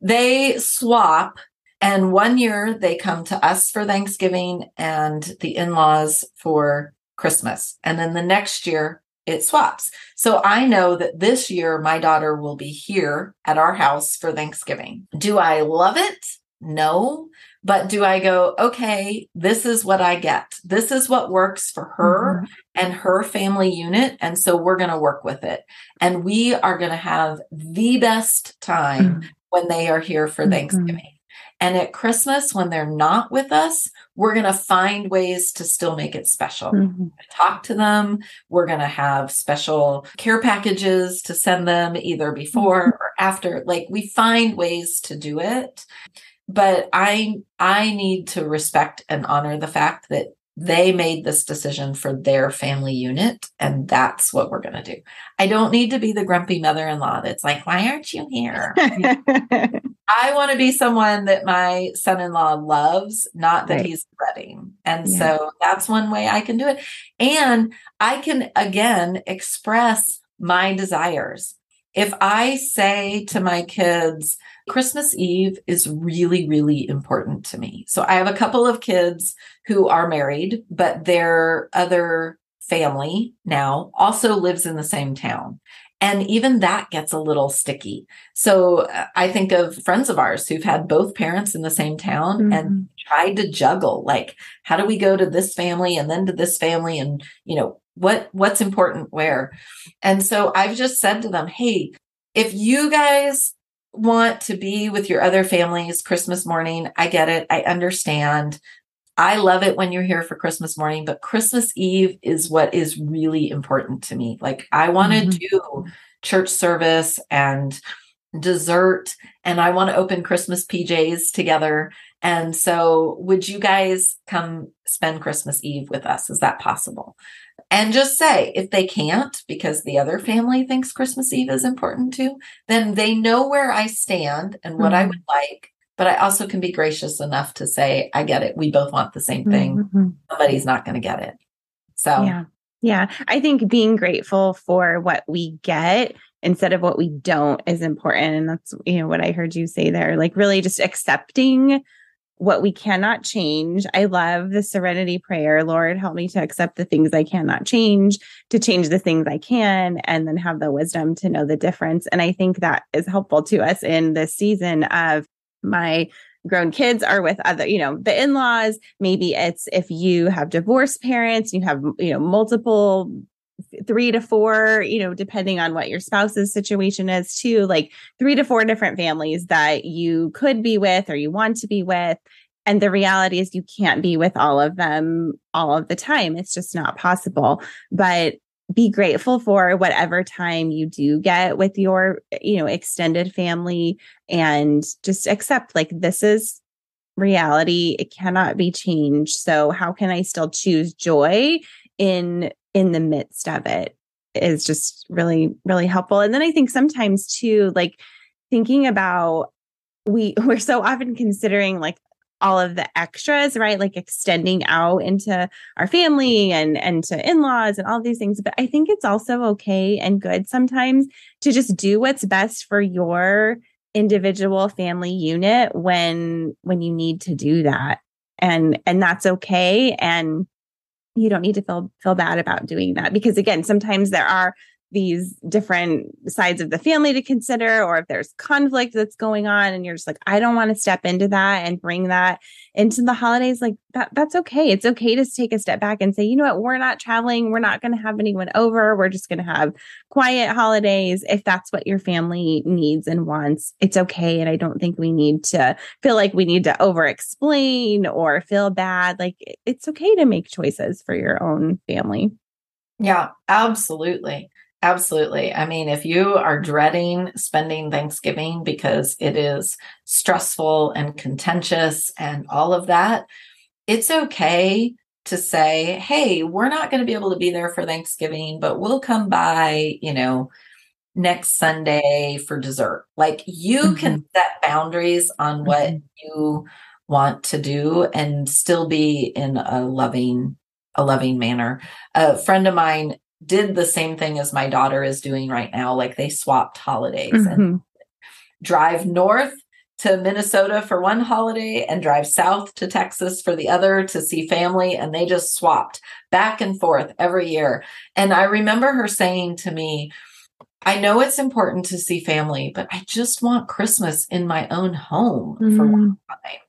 They 0.00 0.56
swap 0.56 1.38
and 1.82 2.12
one 2.12 2.38
year 2.38 2.78
they 2.80 2.96
come 2.96 3.24
to 3.24 3.44
us 3.44 3.70
for 3.70 3.84
Thanksgiving 3.84 4.70
and 4.78 5.22
the 5.40 5.54
in 5.54 5.74
laws 5.74 6.24
for 6.34 6.94
Christmas. 7.16 7.78
And 7.84 7.98
then 7.98 8.14
the 8.14 8.22
next 8.22 8.66
year 8.66 9.02
it 9.28 9.44
swaps. 9.44 9.90
So 10.16 10.40
I 10.44 10.66
know 10.66 10.96
that 10.96 11.20
this 11.20 11.50
year 11.50 11.78
my 11.78 11.98
daughter 11.98 12.34
will 12.34 12.56
be 12.56 12.70
here 12.70 13.34
at 13.44 13.58
our 13.58 13.74
house 13.74 14.16
for 14.16 14.32
Thanksgiving. 14.32 15.06
Do 15.16 15.38
I 15.38 15.60
love 15.60 15.96
it? 15.96 16.26
No. 16.60 17.28
But 17.62 17.88
do 17.88 18.04
I 18.04 18.20
go, 18.20 18.54
okay, 18.58 19.28
this 19.34 19.66
is 19.66 19.84
what 19.84 20.00
I 20.00 20.16
get. 20.16 20.54
This 20.64 20.90
is 20.90 21.08
what 21.08 21.30
works 21.30 21.70
for 21.70 21.92
her 21.96 22.42
mm-hmm. 22.42 22.86
and 22.86 22.94
her 22.94 23.22
family 23.22 23.72
unit. 23.72 24.16
And 24.20 24.38
so 24.38 24.56
we're 24.56 24.76
going 24.76 24.90
to 24.90 24.98
work 24.98 25.24
with 25.24 25.44
it. 25.44 25.64
And 26.00 26.24
we 26.24 26.54
are 26.54 26.78
going 26.78 26.90
to 26.90 26.96
have 26.96 27.40
the 27.50 27.98
best 27.98 28.60
time 28.60 29.04
mm-hmm. 29.04 29.28
when 29.50 29.68
they 29.68 29.88
are 29.88 30.00
here 30.00 30.28
for 30.28 30.42
mm-hmm. 30.42 30.52
Thanksgiving. 30.52 31.18
And 31.60 31.76
at 31.76 31.92
Christmas, 31.92 32.54
when 32.54 32.70
they're 32.70 32.86
not 32.86 33.32
with 33.32 33.50
us, 33.50 33.90
we're 34.18 34.34
going 34.34 34.44
to 34.44 34.52
find 34.52 35.12
ways 35.12 35.52
to 35.52 35.62
still 35.62 35.94
make 35.94 36.16
it 36.16 36.26
special. 36.26 36.72
Mm-hmm. 36.72 37.06
Talk 37.30 37.62
to 37.62 37.74
them. 37.74 38.18
We're 38.48 38.66
going 38.66 38.80
to 38.80 38.86
have 38.86 39.30
special 39.30 40.08
care 40.16 40.40
packages 40.40 41.22
to 41.22 41.34
send 41.34 41.68
them 41.68 41.96
either 41.96 42.32
before 42.32 42.80
mm-hmm. 42.80 43.00
or 43.00 43.12
after. 43.16 43.62
Like 43.64 43.86
we 43.88 44.08
find 44.08 44.56
ways 44.56 44.98
to 45.02 45.16
do 45.16 45.38
it. 45.38 45.86
But 46.48 46.88
I 46.92 47.36
I 47.60 47.94
need 47.94 48.26
to 48.28 48.44
respect 48.44 49.04
and 49.08 49.24
honor 49.24 49.56
the 49.56 49.68
fact 49.68 50.08
that 50.08 50.34
they 50.56 50.90
made 50.90 51.22
this 51.22 51.44
decision 51.44 51.94
for 51.94 52.12
their 52.12 52.50
family 52.50 52.94
unit 52.94 53.46
and 53.60 53.86
that's 53.86 54.32
what 54.32 54.50
we're 54.50 54.60
going 54.60 54.74
to 54.74 54.82
do 54.82 55.00
i 55.38 55.46
don't 55.46 55.70
need 55.70 55.92
to 55.92 56.00
be 56.00 56.10
the 56.10 56.24
grumpy 56.24 56.58
mother-in-law 56.58 57.20
that's 57.20 57.44
like 57.44 57.64
why 57.64 57.86
aren't 57.86 58.12
you 58.12 58.26
here 58.28 58.74
i 60.08 60.32
want 60.34 60.50
to 60.50 60.56
be 60.56 60.72
someone 60.72 61.26
that 61.26 61.44
my 61.44 61.90
son-in-law 61.94 62.54
loves 62.54 63.28
not 63.34 63.66
that 63.66 63.76
right. 63.76 63.86
he's 63.86 64.06
dreading 64.18 64.72
and 64.84 65.08
yeah. 65.08 65.18
so 65.18 65.50
that's 65.60 65.88
one 65.88 66.10
way 66.10 66.28
i 66.28 66.40
can 66.40 66.56
do 66.56 66.66
it 66.66 66.78
and 67.18 67.72
i 68.00 68.20
can 68.20 68.50
again 68.56 69.22
express 69.26 70.20
my 70.38 70.74
desires 70.74 71.54
if 71.94 72.14
I 72.20 72.56
say 72.56 73.24
to 73.24 73.40
my 73.40 73.62
kids, 73.62 74.36
Christmas 74.68 75.16
Eve 75.16 75.58
is 75.66 75.88
really, 75.88 76.48
really 76.48 76.88
important 76.88 77.44
to 77.46 77.58
me. 77.58 77.86
So 77.88 78.04
I 78.06 78.14
have 78.14 78.28
a 78.28 78.36
couple 78.36 78.66
of 78.66 78.80
kids 78.80 79.34
who 79.66 79.88
are 79.88 80.06
married, 80.06 80.62
but 80.70 81.06
their 81.06 81.68
other 81.72 82.38
family 82.60 83.34
now 83.44 83.90
also 83.94 84.36
lives 84.36 84.64
in 84.64 84.76
the 84.76 84.84
same 84.84 85.14
town. 85.14 85.58
And 86.00 86.28
even 86.30 86.60
that 86.60 86.90
gets 86.90 87.12
a 87.12 87.18
little 87.18 87.48
sticky. 87.48 88.06
So 88.34 88.78
uh, 88.82 89.06
I 89.16 89.28
think 89.28 89.50
of 89.50 89.82
friends 89.82 90.08
of 90.08 90.18
ours 90.18 90.46
who've 90.46 90.62
had 90.62 90.86
both 90.86 91.14
parents 91.14 91.54
in 91.54 91.62
the 91.62 91.70
same 91.70 91.96
town 91.96 92.38
mm-hmm. 92.38 92.52
and 92.52 92.88
tried 92.98 93.36
to 93.36 93.50
juggle 93.50 94.04
like, 94.06 94.36
how 94.62 94.76
do 94.76 94.84
we 94.84 94.96
go 94.96 95.16
to 95.16 95.28
this 95.28 95.54
family 95.54 95.96
and 95.96 96.08
then 96.08 96.26
to 96.26 96.32
this 96.32 96.56
family? 96.56 97.00
And, 97.00 97.22
you 97.44 97.56
know, 97.56 97.80
what 97.98 98.28
what's 98.32 98.60
important 98.60 99.12
where 99.12 99.50
and 100.02 100.24
so 100.24 100.52
i've 100.54 100.76
just 100.76 101.00
said 101.00 101.20
to 101.20 101.28
them 101.28 101.46
hey 101.46 101.92
if 102.34 102.54
you 102.54 102.90
guys 102.90 103.54
want 103.92 104.40
to 104.40 104.56
be 104.56 104.88
with 104.88 105.10
your 105.10 105.20
other 105.20 105.42
families 105.42 106.02
christmas 106.02 106.46
morning 106.46 106.88
i 106.96 107.08
get 107.08 107.28
it 107.28 107.46
i 107.50 107.62
understand 107.62 108.60
i 109.18 109.36
love 109.36 109.62
it 109.62 109.76
when 109.76 109.92
you're 109.92 110.02
here 110.02 110.22
for 110.22 110.36
christmas 110.36 110.78
morning 110.78 111.04
but 111.04 111.20
christmas 111.20 111.72
eve 111.76 112.18
is 112.22 112.50
what 112.50 112.72
is 112.72 112.98
really 112.98 113.50
important 113.50 114.02
to 114.02 114.16
me 114.16 114.38
like 114.40 114.66
i 114.72 114.88
want 114.88 115.12
to 115.12 115.20
mm-hmm. 115.20 115.30
do 115.30 115.84
church 116.22 116.48
service 116.48 117.18
and 117.30 117.80
dessert 118.40 119.14
and 119.44 119.60
i 119.60 119.70
want 119.70 119.90
to 119.90 119.96
open 119.96 120.22
christmas 120.22 120.64
pjs 120.64 121.32
together 121.32 121.92
and 122.22 122.56
so 122.56 123.16
would 123.20 123.48
you 123.48 123.58
guys 123.58 124.16
come 124.26 124.68
spend 124.86 125.20
christmas 125.20 125.62
eve 125.62 125.88
with 125.90 126.06
us 126.06 126.30
is 126.30 126.38
that 126.38 126.58
possible 126.58 127.16
and 127.70 127.92
just 127.92 128.16
say 128.16 128.52
if 128.54 128.70
they 128.70 128.86
can't 128.86 129.42
because 129.46 129.82
the 129.82 129.98
other 129.98 130.18
family 130.18 130.66
thinks 130.66 130.92
Christmas 130.92 131.32
Eve 131.32 131.50
is 131.50 131.64
important 131.64 132.14
too, 132.14 132.38
then 132.66 132.94
they 132.94 133.14
know 133.14 133.48
where 133.48 133.70
I 133.70 133.86
stand 133.86 134.58
and 134.62 134.78
what 134.78 134.92
mm-hmm. 134.92 134.94
I 134.94 135.06
would 135.06 135.22
like. 135.28 135.70
But 135.98 136.06
I 136.06 136.14
also 136.14 136.46
can 136.46 136.60
be 136.60 136.72
gracious 136.72 137.20
enough 137.20 137.52
to 137.54 137.66
say, 137.66 138.08
I 138.14 138.22
get 138.22 138.42
it. 138.42 138.56
We 138.56 138.70
both 138.70 138.92
want 138.92 139.12
the 139.12 139.20
same 139.20 139.44
thing. 139.44 139.78
Mm-hmm. 139.78 140.08
Somebody's 140.30 140.64
not 140.64 140.84
going 140.84 140.94
to 140.94 141.00
get 141.00 141.20
it. 141.20 141.34
So, 141.96 142.22
yeah. 142.22 142.44
Yeah. 142.80 143.10
I 143.26 143.40
think 143.40 143.68
being 143.68 143.96
grateful 143.96 144.54
for 144.54 145.00
what 145.00 145.24
we 145.26 145.58
get 145.62 146.14
instead 146.40 146.72
of 146.72 146.80
what 146.80 146.96
we 146.96 147.08
don't 147.08 147.60
is 147.66 147.82
important. 147.82 148.36
And 148.36 148.48
that's, 148.48 148.72
you 148.86 149.00
know, 149.00 149.08
what 149.08 149.20
I 149.20 149.32
heard 149.32 149.56
you 149.56 149.66
say 149.66 149.90
there. 149.90 150.16
Like, 150.16 150.36
really 150.36 150.60
just 150.60 150.78
accepting 150.78 151.82
what 152.36 152.62
we 152.62 152.70
cannot 152.70 153.24
change. 153.24 153.84
I 153.92 154.04
love 154.04 154.50
the 154.50 154.62
serenity 154.62 155.18
prayer. 155.18 155.64
Lord, 155.64 155.98
help 155.98 156.14
me 156.14 156.28
to 156.28 156.40
accept 156.40 156.76
the 156.76 156.84
things 156.84 157.12
I 157.12 157.24
cannot 157.24 157.66
change, 157.66 158.18
to 158.50 158.60
change 158.60 158.90
the 158.90 159.00
things 159.00 159.26
I 159.26 159.38
can, 159.38 159.98
and 160.04 160.28
then 160.28 160.36
have 160.36 160.60
the 160.60 160.70
wisdom 160.70 161.16
to 161.16 161.28
know 161.28 161.44
the 161.44 161.56
difference. 161.56 162.06
And 162.06 162.22
I 162.22 162.30
think 162.30 162.60
that 162.60 162.84
is 162.92 163.08
helpful 163.08 163.42
to 163.42 163.58
us 163.58 163.82
in 163.82 164.12
this 164.12 164.32
season 164.32 164.84
of 164.84 165.26
my 165.62 166.08
grown 166.46 166.70
kids 166.70 167.02
are 167.02 167.20
with 167.20 167.38
other, 167.44 167.66
you 167.66 167.78
know, 167.78 167.98
the 168.00 168.22
in-laws. 168.22 168.78
Maybe 169.00 169.34
it's 169.34 169.68
if 169.72 169.90
you 169.90 170.26
have 170.26 170.50
divorced 170.50 171.02
parents, 171.02 171.52
you 171.52 171.62
have, 171.62 171.82
you 171.98 172.12
know, 172.12 172.20
multiple 172.20 173.12
three 173.86 174.12
to 174.12 174.20
four, 174.20 174.82
you 174.82 175.00
know, 175.00 175.14
depending 175.14 175.58
on 175.58 175.74
what 175.74 175.88
your 175.88 176.00
spouse's 176.00 176.52
situation 176.52 177.08
is, 177.08 177.36
too, 177.36 177.66
like 177.66 177.90
three 178.18 178.36
to 178.36 178.44
four 178.44 178.64
different 178.64 178.96
families 178.96 179.46
that 179.46 179.84
you 179.84 180.30
could 180.30 180.62
be 180.62 180.78
with 180.78 181.10
or 181.10 181.16
you 181.16 181.30
want 181.30 181.56
to 181.56 181.66
be 181.66 181.82
with. 181.82 182.18
And 182.66 182.80
the 182.80 182.90
reality 182.90 183.40
is, 183.40 183.54
you 183.54 183.64
can't 183.78 184.02
be 184.02 184.16
with 184.16 184.36
all 184.36 184.60
of 184.60 184.76
them 184.76 185.32
all 185.54 185.76
of 185.76 185.88
the 185.88 185.96
time. 185.96 186.36
It's 186.36 186.54
just 186.54 186.74
not 186.74 186.98
possible. 186.98 187.62
But 187.90 188.34
be 188.72 188.90
grateful 188.90 189.40
for 189.40 189.76
whatever 189.76 190.22
time 190.22 190.70
you 190.70 190.86
do 190.86 191.20
get 191.20 191.56
with 191.56 191.78
your, 191.78 192.20
you 192.42 192.58
know, 192.58 192.66
extended 192.66 193.34
family 193.34 193.98
and 194.28 194.84
just 195.02 195.26
accept 195.26 195.74
like 195.74 195.90
this 195.90 196.22
is 196.22 196.60
reality. 197.16 197.96
It 197.98 198.12
cannot 198.14 198.56
be 198.56 198.70
changed. 198.70 199.36
So, 199.36 199.70
how 199.70 199.92
can 199.92 200.10
I 200.10 200.22
still 200.22 200.50
choose 200.50 200.92
joy 200.92 201.58
in 201.96 202.52
in 202.74 202.92
the 202.92 203.00
midst 203.00 203.48
of 203.48 203.66
it 203.66 203.96
is 204.34 204.64
just 204.64 205.06
really 205.08 205.54
really 205.64 205.86
helpful 205.86 206.20
and 206.20 206.32
then 206.32 206.42
i 206.42 206.52
think 206.52 206.70
sometimes 206.70 207.26
too 207.26 207.72
like 207.74 208.00
thinking 208.50 208.86
about 208.86 209.52
we 210.06 210.34
we're 210.44 210.58
so 210.58 210.82
often 210.82 211.14
considering 211.14 211.80
like 211.80 211.98
all 212.40 212.58
of 212.58 212.76
the 212.76 212.86
extras, 212.98 213.56
right? 213.56 213.78
Like 213.78 213.96
extending 213.96 214.64
out 214.66 214.98
into 214.98 215.48
our 215.76 215.86
family 215.86 216.52
and 216.52 216.76
and 216.76 217.04
to 217.04 217.28
in-laws 217.28 217.78
and 217.78 217.86
all 217.86 218.00
these 218.00 218.18
things. 218.18 218.40
But 218.40 218.54
I 218.58 218.66
think 218.66 218.88
it's 218.88 219.04
also 219.04 219.42
okay 219.44 219.98
and 219.98 220.20
good 220.20 220.48
sometimes 220.48 221.06
to 221.42 221.52
just 221.52 221.76
do 221.76 222.00
what's 222.00 222.24
best 222.24 222.66
for 222.66 222.80
your 222.80 223.58
individual 223.94 224.68
family 224.68 225.12
unit 225.12 225.74
when 225.74 226.56
when 226.62 226.82
you 226.82 226.92
need 226.92 227.20
to 227.22 227.34
do 227.34 227.62
that. 227.64 227.98
And 228.38 228.78
and 228.86 229.02
that's 229.02 229.26
okay. 229.26 229.92
And 229.98 230.46
you 231.16 231.28
don't 231.28 231.42
need 231.42 231.56
to 231.56 231.62
feel 231.62 231.90
feel 232.02 232.14
bad 232.14 232.38
about 232.38 232.66
doing 232.66 232.94
that 232.94 233.12
because 233.12 233.36
again 233.36 233.64
sometimes 233.64 234.10
there 234.10 234.26
are 234.26 234.54
these 234.90 235.34
different 235.48 236.06
sides 236.30 236.62
of 236.62 236.70
the 236.70 236.78
family 236.78 237.12
to 237.12 237.20
consider 237.20 237.82
or 237.82 237.98
if 237.98 238.06
there's 238.06 238.32
conflict 238.38 238.94
that's 238.94 239.16
going 239.16 239.46
on 239.46 239.74
and 239.74 239.84
you're 239.84 239.94
just 239.94 240.06
like 240.06 240.18
I 240.26 240.40
don't 240.40 240.54
want 240.54 240.70
to 240.70 240.80
step 240.80 241.04
into 241.04 241.28
that 241.28 241.66
and 241.66 241.80
bring 241.80 242.08
that 242.08 242.40
into 242.74 243.02
the 243.02 243.12
holidays 243.12 243.60
like 243.60 243.74
that 243.92 244.08
that's 244.12 244.34
okay. 244.34 244.70
It's 244.70 244.86
okay 244.86 245.14
to 245.14 245.26
take 245.26 245.52
a 245.52 245.58
step 245.58 245.80
back 245.80 245.98
and 246.00 246.14
say 246.14 246.24
you 246.24 246.36
know 246.36 246.44
what? 246.44 246.62
We're 246.62 246.78
not 246.78 247.00
traveling. 247.00 247.50
We're 247.50 247.58
not 247.58 247.82
going 247.82 247.92
to 247.92 248.02
have 248.02 248.18
anyone 248.18 248.48
over. 248.54 248.96
We're 248.96 249.10
just 249.10 249.28
going 249.28 249.38
to 249.38 249.44
have 249.44 249.74
quiet 250.08 250.54
holidays. 250.54 251.22
If 251.28 251.44
that's 251.44 251.70
what 251.70 251.86
your 251.86 251.98
family 251.98 252.62
needs 252.64 253.06
and 253.06 253.26
wants 253.26 253.74
it's 253.80 253.96
okay. 253.96 254.40
And 254.40 254.48
I 254.48 254.56
don't 254.56 254.80
think 254.80 254.98
we 254.98 255.12
need 255.12 255.44
to 255.44 255.76
feel 256.02 256.14
like 256.14 256.32
we 256.32 256.46
need 256.46 256.64
to 256.64 256.80
over 256.82 257.04
explain 257.04 258.06
or 258.06 258.40
feel 258.40 258.70
bad. 258.70 259.18
Like 259.18 259.36
it's 259.66 259.86
okay 259.88 260.14
to 260.16 260.24
make 260.24 260.48
choices 260.48 261.02
for 261.02 261.14
your 261.14 261.42
own 261.42 261.78
family. 261.86 262.30
Yeah 262.98 263.28
absolutely 263.48 264.50
Absolutely. 264.80 265.52
I 265.52 265.66
mean, 265.66 265.88
if 265.88 266.04
you 266.04 266.34
are 266.34 266.60
dreading 266.60 267.32
spending 267.34 267.90
Thanksgiving 267.90 268.62
because 268.62 269.16
it 269.18 269.36
is 269.36 269.76
stressful 270.04 270.92
and 270.92 271.16
contentious 271.16 272.12
and 272.16 272.46
all 272.48 272.72
of 272.72 272.86
that, 272.86 273.26
it's 273.88 274.10
okay 274.10 274.94
to 275.24 275.36
say, 275.36 275.98
hey, 275.98 276.44
we're 276.44 276.68
not 276.68 276.90
going 276.90 277.00
to 277.00 277.06
be 277.06 277.14
able 277.14 277.32
to 277.32 277.38
be 277.38 277.50
there 277.50 277.70
for 277.70 277.84
Thanksgiving, 277.84 278.60
but 278.60 278.78
we'll 278.78 279.00
come 279.00 279.28
by, 279.28 279.98
you 280.00 280.14
know, 280.14 280.48
next 281.14 281.58
Sunday 281.58 282.38
for 282.46 282.60
dessert. 282.60 283.06
Like 283.16 283.42
you 283.46 283.80
mm-hmm. 283.80 283.94
can 283.94 284.24
set 284.34 284.62
boundaries 284.62 285.30
on 285.40 285.64
what 285.64 285.88
mm-hmm. 285.88 285.98
you 286.22 286.66
want 287.08 287.42
to 287.44 287.60
do 287.60 288.04
and 288.14 288.48
still 288.48 288.86
be 288.86 289.32
in 289.34 289.56
a 289.56 289.84
loving 289.84 290.56
a 290.94 291.04
loving 291.04 291.38
manner. 291.38 291.80
A 292.14 292.36
friend 292.36 292.66
of 292.66 292.74
mine 292.74 293.16
did 293.44 293.74
the 293.74 293.86
same 293.86 294.16
thing 294.16 294.38
as 294.38 294.52
my 294.52 294.68
daughter 294.68 295.02
is 295.02 295.20
doing 295.20 295.48
right 295.48 295.70
now. 295.72 295.94
Like 295.94 296.16
they 296.16 296.28
swapped 296.28 296.78
holidays 296.78 297.32
mm-hmm. 297.32 297.48
and 297.48 297.80
drive 298.62 299.06
north 299.06 299.54
to 299.98 300.16
Minnesota 300.16 300.82
for 300.82 301.00
one 301.00 301.20
holiday 301.20 301.84
and 301.88 302.02
drive 302.02 302.26
south 302.26 302.74
to 302.76 302.86
Texas 302.86 303.42
for 303.42 303.56
the 303.56 303.68
other 303.68 304.04
to 304.04 304.20
see 304.20 304.46
family. 304.46 304.96
And 304.96 305.12
they 305.12 305.26
just 305.26 305.54
swapped 305.54 306.00
back 306.30 306.60
and 306.60 306.78
forth 306.78 307.12
every 307.18 307.48
year. 307.48 307.84
And 308.14 308.32
I 308.32 308.44
remember 308.44 308.92
her 308.92 309.08
saying 309.08 309.56
to 309.58 309.72
me, 309.72 310.12
I 310.82 311.00
know 311.00 311.20
it's 311.20 311.40
important 311.40 311.86
to 311.86 311.98
see 311.98 312.20
family, 312.20 312.70
but 312.72 312.86
I 312.92 313.02
just 313.06 313.42
want 313.42 313.68
Christmas 313.68 314.26
in 314.26 314.46
my 314.46 314.68
own 314.68 314.94
home 314.94 315.56
mm-hmm. 315.60 315.76
for 315.76 315.86
one 315.86 316.18
time. 316.28 316.60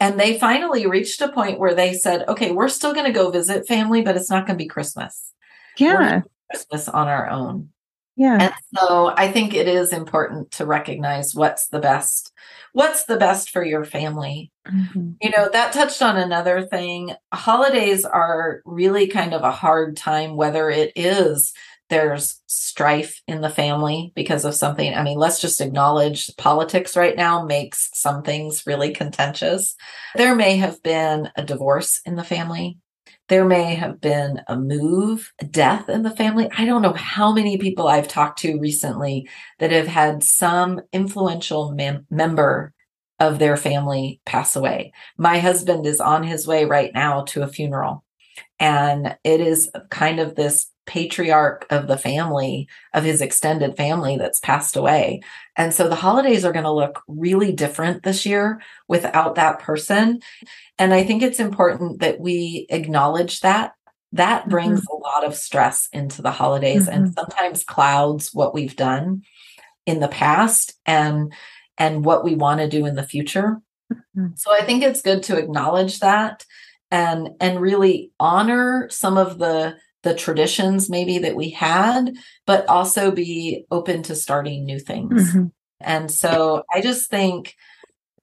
And 0.00 0.18
they 0.18 0.36
finally 0.36 0.86
reached 0.86 1.20
a 1.20 1.30
point 1.30 1.60
where 1.60 1.74
they 1.74 1.94
said, 1.94 2.26
okay, 2.26 2.50
we're 2.50 2.68
still 2.68 2.92
going 2.92 3.06
to 3.06 3.12
go 3.12 3.30
visit 3.30 3.68
family, 3.68 4.02
but 4.02 4.16
it's 4.16 4.30
not 4.30 4.46
going 4.46 4.58
to 4.58 4.64
be 4.64 4.68
Christmas 4.68 5.32
yeah 5.78 6.20
christmas 6.50 6.88
on 6.88 7.08
our 7.08 7.28
own 7.28 7.68
yeah 8.16 8.38
and 8.40 8.54
so 8.76 9.12
i 9.16 9.30
think 9.30 9.54
it 9.54 9.68
is 9.68 9.92
important 9.92 10.50
to 10.50 10.66
recognize 10.66 11.34
what's 11.34 11.68
the 11.68 11.80
best 11.80 12.32
what's 12.72 13.04
the 13.04 13.16
best 13.16 13.50
for 13.50 13.64
your 13.64 13.84
family 13.84 14.50
mm-hmm. 14.66 15.12
you 15.20 15.30
know 15.30 15.48
that 15.52 15.72
touched 15.72 16.02
on 16.02 16.16
another 16.16 16.62
thing 16.62 17.14
holidays 17.32 18.04
are 18.04 18.60
really 18.64 19.06
kind 19.06 19.32
of 19.32 19.42
a 19.42 19.50
hard 19.50 19.96
time 19.96 20.36
whether 20.36 20.68
it 20.68 20.92
is 20.94 21.52
there's 21.92 22.40
strife 22.46 23.20
in 23.28 23.42
the 23.42 23.50
family 23.50 24.12
because 24.14 24.46
of 24.46 24.54
something. 24.54 24.94
I 24.94 25.02
mean, 25.02 25.18
let's 25.18 25.38
just 25.38 25.60
acknowledge 25.60 26.34
politics 26.38 26.96
right 26.96 27.14
now 27.14 27.44
makes 27.44 27.90
some 27.92 28.22
things 28.22 28.66
really 28.66 28.94
contentious. 28.94 29.76
There 30.16 30.34
may 30.34 30.56
have 30.56 30.82
been 30.82 31.28
a 31.36 31.44
divorce 31.44 32.00
in 32.06 32.16
the 32.16 32.24
family. 32.24 32.78
There 33.32 33.46
may 33.46 33.76
have 33.76 33.98
been 33.98 34.42
a 34.46 34.58
move, 34.58 35.32
a 35.40 35.46
death 35.46 35.88
in 35.88 36.02
the 36.02 36.14
family. 36.14 36.50
I 36.58 36.66
don't 36.66 36.82
know 36.82 36.92
how 36.92 37.32
many 37.32 37.56
people 37.56 37.88
I've 37.88 38.06
talked 38.06 38.40
to 38.40 38.58
recently 38.58 39.26
that 39.58 39.70
have 39.70 39.86
had 39.86 40.22
some 40.22 40.82
influential 40.92 41.72
mem- 41.72 42.06
member 42.10 42.74
of 43.18 43.38
their 43.38 43.56
family 43.56 44.20
pass 44.26 44.54
away. 44.54 44.92
My 45.16 45.38
husband 45.38 45.86
is 45.86 45.98
on 45.98 46.24
his 46.24 46.46
way 46.46 46.66
right 46.66 46.92
now 46.92 47.22
to 47.28 47.40
a 47.40 47.48
funeral. 47.48 48.04
And 48.60 49.16
it 49.24 49.40
is 49.40 49.70
kind 49.88 50.20
of 50.20 50.34
this 50.34 50.66
patriarch 50.86 51.66
of 51.70 51.86
the 51.86 51.96
family, 51.96 52.68
of 52.92 53.04
his 53.04 53.20
extended 53.20 53.76
family 53.76 54.16
that's 54.16 54.40
passed 54.40 54.76
away. 54.76 55.22
And 55.56 55.72
so 55.72 55.88
the 55.88 55.94
holidays 55.94 56.44
are 56.44 56.52
going 56.52 56.64
to 56.64 56.72
look 56.72 57.02
really 57.06 57.52
different 57.52 58.02
this 58.02 58.26
year 58.26 58.60
without 58.88 59.36
that 59.36 59.60
person. 59.60 60.20
And 60.78 60.92
I 60.92 61.04
think 61.04 61.22
it's 61.22 61.40
important 61.40 62.00
that 62.00 62.20
we 62.20 62.66
acknowledge 62.68 63.40
that. 63.40 63.74
That 64.12 64.48
brings 64.48 64.80
mm-hmm. 64.80 64.96
a 64.96 64.98
lot 64.98 65.24
of 65.24 65.34
stress 65.34 65.88
into 65.92 66.20
the 66.20 66.32
holidays 66.32 66.86
mm-hmm. 66.86 67.04
and 67.04 67.14
sometimes 67.14 67.64
clouds 67.64 68.30
what 68.34 68.52
we've 68.52 68.76
done 68.76 69.22
in 69.86 70.00
the 70.00 70.08
past 70.08 70.74
and 70.84 71.32
and 71.78 72.04
what 72.04 72.22
we 72.22 72.34
want 72.34 72.60
to 72.60 72.68
do 72.68 72.84
in 72.84 72.94
the 72.94 73.02
future. 73.02 73.60
Mm-hmm. 73.92 74.34
So 74.36 74.52
I 74.52 74.62
think 74.64 74.82
it's 74.82 75.00
good 75.00 75.22
to 75.24 75.38
acknowledge 75.38 76.00
that 76.00 76.44
and 76.90 77.30
and 77.40 77.60
really 77.60 78.12
honor 78.20 78.88
some 78.90 79.16
of 79.16 79.38
the 79.38 79.76
the 80.02 80.14
traditions 80.14 80.90
maybe 80.90 81.18
that 81.18 81.36
we 81.36 81.50
had, 81.50 82.12
but 82.46 82.66
also 82.68 83.10
be 83.10 83.64
open 83.70 84.02
to 84.04 84.14
starting 84.14 84.64
new 84.64 84.78
things. 84.78 85.30
Mm-hmm. 85.30 85.46
And 85.80 86.10
so 86.10 86.64
I 86.72 86.80
just 86.80 87.10
think 87.10 87.54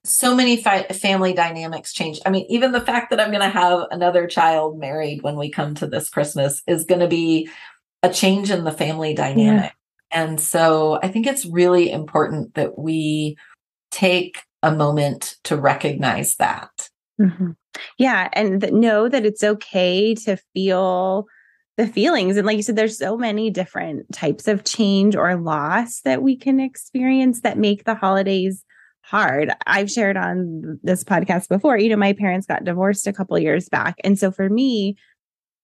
so 0.04 0.36
many 0.36 0.58
fi- 0.58 0.84
family 0.84 1.34
dynamics 1.34 1.94
change. 1.94 2.20
I 2.26 2.30
mean, 2.30 2.46
even 2.50 2.72
the 2.72 2.82
fact 2.82 3.10
that 3.10 3.20
I'm 3.20 3.32
going 3.32 3.42
to 3.42 3.50
have 3.50 3.86
another 3.92 4.28
child 4.28 4.80
married 4.80 5.24
when 5.24 5.36
we 5.36 5.52
come 5.52 5.76
to 5.76 5.88
this 5.88 6.10
Christmas 6.10 6.62
is 6.68 6.86
going 6.86 7.02
to 7.02 7.08
be 7.08 7.50
a 8.02 8.10
change 8.10 8.50
in 8.50 8.64
the 8.64 8.72
family 8.72 9.14
dynamic. 9.14 9.64
Yeah. 9.64 9.72
And 10.12 10.40
so 10.40 11.00
I 11.04 11.10
think 11.10 11.28
it's 11.28 11.46
really 11.46 11.92
important 11.92 12.56
that 12.56 12.80
we 12.80 13.38
take 13.92 14.42
a 14.64 14.72
moment 14.72 15.36
to 15.44 15.58
recognize 15.58 16.36
that. 16.38 16.90
Mm-hmm. 17.22 17.52
Yeah. 17.98 18.30
And 18.34 18.62
th- 18.62 18.74
know 18.74 19.10
that 19.10 19.26
it's 19.26 19.44
okay 19.44 20.16
to 20.16 20.38
feel 20.54 21.28
the 21.80 21.88
feelings. 21.88 22.36
And 22.36 22.46
like 22.46 22.58
you 22.58 22.64
said, 22.64 22.76
there's 22.76 22.98
so 22.98 23.16
many 23.16 23.50
different 23.50 24.12
types 24.12 24.50
of 24.50 24.66
change 24.66 25.16
or 25.16 25.38
loss 25.38 26.02
that 26.02 26.22
we 26.22 26.36
can 26.36 26.60
experience 26.60 27.40
that 27.42 27.58
make 27.58 27.86
the 27.86 27.96
holidays 27.96 28.66
hard. 29.00 29.54
I've 29.66 29.90
shared 29.90 30.18
on 30.18 30.78
this 30.84 31.06
podcast 31.06 31.48
before, 31.48 31.78
you 31.78 31.88
know, 31.88 31.96
my 31.96 32.12
parents 32.12 32.46
got 32.46 32.66
divorced 32.66 33.08
a 33.08 33.14
couple 33.14 33.40
years 33.40 33.70
back. 33.70 33.96
And 34.04 34.20
so 34.20 34.30
for 34.30 34.50
me, 34.50 34.98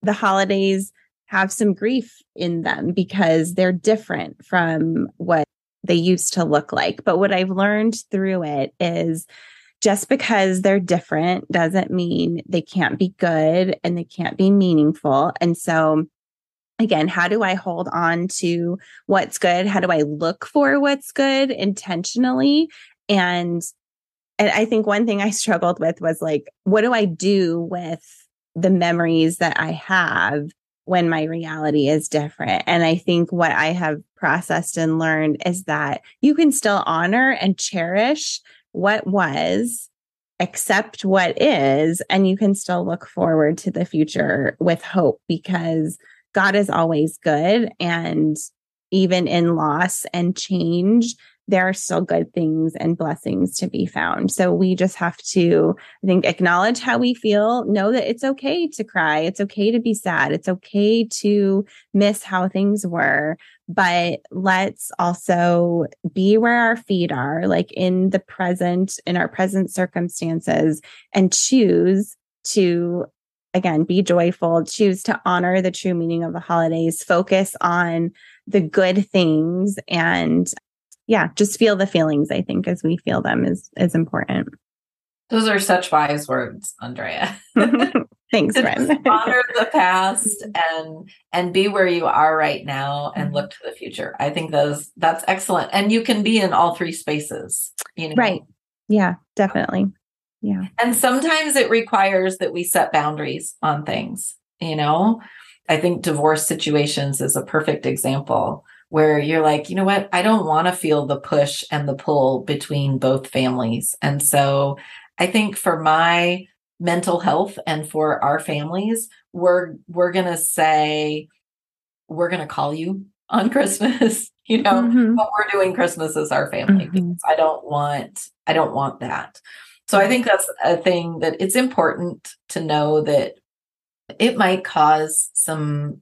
the 0.03 0.13
holidays 0.13 0.93
have 1.26 1.51
some 1.51 1.74
grief 1.74 2.22
in 2.34 2.61
them 2.61 2.93
because 2.93 3.55
they're 3.55 3.74
different 3.74 4.45
from 4.45 5.09
what 5.18 5.43
they 5.84 5.95
used 5.95 6.34
to 6.36 6.45
look 6.45 6.72
like. 6.72 7.03
But 7.03 7.20
what 7.20 7.34
I've 7.34 7.49
learned 7.49 7.97
through 8.09 8.43
it 8.43 8.74
is 8.80 9.28
just 9.86 10.09
because 10.09 10.63
they're 10.63 10.79
different 10.79 11.49
doesn't 11.51 11.91
mean 11.91 12.41
they 12.49 12.63
can't 12.63 12.97
be 12.97 13.09
good 13.19 13.79
and 13.83 13.95
they 13.95 14.03
can't 14.03 14.36
be 14.36 14.49
meaningful. 14.49 15.31
And 15.39 15.55
so, 15.55 16.07
again, 16.79 17.07
how 17.07 17.27
do 17.27 17.43
I 17.43 17.53
hold 17.53 17.88
on 17.93 18.27
to 18.39 18.79
what's 19.05 19.38
good? 19.38 19.67
How 19.67 19.79
do 19.79 19.91
I 19.91 20.01
look 20.01 20.47
for 20.47 20.79
what's 20.79 21.11
good 21.11 21.51
intentionally? 21.51 22.67
And 23.09 23.61
and 24.39 24.49
I 24.49 24.65
think 24.65 24.88
one 24.88 25.05
thing 25.05 25.21
I 25.21 25.29
struggled 25.29 25.79
with 25.79 26.01
was 26.01 26.19
like, 26.19 26.49
what 26.63 26.81
do 26.81 26.91
I 26.91 27.05
do 27.05 27.59
with 27.59 28.03
the 28.55 28.71
memories 28.71 29.38
that 29.38 29.59
I 29.59 29.73
have 29.73 30.49
when 30.86 31.09
my 31.09 31.25
reality 31.25 31.89
is 31.89 32.09
different? 32.09 32.63
And 32.65 32.83
I 32.83 32.95
think 32.95 33.31
what 33.31 33.51
I 33.51 33.67
have 33.67 34.01
processed 34.17 34.77
and 34.77 34.97
learned 34.97 35.43
is 35.45 35.65
that 35.65 36.01
you 36.21 36.33
can 36.33 36.51
still 36.51 36.81
honor 36.88 37.38
and 37.39 37.55
cherish 37.55 38.41
what 38.76 39.07
was, 39.07 39.89
accept 40.39 41.05
what 41.05 41.41
is, 41.41 42.01
and 42.09 42.28
you 42.28 42.36
can 42.36 42.53
still 42.53 42.86
look 42.86 43.07
forward 43.07 43.57
to 43.59 43.71
the 43.71 43.86
future 43.86 44.57
with 44.59 44.84
hope 44.84 45.21
because 45.28 45.97
God 46.34 46.55
is 46.55 46.69
always 46.69 47.17
good. 47.17 47.71
And 47.80 48.36
even 48.91 49.28
in 49.28 49.55
loss 49.55 50.05
and 50.13 50.38
change, 50.38 51.15
there 51.47 51.67
are 51.67 51.73
still 51.73 52.01
good 52.01 52.34
things 52.34 52.76
and 52.76 52.97
blessings 52.97 53.55
to 53.57 53.67
be 53.67 53.86
found. 53.86 54.32
So 54.32 54.51
we 54.51 54.76
just 54.76 54.95
have 54.95 55.17
to, 55.17 55.76
I 56.03 56.07
think, 56.07 56.26
acknowledge 56.26 56.80
how 56.80 56.97
we 56.97 57.13
feel, 57.13 57.65
know 57.65 57.91
that 57.91 58.09
it's 58.09 58.23
okay 58.23 58.67
to 58.69 58.84
cry. 58.84 59.19
It's 59.19 59.39
okay 59.39 59.71
to 59.71 59.80
be 59.80 59.93
sad. 59.93 60.32
It's 60.32 60.49
okay 60.49 61.05
to 61.21 61.65
miss 61.93 62.23
how 62.23 62.49
things 62.49 62.86
were, 62.86 63.38
but 63.68 64.22
let's 64.32 64.91
also 64.99 65.86
be 66.13 66.38
where 66.38 66.59
our 66.59 66.78
feet 66.78 67.11
are, 67.11 67.47
like 67.47 67.72
in 67.72 68.11
the 68.11 68.20
present, 68.20 68.99
in 69.05 69.18
our 69.18 69.28
present 69.28 69.72
circumstances, 69.72 70.82
and 71.13 71.34
choose 71.34 72.16
to, 72.45 73.05
again, 73.53 73.84
be 73.84 74.01
joyful, 74.01 74.63
choose 74.63 75.01
to 75.03 75.20
honor 75.26 75.61
the 75.61 75.72
true 75.72 75.93
meaning 75.93 76.24
of 76.24 76.34
the 76.34 76.39
holidays, 76.39 77.03
focus 77.03 77.55
on 77.61 78.11
the 78.45 78.61
good 78.61 79.09
things, 79.09 79.78
and 79.88 80.51
yeah, 81.07 81.30
just 81.36 81.57
feel 81.59 81.76
the 81.76 81.88
feelings, 81.88 82.32
I 82.32 82.41
think, 82.41 82.68
as 82.68 82.84
we 82.84 82.97
feel 82.97 83.22
them 83.22 83.45
is, 83.45 83.70
is 83.78 83.95
important. 83.95 84.49
Those 85.30 85.47
are 85.47 85.59
such 85.59 85.91
wise 85.91 86.28
words, 86.28 86.76
Andrea. 86.82 87.39
Thanks, 88.36 88.59
friend. 88.59 88.99
honor 89.07 89.43
the 89.57 89.69
past 89.71 90.45
and 90.53 91.09
and 91.31 91.53
be 91.53 91.69
where 91.69 91.88
you 91.88 92.05
are 92.05 92.36
right 92.36 92.65
now 92.65 93.13
and 93.15 93.27
mm-hmm. 93.27 93.36
look 93.36 93.51
to 93.51 93.57
the 93.63 93.71
future. 93.71 94.15
I 94.19 94.29
think 94.29 94.51
those 94.51 94.91
that's 94.97 95.23
excellent. 95.27 95.69
And 95.71 95.91
you 95.91 96.01
can 96.01 96.21
be 96.21 96.39
in 96.39 96.51
all 96.51 96.75
three 96.75 96.91
spaces, 96.91 97.71
you 97.95 98.09
know. 98.09 98.15
Right. 98.15 98.41
Yeah, 98.89 99.15
definitely. 99.36 99.88
Yeah. 100.41 100.65
And 100.81 100.95
sometimes 100.95 101.55
it 101.55 101.69
requires 101.69 102.38
that 102.38 102.51
we 102.51 102.63
set 102.65 102.91
boundaries 102.91 103.55
on 103.61 103.86
things, 103.86 104.36
you 104.59 104.75
know. 104.75 105.21
I 105.69 105.77
think 105.77 106.03
divorce 106.03 106.45
situations 106.45 107.21
is 107.21 107.36
a 107.36 107.45
perfect 107.45 107.86
example 107.86 108.65
where 108.89 109.17
you're 109.17 109.41
like, 109.41 109.69
you 109.69 109.75
know 109.75 109.86
what? 109.86 110.09
I 110.13 110.21
don't 110.21 110.45
want 110.45 110.67
to 110.67 110.73
feel 110.73 111.05
the 111.05 111.19
push 111.19 111.63
and 111.71 111.88
the 111.88 111.95
pull 111.95 112.41
between 112.41 112.99
both 112.99 113.27
families. 113.27 113.95
And 114.01 114.21
so 114.21 114.77
I 115.17 115.27
think 115.27 115.55
for 115.55 115.79
my 115.81 116.47
mental 116.80 117.19
health 117.19 117.57
and 117.65 117.89
for 117.89 118.23
our 118.23 118.39
families, 118.39 119.09
we're 119.34 119.76
we're 119.88 120.11
going 120.11 120.26
to 120.26 120.38
say 120.38 121.28
we're 122.07 122.30
going 122.30 122.41
to 122.41 122.47
call 122.47 122.73
you 122.73 123.05
on 123.30 123.49
Christmas, 123.51 124.32
you 124.45 124.61
know, 124.61 124.84
mm-hmm. 124.84 125.15
but 125.15 125.30
we're 125.38 125.49
doing 125.51 125.73
Christmas 125.73 126.15
as 126.15 126.32
our 126.32 126.49
family 126.51 126.86
mm-hmm. 126.86 127.09
because 127.09 127.21
I 127.28 127.36
don't 127.36 127.65
want 127.65 128.30
I 128.47 128.53
don't 128.53 128.73
want 128.73 128.99
that. 128.99 129.39
So 129.88 129.99
I 129.99 130.07
think 130.07 130.26
that's 130.26 130.49
a 130.63 130.78
thing 130.78 131.19
that 131.19 131.38
it's 131.39 131.55
important 131.55 132.34
to 132.49 132.61
know 132.61 133.01
that 133.01 133.36
it 134.19 134.36
might 134.36 134.63
cause 134.63 135.30
some 135.34 136.01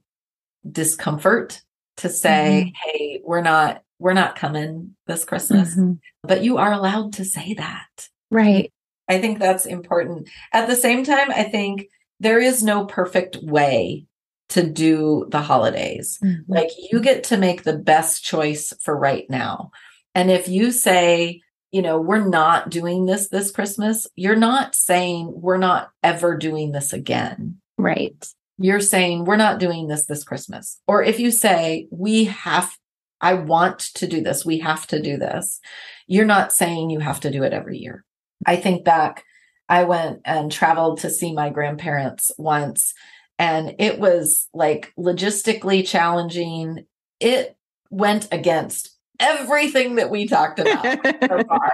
discomfort 0.70 1.60
to 1.98 2.08
say, 2.08 2.72
mm-hmm. 2.74 2.90
"Hey, 2.90 3.20
we're 3.22 3.42
not 3.42 3.82
we're 3.98 4.14
not 4.14 4.36
coming 4.36 4.96
this 5.06 5.24
Christmas." 5.24 5.72
Mm-hmm. 5.72 5.94
But 6.22 6.42
you 6.42 6.56
are 6.56 6.72
allowed 6.72 7.12
to 7.14 7.24
say 7.24 7.54
that. 7.54 8.08
Right. 8.30 8.72
I 9.08 9.20
think 9.20 9.38
that's 9.38 9.66
important. 9.66 10.28
At 10.52 10.68
the 10.68 10.76
same 10.76 11.04
time, 11.04 11.30
I 11.30 11.44
think 11.44 11.88
there 12.20 12.40
is 12.40 12.62
no 12.62 12.86
perfect 12.86 13.36
way 13.42 14.06
to 14.50 14.66
do 14.66 15.26
the 15.30 15.40
holidays. 15.40 16.18
Mm-hmm. 16.22 16.52
Like 16.52 16.70
you 16.90 17.00
get 17.00 17.24
to 17.24 17.36
make 17.36 17.64
the 17.64 17.76
best 17.76 18.24
choice 18.24 18.72
for 18.80 18.96
right 18.96 19.28
now. 19.28 19.70
And 20.14 20.30
if 20.30 20.48
you 20.48 20.70
say, 20.70 21.40
you 21.72 21.82
know, 21.82 22.00
we're 22.00 22.24
not 22.24 22.70
doing 22.70 23.06
this 23.06 23.28
this 23.28 23.50
Christmas, 23.50 24.06
you're 24.14 24.36
not 24.36 24.74
saying 24.74 25.32
we're 25.34 25.56
not 25.56 25.90
ever 26.02 26.36
doing 26.36 26.72
this 26.72 26.92
again. 26.92 27.56
Right. 27.76 28.26
You're 28.58 28.80
saying 28.80 29.24
we're 29.24 29.36
not 29.36 29.58
doing 29.58 29.88
this 29.88 30.06
this 30.06 30.22
Christmas. 30.22 30.80
Or 30.86 31.02
if 31.02 31.18
you 31.18 31.30
say 31.30 31.88
we 31.90 32.24
have 32.24 32.76
I 33.20 33.34
want 33.34 33.78
to 33.94 34.06
do 34.06 34.20
this, 34.20 34.44
we 34.44 34.58
have 34.58 34.86
to 34.88 35.00
do 35.00 35.16
this. 35.16 35.58
You're 36.06 36.26
not 36.26 36.52
saying 36.52 36.90
you 36.90 37.00
have 37.00 37.20
to 37.20 37.30
do 37.30 37.42
it 37.42 37.52
every 37.52 37.78
year. 37.78 38.04
I 38.46 38.56
think 38.56 38.84
back, 38.84 39.24
I 39.68 39.84
went 39.84 40.20
and 40.24 40.52
traveled 40.52 41.00
to 41.00 41.10
see 41.10 41.32
my 41.32 41.50
grandparents 41.50 42.30
once, 42.38 42.92
and 43.38 43.74
it 43.78 43.98
was 43.98 44.48
like 44.52 44.92
logistically 44.98 45.86
challenging. 45.86 46.86
It 47.20 47.56
went 47.90 48.28
against 48.32 48.94
everything 49.20 49.94
that 49.96 50.10
we 50.10 50.26
talked 50.26 50.58
about 50.58 50.84
so 51.28 51.44
far. 51.44 51.72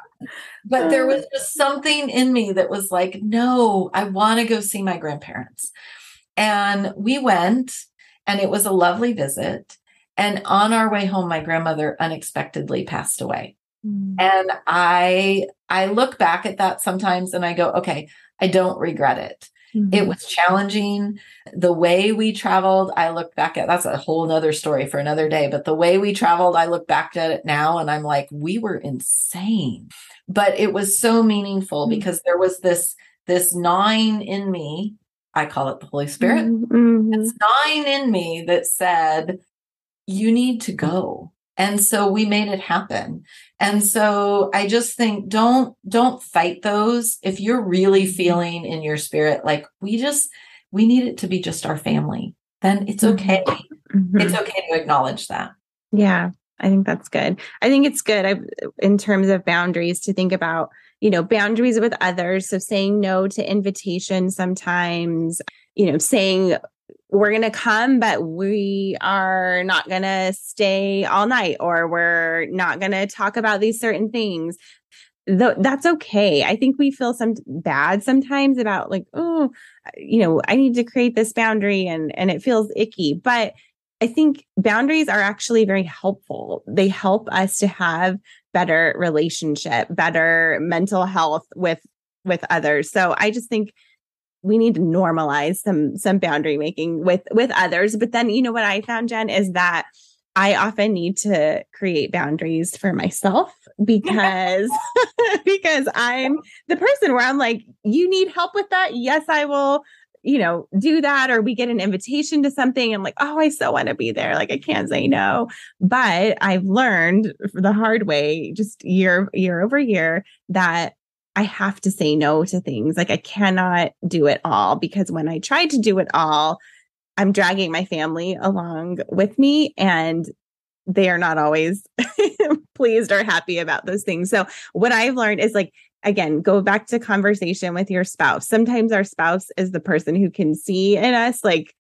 But 0.65 0.91
there 0.91 1.07
was 1.07 1.25
just 1.33 1.55
something 1.55 2.11
in 2.11 2.33
me 2.33 2.53
that 2.53 2.71
was 2.71 2.91
like, 2.91 3.19
no, 3.23 3.91
I 3.95 4.05
want 4.05 4.41
to 4.41 4.47
go 4.47 4.61
see 4.61 4.83
my 4.83 4.99
grandparents. 4.99 5.71
And 6.37 6.93
we 6.97 7.19
went, 7.19 7.75
and 8.27 8.41
it 8.41 8.51
was 8.51 8.67
a 8.67 8.73
lovely 8.73 9.13
visit. 9.13 9.77
And 10.17 10.43
on 10.45 10.73
our 10.73 10.91
way 10.91 11.07
home, 11.07 11.29
my 11.29 11.41
grandmother 11.41 11.97
unexpectedly 11.99 12.85
passed 12.85 13.21
away. 13.21 13.57
Mm. 13.87 14.17
And 14.19 14.53
I 14.67 15.47
I 15.69 15.87
look 15.87 16.19
back 16.19 16.47
at 16.47 16.59
that 16.59 16.81
sometimes 16.81 17.35
and 17.35 17.45
I 17.45 17.53
go, 17.53 17.71
okay, 17.73 18.09
I 18.41 18.49
don't 18.49 18.79
regret 18.79 19.19
it. 19.19 19.49
Mm-hmm. 19.75 19.95
It 19.95 20.07
was 20.07 20.27
challenging. 20.27 21.19
The 21.53 21.73
way 21.73 22.13
we 22.13 22.33
traveled, 22.33 22.91
I 22.97 23.11
look 23.11 23.35
back 23.35 23.57
at 23.57 23.69
that's 23.69 23.87
a 23.87 23.97
whole 23.97 24.27
nother 24.27 24.53
story 24.53 24.87
for 24.87 24.99
another 24.99 25.29
day. 25.29 25.49
But 25.49 25.65
the 25.65 25.75
way 25.75 25.99
we 25.99 26.13
traveled, 26.13 26.57
I 26.57 26.67
look 26.67 26.87
back 26.87 27.17
at 27.17 27.31
it 27.31 27.45
now 27.45 27.79
and 27.79 27.91
I'm 27.91 28.03
like, 28.03 28.29
we 28.33 28.59
were 28.59 28.77
insane. 28.77 29.89
But 30.29 30.59
it 30.59 30.73
was 30.73 30.99
so 30.99 31.23
meaningful 31.23 31.87
mm-hmm. 31.87 31.99
because 31.99 32.21
there 32.23 32.39
was 32.39 32.61
this 32.61 32.97
this 33.27 33.55
gnawing 33.55 34.23
in 34.23 34.51
me. 34.51 34.97
I 35.33 35.47
call 35.47 35.69
it 35.69 35.79
the 35.79 35.87
Holy 35.87 36.09
Spirit. 36.09 36.47
Mm-hmm. 36.47 37.15
It's 37.15 37.33
gnawing 37.41 37.87
in 37.87 38.11
me 38.11 38.45
that 38.49 38.67
said, 38.67 39.39
you 40.07 40.33
need 40.33 40.63
to 40.63 40.73
go. 40.73 41.33
And 41.57 41.83
so 41.83 42.09
we 42.09 42.25
made 42.25 42.49
it 42.49 42.59
happen. 42.59 43.23
And 43.61 43.85
so 43.85 44.51
I 44.55 44.67
just 44.67 44.97
think 44.97 45.29
don't 45.29 45.77
don't 45.87 46.23
fight 46.23 46.63
those 46.63 47.19
if 47.23 47.39
you're 47.39 47.61
really 47.61 48.07
feeling 48.07 48.65
in 48.65 48.83
your 48.83 48.97
spirit 48.97 49.45
like 49.45 49.67
we 49.81 49.99
just 49.99 50.31
we 50.73 50.87
need 50.87 51.07
it 51.07 51.19
to 51.19 51.29
be 51.29 51.41
just 51.41 51.67
our 51.67 51.77
family. 51.77 52.35
Then 52.63 52.89
it's 52.89 53.05
mm-hmm. 53.05 53.15
okay. 53.15 53.45
Mm-hmm. 53.95 54.21
It's 54.21 54.35
okay 54.35 54.67
to 54.71 54.81
acknowledge 54.81 55.29
that. 55.29 55.51
Yeah, 55.93 56.31
I 56.59 56.69
think 56.69 56.87
that's 56.87 57.09
good. 57.09 57.39
I 57.61 57.69
think 57.69 57.87
it's 57.87 58.03
good 58.03 58.25
I, 58.25 58.37
in 58.79 58.97
terms 58.99 59.29
of 59.29 59.45
boundaries 59.45 60.01
to 60.03 60.13
think 60.13 60.33
about, 60.33 60.71
you 61.01 61.11
know, 61.11 61.23
boundaries 61.23 61.81
with 61.81 61.95
others. 62.01 62.49
So 62.49 62.59
saying 62.59 63.01
no 63.01 63.27
to 63.29 63.51
invitations 63.51 64.37
sometimes, 64.37 65.43
you 65.75 65.91
know, 65.91 65.99
saying 65.99 66.57
we're 67.11 67.31
going 67.31 67.43
to 67.43 67.51
come, 67.51 67.99
but 67.99 68.23
we 68.23 68.97
are 69.01 69.63
not 69.65 69.89
going 69.89 70.03
to 70.03 70.33
stay 70.33 71.05
all 71.05 71.27
night 71.27 71.57
or 71.61 71.89
we're 71.89 72.47
not 72.47 72.81
going 72.81 72.93
to 72.93 73.07
talk 73.07 73.37
about 73.37 73.61
these 73.61 73.81
certain 73.81 74.11
things. 74.11 74.57
Th- 75.27 75.57
that's 75.59 75.87
okay. 75.87 76.45
I 76.45 76.57
think 76.57 76.77
we 76.79 76.91
feel 76.91 77.15
some 77.15 77.35
bad 77.47 78.03
sometimes 78.03 78.59
about 78.59 78.91
like, 78.91 79.05
oh, 79.13 79.51
you 79.97 80.21
know, 80.21 80.41
I 80.47 80.57
need 80.57 80.75
to 80.75 80.85
create 80.85 81.15
this 81.15 81.33
boundary 81.33 81.87
and 81.87 82.17
and 82.17 82.31
it 82.31 82.43
feels 82.43 82.73
icky, 82.77 83.15
but 83.15 83.55
I 84.01 84.07
think 84.07 84.47
boundaries 84.57 85.09
are 85.09 85.21
actually 85.21 85.67
very 85.67 85.83
helpful. 85.83 86.63
They 86.67 86.89
help 86.89 87.29
us 87.31 87.59
to 87.59 87.67
have 87.67 88.17
better 88.55 88.95
relationship, 88.99 89.89
better 89.91 90.59
mental 90.61 91.05
health 91.05 91.47
with 91.55 91.81
with 92.25 92.45
others. 92.51 92.91
So 92.91 93.15
I 93.19 93.31
just 93.31 93.49
think 93.49 93.73
we 94.43 94.59
need 94.59 94.75
to 94.75 94.81
normalize 94.81 95.57
some 95.57 95.97
some 95.97 96.19
boundary 96.19 96.57
making 96.57 97.05
with 97.05 97.23
with 97.33 97.51
others. 97.55 97.97
But 97.97 98.13
then 98.13 98.31
you 98.31 98.43
know 98.43 98.53
what 98.53 98.65
i 98.65 98.81
found 98.81 99.09
jen 99.09 99.29
is 99.29 99.53
that 99.53 99.87
i 100.37 100.55
often 100.55 100.93
need 100.93 101.17
to 101.19 101.65
create 101.75 102.13
boundaries 102.13 102.77
for 102.77 102.93
myself 102.93 103.55
because 103.85 104.71
because 105.45 105.89
i'm 105.95 106.39
the 106.69 106.77
person 106.77 107.13
where 107.13 107.27
i'm 107.27 107.39
like 107.39 107.63
you 107.85 108.09
need 108.09 108.29
help 108.29 108.53
with 108.55 108.69
that? 108.71 108.95
Yes 108.95 109.25
i 109.29 109.45
will 109.45 109.83
you 110.23 110.39
know 110.39 110.69
do 110.79 111.01
that. 111.01 111.31
Or 111.31 111.41
we 111.41 111.55
get 111.55 111.71
an 111.71 111.81
invitation 111.81 112.43
to 112.43 112.51
something 112.51 112.95
i'm 112.95 113.03
like 113.03 113.15
oh 113.21 113.39
i 113.39 113.49
so 113.49 113.73
want 113.73 113.89
to 113.89 113.95
be 113.95 114.13
there. 114.13 114.35
Like 114.35 114.53
i 114.53 114.59
can't 114.59 114.89
say 114.89 115.07
no. 115.07 115.49
But 115.81 116.39
i've 116.41 116.65
learned 116.65 117.35
the 117.53 117.73
hard 117.73 118.07
way 118.07 118.53
just 118.53 118.85
year 118.85 119.29
year 119.33 119.61
over 119.61 119.79
year 119.79 120.25
that 120.51 120.95
I 121.37 121.43
have 121.43 121.81
to 121.83 121.91
say 121.91 122.17
no 122.17 122.45
to 122.45 122.61
things. 122.61 122.97
Like 122.97 123.11
I 123.11 123.17
cannot 123.17 123.93
do 124.07 124.27
it 124.27 124.41
all 124.45 124.77
because 124.77 125.11
when 125.11 125.29
I 125.29 125.39
try 125.39 125.67
to 125.67 125.79
do 125.79 125.99
it 125.99 126.09
all, 126.13 126.59
I'm 127.17 127.33
dragging 127.33 127.71
my 127.71 127.85
family 127.85 128.37
along 128.41 128.99
with 129.09 129.39
me 129.39 129.75
and 129.77 130.27
they 130.87 131.09
are 131.09 131.19
not 131.19 131.39
always 131.39 131.87
pleased 132.75 133.13
or 133.13 133.23
happy 133.23 133.59
about 133.59 133.87
those 133.87 134.03
things. 134.03 134.31
So 134.31 134.47
what 134.73 134.93
I've 134.93 135.15
learned 135.15 135.41
is 135.41 135.53
like 135.53 135.73
again, 136.03 136.41
go 136.41 136.63
back 136.63 136.87
to 136.87 136.99
conversation 136.99 137.75
with 137.75 137.91
your 137.91 138.05
spouse. 138.05 138.49
Sometimes 138.49 138.91
our 138.91 139.05
spouse 139.05 139.49
is 139.57 139.73
the 139.73 139.81
person 139.81 140.15
who 140.15 140.31
can 140.31 140.55
see 140.55 140.97
in 140.97 141.15
us 141.15 141.45
like 141.45 141.75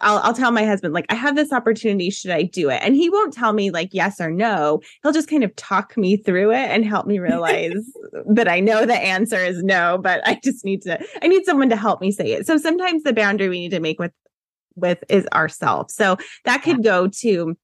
I'll, 0.00 0.18
I'll 0.18 0.34
tell 0.34 0.50
my 0.50 0.64
husband 0.64 0.94
like 0.94 1.06
i 1.08 1.14
have 1.14 1.36
this 1.36 1.52
opportunity 1.52 2.10
should 2.10 2.30
i 2.30 2.42
do 2.42 2.70
it? 2.70 2.80
And 2.82 2.94
he 2.94 3.10
won't 3.10 3.32
tell 3.32 3.52
me 3.52 3.70
like 3.70 3.90
yes 3.92 4.20
or 4.20 4.30
no. 4.30 4.80
He'll 5.02 5.12
just 5.12 5.30
kind 5.30 5.44
of 5.44 5.54
talk 5.56 5.96
me 5.96 6.16
through 6.16 6.52
it 6.52 6.70
and 6.70 6.84
help 6.84 7.06
me 7.06 7.18
realize 7.30 7.84
that 8.26 8.48
i 8.48 8.60
know 8.60 8.86
the 8.86 8.94
answer 8.94 9.38
is 9.38 9.62
no 9.62 9.98
but 9.98 10.26
i 10.26 10.38
just 10.42 10.64
need 10.64 10.82
to 10.82 10.98
i 11.22 11.28
need 11.28 11.44
someone 11.44 11.70
to 11.70 11.76
help 11.76 12.00
me 12.00 12.10
say 12.10 12.32
it. 12.32 12.46
So 12.46 12.58
sometimes 12.58 13.02
the 13.02 13.12
boundary 13.12 13.48
we 13.48 13.60
need 13.60 13.70
to 13.70 13.80
make 13.80 13.98
with 13.98 14.12
with 14.74 15.02
is 15.08 15.26
ourselves. 15.32 15.94
So 15.94 16.18
that 16.44 16.62
could 16.62 16.84
go 16.84 17.08
to 17.08 17.56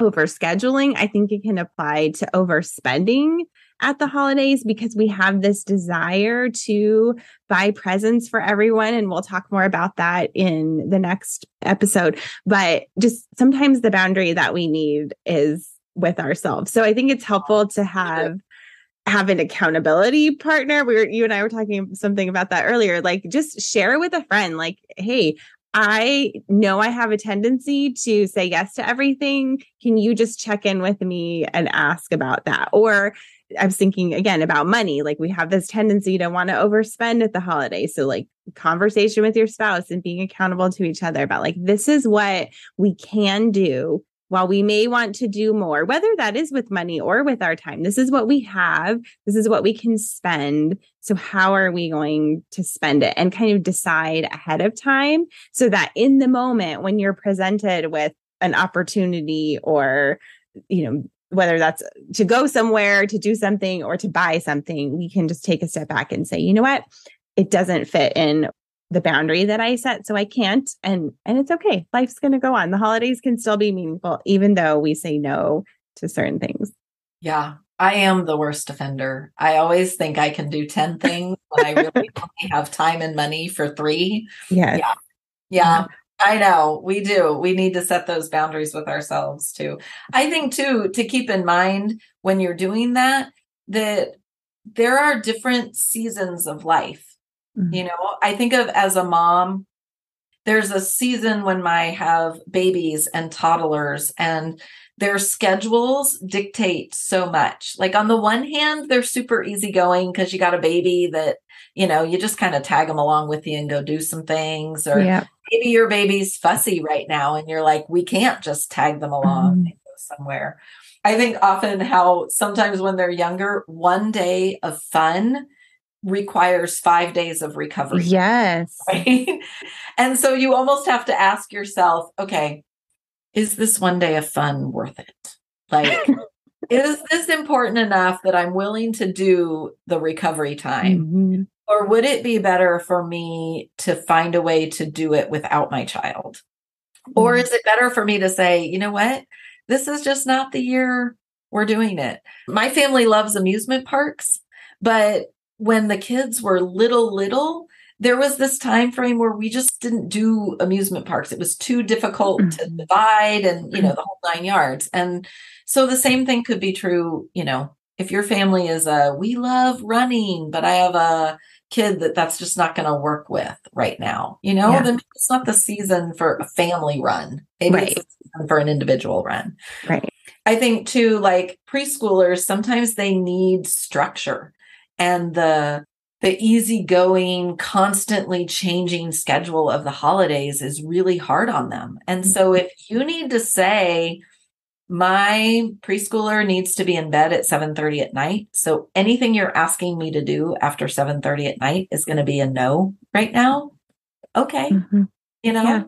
over 0.00 0.26
scheduling 0.26 0.94
i 0.96 1.06
think 1.06 1.30
it 1.30 1.42
can 1.42 1.58
apply 1.58 2.10
to 2.10 2.26
overspending 2.34 3.40
at 3.82 3.98
the 3.98 4.06
holidays 4.06 4.64
because 4.64 4.96
we 4.96 5.08
have 5.08 5.42
this 5.42 5.62
desire 5.64 6.48
to 6.48 7.14
buy 7.48 7.72
presents 7.72 8.28
for 8.28 8.40
everyone. 8.40 8.94
And 8.94 9.10
we'll 9.10 9.22
talk 9.22 9.44
more 9.50 9.64
about 9.64 9.96
that 9.96 10.30
in 10.34 10.88
the 10.88 10.98
next 10.98 11.44
episode. 11.62 12.18
But 12.46 12.84
just 12.98 13.26
sometimes 13.36 13.80
the 13.80 13.90
boundary 13.90 14.32
that 14.32 14.54
we 14.54 14.68
need 14.68 15.14
is 15.26 15.68
with 15.94 16.18
ourselves. 16.18 16.72
So 16.72 16.82
I 16.82 16.94
think 16.94 17.10
it's 17.10 17.24
helpful 17.24 17.66
to 17.68 17.84
have 17.84 18.38
have 19.06 19.28
an 19.28 19.40
accountability 19.40 20.36
partner. 20.36 20.84
We 20.84 20.94
were 20.94 21.08
you 21.08 21.24
and 21.24 21.32
I 21.32 21.42
were 21.42 21.48
talking 21.48 21.92
something 21.94 22.28
about 22.28 22.50
that 22.50 22.66
earlier. 22.66 23.02
Like 23.02 23.24
just 23.28 23.60
share 23.60 23.98
with 23.98 24.14
a 24.14 24.24
friend. 24.24 24.56
Like, 24.56 24.78
hey, 24.96 25.36
I 25.74 26.32
know 26.48 26.80
I 26.80 26.88
have 26.88 27.10
a 27.10 27.16
tendency 27.16 27.92
to 27.94 28.26
say 28.26 28.44
yes 28.44 28.74
to 28.74 28.86
everything. 28.86 29.62
Can 29.82 29.96
you 29.96 30.14
just 30.14 30.38
check 30.38 30.66
in 30.66 30.82
with 30.82 31.00
me 31.00 31.46
and 31.46 31.68
ask 31.74 32.12
about 32.12 32.44
that? 32.44 32.68
Or 32.72 33.14
I 33.58 33.66
was 33.66 33.76
thinking 33.76 34.14
again 34.14 34.42
about 34.42 34.66
money. 34.66 35.02
Like 35.02 35.18
we 35.18 35.30
have 35.30 35.50
this 35.50 35.66
tendency 35.66 36.18
to 36.18 36.28
want 36.28 36.48
to 36.48 36.54
overspend 36.54 37.22
at 37.22 37.32
the 37.32 37.40
holiday. 37.40 37.86
So 37.86 38.06
like 38.06 38.26
conversation 38.54 39.22
with 39.22 39.36
your 39.36 39.46
spouse 39.46 39.90
and 39.90 40.02
being 40.02 40.20
accountable 40.20 40.70
to 40.70 40.84
each 40.84 41.02
other 41.02 41.22
about 41.22 41.42
like 41.42 41.56
this 41.58 41.88
is 41.88 42.06
what 42.06 42.48
we 42.76 42.94
can 42.94 43.50
do 43.50 44.02
while 44.32 44.48
we 44.48 44.62
may 44.62 44.86
want 44.86 45.14
to 45.14 45.28
do 45.28 45.52
more, 45.52 45.84
whether 45.84 46.08
that 46.16 46.38
is 46.38 46.50
with 46.50 46.70
money 46.70 46.98
or 46.98 47.22
with 47.22 47.42
our 47.42 47.54
time, 47.54 47.82
this 47.82 47.98
is 47.98 48.10
what 48.10 48.26
we 48.26 48.40
have. 48.40 48.98
This 49.26 49.36
is 49.36 49.46
what 49.46 49.62
we 49.62 49.74
can 49.74 49.98
spend. 49.98 50.78
So, 51.00 51.14
how 51.14 51.54
are 51.54 51.70
we 51.70 51.90
going 51.90 52.42
to 52.52 52.64
spend 52.64 53.02
it 53.02 53.12
and 53.18 53.30
kind 53.30 53.54
of 53.54 53.62
decide 53.62 54.24
ahead 54.32 54.62
of 54.62 54.74
time 54.74 55.26
so 55.52 55.68
that 55.68 55.92
in 55.94 56.16
the 56.16 56.28
moment 56.28 56.80
when 56.80 56.98
you're 56.98 57.12
presented 57.12 57.92
with 57.92 58.14
an 58.40 58.54
opportunity 58.54 59.58
or, 59.62 60.18
you 60.68 60.84
know, 60.84 61.04
whether 61.32 61.58
that's 61.58 61.82
to 62.14 62.24
go 62.24 62.46
somewhere, 62.46 63.06
to 63.06 63.18
do 63.18 63.34
something, 63.34 63.82
or 63.82 63.96
to 63.96 64.08
buy 64.08 64.38
something, 64.38 64.96
we 64.96 65.08
can 65.08 65.28
just 65.28 65.44
take 65.44 65.62
a 65.62 65.68
step 65.68 65.88
back 65.88 66.12
and 66.12 66.26
say, 66.26 66.38
you 66.38 66.52
know 66.52 66.62
what? 66.62 66.84
It 67.36 67.50
doesn't 67.50 67.86
fit 67.86 68.12
in 68.14 68.48
the 68.92 69.00
boundary 69.00 69.44
that 69.44 69.60
I 69.60 69.76
set 69.76 70.06
so 70.06 70.14
I 70.14 70.24
can't 70.24 70.68
and 70.82 71.12
and 71.24 71.38
it's 71.38 71.50
okay. 71.50 71.86
Life's 71.92 72.18
going 72.18 72.32
to 72.32 72.38
go 72.38 72.54
on. 72.54 72.70
The 72.70 72.78
holidays 72.78 73.20
can 73.20 73.38
still 73.38 73.56
be 73.56 73.72
meaningful 73.72 74.20
even 74.26 74.54
though 74.54 74.78
we 74.78 74.94
say 74.94 75.18
no 75.18 75.64
to 75.96 76.08
certain 76.08 76.38
things. 76.38 76.72
Yeah. 77.20 77.54
I 77.78 77.94
am 77.94 78.26
the 78.26 78.36
worst 78.36 78.70
offender. 78.70 79.32
I 79.38 79.56
always 79.56 79.96
think 79.96 80.18
I 80.18 80.30
can 80.30 80.50
do 80.50 80.66
10 80.66 80.98
things 80.98 81.36
when 81.48 81.66
I 81.66 81.70
really 81.72 82.10
only 82.16 82.50
have 82.50 82.70
time 82.70 83.00
and 83.00 83.16
money 83.16 83.48
for 83.48 83.74
3. 83.74 84.28
Yes. 84.50 84.78
Yeah. 84.78 84.94
Yeah. 85.50 85.86
I 86.22 86.38
know 86.38 86.80
we 86.84 87.00
do. 87.00 87.32
We 87.32 87.52
need 87.52 87.74
to 87.74 87.82
set 87.82 88.06
those 88.06 88.28
boundaries 88.28 88.74
with 88.74 88.88
ourselves 88.88 89.52
too. 89.52 89.78
I 90.12 90.30
think 90.30 90.54
too 90.54 90.88
to 90.90 91.04
keep 91.04 91.28
in 91.28 91.44
mind 91.44 92.00
when 92.20 92.40
you're 92.40 92.54
doing 92.54 92.94
that 92.94 93.32
that 93.68 94.16
there 94.64 94.98
are 94.98 95.20
different 95.20 95.76
seasons 95.76 96.46
of 96.46 96.64
life 96.64 97.12
Mm-hmm. 97.58 97.74
You 97.74 97.84
know, 97.84 98.16
I 98.22 98.34
think 98.34 98.52
of 98.52 98.68
as 98.68 98.96
a 98.96 99.04
mom, 99.04 99.66
there's 100.44 100.70
a 100.70 100.80
season 100.80 101.44
when 101.44 101.66
I 101.66 101.86
have 101.86 102.40
babies 102.50 103.06
and 103.08 103.30
toddlers 103.30 104.12
and 104.18 104.60
their 104.98 105.18
schedules 105.18 106.18
dictate 106.26 106.94
so 106.94 107.30
much. 107.30 107.74
Like 107.78 107.94
on 107.94 108.08
the 108.08 108.16
one 108.16 108.44
hand, 108.50 108.88
they're 108.88 109.02
super 109.02 109.42
easygoing 109.42 110.12
because 110.12 110.32
you 110.32 110.38
got 110.38 110.54
a 110.54 110.60
baby 110.60 111.08
that, 111.12 111.38
you 111.74 111.86
know, 111.86 112.02
you 112.02 112.18
just 112.18 112.38
kind 112.38 112.54
of 112.54 112.62
tag 112.62 112.88
them 112.88 112.98
along 112.98 113.28
with 113.28 113.46
you 113.46 113.56
and 113.56 113.70
go 113.70 113.82
do 113.82 114.00
some 114.00 114.24
things. 114.24 114.86
Or 114.86 115.00
yeah. 115.00 115.24
maybe 115.50 115.70
your 115.70 115.88
baby's 115.88 116.36
fussy 116.36 116.82
right 116.82 117.06
now 117.08 117.34
and 117.34 117.48
you're 117.48 117.62
like, 117.62 117.88
we 117.88 118.04
can't 118.04 118.42
just 118.42 118.70
tag 118.70 119.00
them 119.00 119.12
along 119.12 119.56
mm. 119.56 119.58
and 119.58 119.72
go 119.84 119.92
somewhere. 119.96 120.60
I 121.04 121.16
think 121.16 121.38
often 121.42 121.80
how 121.80 122.28
sometimes 122.28 122.80
when 122.80 122.96
they're 122.96 123.10
younger, 123.10 123.64
one 123.66 124.12
day 124.12 124.58
of 124.62 124.80
fun 124.82 125.46
requires 126.04 126.78
five 126.78 127.12
days 127.12 127.42
of 127.42 127.56
recovery. 127.56 128.04
Yes. 128.04 128.78
Right? 128.88 129.40
and 129.96 130.18
so 130.18 130.34
you 130.34 130.54
almost 130.54 130.86
have 130.86 131.04
to 131.06 131.18
ask 131.18 131.52
yourself, 131.52 132.10
okay, 132.18 132.64
is 133.34 133.56
this 133.56 133.80
one 133.80 133.98
day 133.98 134.16
of 134.16 134.28
fun 134.28 134.72
worth 134.72 134.98
it? 134.98 135.36
Like, 135.70 136.06
is 136.70 137.02
this 137.10 137.28
important 137.28 137.78
enough 137.78 138.20
that 138.24 138.34
I'm 138.34 138.52
willing 138.54 138.92
to 138.94 139.10
do 139.10 139.72
the 139.86 140.00
recovery 140.00 140.54
time? 140.54 140.98
Mm-hmm. 140.98 141.42
Or 141.72 141.86
would 141.86 142.04
it 142.04 142.22
be 142.22 142.38
better 142.38 142.78
for 142.80 143.06
me 143.06 143.70
to 143.78 143.96
find 143.96 144.34
a 144.34 144.42
way 144.42 144.68
to 144.70 144.84
do 144.84 145.14
it 145.14 145.30
without 145.30 145.70
my 145.70 145.84
child? 145.84 146.42
Mm-hmm. 147.08 147.12
Or 147.16 147.36
is 147.36 147.52
it 147.52 147.64
better 147.64 147.88
for 147.88 148.04
me 148.04 148.18
to 148.18 148.28
say, 148.28 148.66
you 148.66 148.78
know 148.78 148.92
what? 148.92 149.24
This 149.68 149.88
is 149.88 150.02
just 150.02 150.26
not 150.26 150.52
the 150.52 150.60
year 150.60 151.16
we're 151.50 151.64
doing 151.64 151.98
it. 151.98 152.20
My 152.48 152.70
family 152.70 153.06
loves 153.06 153.36
amusement 153.36 153.86
parks, 153.86 154.40
but 154.80 155.32
when 155.58 155.88
the 155.88 155.98
kids 155.98 156.42
were 156.42 156.60
little 156.60 157.14
little 157.14 157.68
there 158.00 158.16
was 158.16 158.36
this 158.36 158.58
time 158.58 158.90
frame 158.90 159.16
where 159.16 159.30
we 159.30 159.48
just 159.48 159.80
didn't 159.80 160.08
do 160.08 160.56
amusement 160.58 161.06
parks 161.06 161.30
it 161.30 161.38
was 161.38 161.56
too 161.56 161.84
difficult 161.84 162.40
mm-hmm. 162.40 162.50
to 162.50 162.68
divide 162.68 163.44
and 163.44 163.72
you 163.72 163.80
know 163.80 163.94
the 163.94 164.02
whole 164.02 164.18
nine 164.34 164.44
yards 164.44 164.88
and 164.92 165.26
so 165.66 165.86
the 165.86 165.96
same 165.96 166.26
thing 166.26 166.42
could 166.42 166.58
be 166.58 166.72
true 166.72 167.28
you 167.32 167.44
know 167.44 167.74
if 167.98 168.10
your 168.10 168.24
family 168.24 168.66
is 168.66 168.88
a 168.88 169.14
we 169.16 169.36
love 169.36 169.80
running 169.82 170.50
but 170.50 170.64
i 170.64 170.74
have 170.74 170.96
a 170.96 171.38
kid 171.72 171.98
that 172.00 172.14
that's 172.14 172.38
just 172.38 172.56
not 172.56 172.74
going 172.74 172.86
to 172.86 172.94
work 172.94 173.28
with 173.28 173.58
right 173.72 173.98
now 173.98 174.38
you 174.42 174.54
know 174.54 174.70
yeah. 174.70 174.82
then 174.82 175.00
it's 175.14 175.30
not 175.30 175.46
the 175.46 175.52
season 175.52 176.14
for 176.14 176.36
a 176.36 176.46
family 176.46 177.00
run 177.00 177.44
maybe 177.60 177.74
right. 177.74 177.96
it's 177.96 178.16
for 178.46 178.58
an 178.58 178.68
individual 178.68 179.24
run 179.24 179.56
right 179.88 180.08
i 180.46 180.54
think 180.54 180.86
too 180.86 181.18
like 181.18 181.58
preschoolers 181.68 182.44
sometimes 182.44 182.94
they 182.94 183.16
need 183.16 183.66
structure 183.66 184.52
and 184.98 185.34
the 185.34 185.84
the 186.22 186.40
easygoing, 186.40 187.56
constantly 187.56 188.46
changing 188.46 189.10
schedule 189.10 189.68
of 189.68 189.82
the 189.82 189.90
holidays 189.90 190.62
is 190.62 190.82
really 190.82 191.18
hard 191.18 191.50
on 191.50 191.68
them. 191.68 191.98
And 192.06 192.24
so 192.24 192.52
mm-hmm. 192.52 192.64
if 192.64 192.72
you 192.88 193.04
need 193.04 193.30
to 193.30 193.40
say, 193.40 194.22
my 194.88 195.70
preschooler 195.80 196.46
needs 196.46 196.74
to 196.74 196.84
be 196.84 196.96
in 196.96 197.10
bed 197.10 197.32
at 197.32 197.46
7:30 197.46 198.00
at 198.00 198.14
night. 198.14 198.48
So 198.52 198.88
anything 198.94 199.34
you're 199.34 199.56
asking 199.56 199.98
me 199.98 200.10
to 200.12 200.22
do 200.22 200.56
after 200.60 200.86
7:30 200.86 201.46
at 201.46 201.60
night 201.60 201.88
is 201.90 202.04
going 202.04 202.18
to 202.18 202.24
be 202.24 202.40
a 202.40 202.46
no 202.48 202.94
right 203.14 203.32
now. 203.32 203.72
Okay. 204.36 204.70
Mm-hmm. 204.70 205.02
You 205.42 205.52
know. 205.52 205.62
Yeah. 205.62 205.82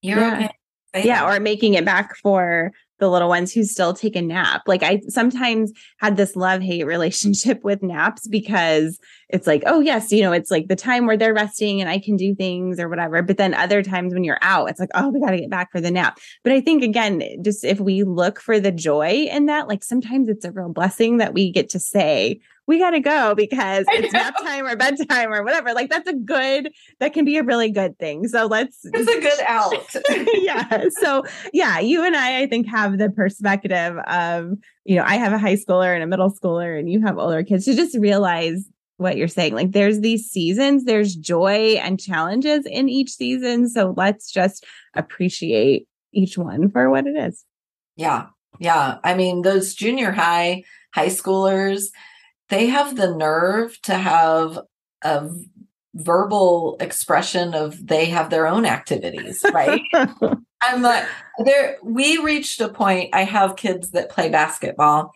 You're 0.00 0.18
yeah. 0.18 0.48
okay. 0.94 1.06
Yeah, 1.06 1.26
or 1.26 1.40
making 1.40 1.74
it 1.74 1.84
back 1.84 2.16
for 2.16 2.72
the 2.98 3.08
little 3.08 3.28
ones 3.28 3.52
who 3.52 3.64
still 3.64 3.94
take 3.94 4.16
a 4.16 4.22
nap. 4.22 4.62
Like 4.66 4.82
I 4.82 5.00
sometimes 5.08 5.72
had 5.98 6.16
this 6.16 6.36
love 6.36 6.60
hate 6.62 6.86
relationship 6.86 7.62
with 7.62 7.82
naps 7.82 8.26
because 8.26 8.98
it's 9.28 9.46
like, 9.46 9.62
oh, 9.66 9.80
yes, 9.80 10.10
you 10.10 10.22
know, 10.22 10.32
it's 10.32 10.50
like 10.50 10.68
the 10.68 10.76
time 10.76 11.06
where 11.06 11.16
they're 11.16 11.34
resting 11.34 11.80
and 11.80 11.90
I 11.90 11.98
can 11.98 12.16
do 12.16 12.34
things 12.34 12.80
or 12.80 12.88
whatever. 12.88 13.22
But 13.22 13.36
then 13.36 13.54
other 13.54 13.82
times 13.82 14.14
when 14.14 14.24
you're 14.24 14.38
out, 14.40 14.70
it's 14.70 14.80
like, 14.80 14.90
oh, 14.94 15.08
we 15.08 15.20
got 15.20 15.30
to 15.30 15.38
get 15.38 15.50
back 15.50 15.70
for 15.70 15.80
the 15.80 15.90
nap. 15.90 16.18
But 16.42 16.52
I 16.52 16.60
think, 16.60 16.82
again, 16.82 17.22
just 17.42 17.64
if 17.64 17.78
we 17.80 18.04
look 18.04 18.40
for 18.40 18.58
the 18.58 18.72
joy 18.72 19.26
in 19.30 19.46
that, 19.46 19.68
like 19.68 19.84
sometimes 19.84 20.28
it's 20.28 20.44
a 20.44 20.52
real 20.52 20.70
blessing 20.70 21.18
that 21.18 21.34
we 21.34 21.52
get 21.52 21.68
to 21.70 21.78
say, 21.78 22.40
we 22.68 22.78
got 22.78 22.90
to 22.90 23.00
go 23.00 23.34
because 23.34 23.86
it's 23.88 24.12
nap 24.12 24.34
time 24.42 24.66
or 24.66 24.76
bedtime 24.76 25.32
or 25.32 25.42
whatever. 25.42 25.72
Like 25.72 25.88
that's 25.88 26.06
a 26.06 26.12
good, 26.12 26.70
that 27.00 27.14
can 27.14 27.24
be 27.24 27.38
a 27.38 27.42
really 27.42 27.70
good 27.70 27.98
thing. 27.98 28.28
So 28.28 28.44
let's, 28.44 28.80
it's 28.84 29.10
a 29.10 29.20
good 29.20 29.40
out. 29.46 29.96
yeah. 30.34 30.84
So 31.00 31.24
yeah, 31.54 31.80
you 31.80 32.04
and 32.04 32.14
I, 32.14 32.42
I 32.42 32.46
think 32.46 32.68
have 32.68 32.98
the 32.98 33.08
perspective 33.08 33.96
of, 34.06 34.52
you 34.84 34.96
know, 34.96 35.04
I 35.04 35.14
have 35.14 35.32
a 35.32 35.38
high 35.38 35.56
schooler 35.56 35.94
and 35.94 36.02
a 36.02 36.06
middle 36.06 36.30
schooler 36.30 36.78
and 36.78 36.90
you 36.90 37.00
have 37.00 37.16
older 37.16 37.42
kids 37.42 37.64
to 37.64 37.74
just 37.74 37.96
realize 37.96 38.68
what 38.98 39.16
you're 39.16 39.28
saying. 39.28 39.54
Like 39.54 39.72
there's 39.72 40.00
these 40.00 40.26
seasons, 40.26 40.84
there's 40.84 41.16
joy 41.16 41.78
and 41.82 41.98
challenges 41.98 42.66
in 42.66 42.90
each 42.90 43.12
season. 43.12 43.70
So 43.70 43.94
let's 43.96 44.30
just 44.30 44.66
appreciate 44.94 45.88
each 46.12 46.36
one 46.36 46.70
for 46.70 46.90
what 46.90 47.06
it 47.06 47.16
is. 47.16 47.46
Yeah. 47.96 48.26
Yeah. 48.58 48.98
I 49.02 49.14
mean, 49.14 49.40
those 49.40 49.74
junior 49.74 50.10
high, 50.10 50.64
high 50.92 51.08
schoolers, 51.08 51.84
they 52.48 52.66
have 52.66 52.96
the 52.96 53.14
nerve 53.14 53.80
to 53.82 53.94
have 53.94 54.58
a 55.02 55.28
verbal 55.94 56.76
expression 56.80 57.54
of 57.54 57.86
they 57.86 58.06
have 58.06 58.30
their 58.30 58.46
own 58.46 58.64
activities, 58.64 59.44
right? 59.52 59.82
I'm 60.60 60.82
like, 60.82 61.04
there, 61.44 61.76
we 61.82 62.18
reached 62.18 62.60
a 62.60 62.68
point. 62.68 63.14
I 63.14 63.24
have 63.24 63.56
kids 63.56 63.90
that 63.90 64.10
play 64.10 64.28
basketball, 64.28 65.12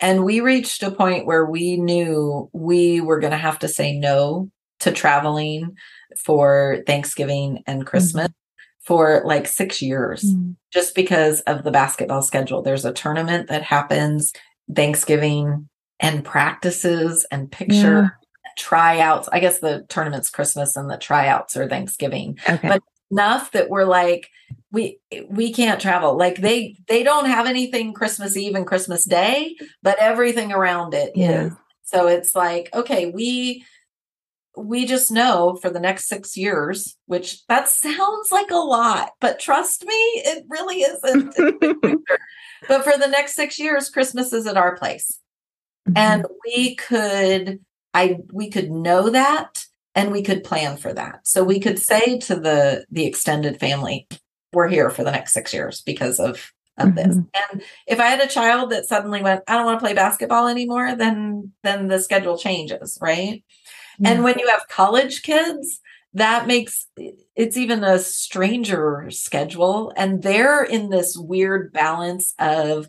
and 0.00 0.24
we 0.24 0.40
reached 0.40 0.82
a 0.82 0.90
point 0.90 1.26
where 1.26 1.44
we 1.44 1.76
knew 1.76 2.50
we 2.52 3.00
were 3.00 3.20
going 3.20 3.32
to 3.32 3.36
have 3.36 3.58
to 3.60 3.68
say 3.68 3.98
no 3.98 4.50
to 4.80 4.92
traveling 4.92 5.76
for 6.24 6.82
Thanksgiving 6.86 7.62
and 7.66 7.86
Christmas. 7.86 8.28
Mm-hmm. 8.28 8.32
For 8.86 9.22
like 9.24 9.48
six 9.48 9.82
years, 9.82 10.22
mm-hmm. 10.22 10.52
just 10.72 10.94
because 10.94 11.40
of 11.40 11.64
the 11.64 11.72
basketball 11.72 12.22
schedule. 12.22 12.62
There's 12.62 12.84
a 12.84 12.92
tournament 12.92 13.48
that 13.48 13.64
happens 13.64 14.32
Thanksgiving 14.72 15.68
and 16.00 16.24
practices 16.24 17.26
and 17.30 17.50
picture 17.50 18.02
yeah. 18.02 18.50
tryouts. 18.56 19.28
I 19.32 19.40
guess 19.40 19.60
the 19.60 19.86
tournament's 19.88 20.30
Christmas 20.30 20.76
and 20.76 20.90
the 20.90 20.98
tryouts 20.98 21.56
are 21.56 21.68
Thanksgiving. 21.68 22.38
Okay. 22.48 22.68
But 22.68 22.82
enough 23.10 23.52
that 23.52 23.70
we're 23.70 23.84
like, 23.84 24.28
we 24.72 24.98
we 25.30 25.52
can't 25.52 25.80
travel 25.80 26.16
like 26.16 26.36
they 26.36 26.76
they 26.88 27.02
don't 27.02 27.26
have 27.26 27.46
anything 27.46 27.94
christmas 27.94 28.36
eve 28.36 28.54
and 28.54 28.66
christmas 28.66 29.04
day 29.04 29.56
but 29.82 29.98
everything 29.98 30.52
around 30.52 30.92
it 30.92 31.12
yeah. 31.14 31.46
is. 31.46 31.52
so 31.82 32.06
it's 32.06 32.34
like 32.34 32.68
okay 32.74 33.06
we 33.10 33.64
we 34.56 34.86
just 34.86 35.10
know 35.10 35.58
for 35.60 35.70
the 35.70 35.80
next 35.80 36.08
six 36.08 36.36
years 36.36 36.96
which 37.06 37.46
that 37.46 37.68
sounds 37.68 38.30
like 38.30 38.50
a 38.50 38.56
lot 38.56 39.12
but 39.20 39.38
trust 39.38 39.84
me 39.84 39.94
it 39.94 40.44
really 40.48 40.80
isn't 40.80 41.34
but 42.68 42.84
for 42.84 42.98
the 42.98 43.08
next 43.08 43.34
six 43.34 43.58
years 43.58 43.88
christmas 43.88 44.32
is 44.32 44.46
at 44.46 44.56
our 44.56 44.76
place 44.76 45.20
mm-hmm. 45.86 45.96
and 45.96 46.26
we 46.44 46.74
could 46.74 47.60
i 47.94 48.18
we 48.32 48.50
could 48.50 48.70
know 48.70 49.10
that 49.10 49.64
and 49.94 50.12
we 50.12 50.22
could 50.22 50.44
plan 50.44 50.76
for 50.76 50.92
that 50.92 51.26
so 51.26 51.42
we 51.42 51.60
could 51.60 51.78
say 51.78 52.18
to 52.18 52.34
the 52.34 52.84
the 52.90 53.06
extended 53.06 53.58
family 53.58 54.06
we're 54.52 54.68
here 54.68 54.90
for 54.90 55.04
the 55.04 55.12
next 55.12 55.32
six 55.32 55.52
years 55.52 55.82
because 55.82 56.18
of 56.18 56.52
of 56.78 56.88
mm-hmm. 56.88 56.96
this. 56.96 57.16
And 57.16 57.62
if 57.86 58.00
I 58.00 58.06
had 58.06 58.20
a 58.20 58.28
child 58.28 58.70
that 58.70 58.86
suddenly 58.86 59.22
went, 59.22 59.42
I 59.48 59.54
don't 59.54 59.64
want 59.64 59.80
to 59.80 59.84
play 59.84 59.94
basketball 59.94 60.48
anymore, 60.48 60.94
then 60.94 61.52
then 61.62 61.88
the 61.88 62.00
schedule 62.00 62.38
changes, 62.38 62.98
right? 63.00 63.42
Yeah. 63.98 64.10
And 64.10 64.24
when 64.24 64.38
you 64.38 64.48
have 64.48 64.68
college 64.68 65.22
kids, 65.22 65.80
that 66.14 66.46
makes 66.46 66.86
it's 67.34 67.56
even 67.56 67.84
a 67.84 67.98
stranger 67.98 69.10
schedule 69.10 69.92
and 69.96 70.22
they're 70.22 70.64
in 70.64 70.88
this 70.88 71.16
weird 71.16 71.72
balance 71.72 72.34
of 72.38 72.88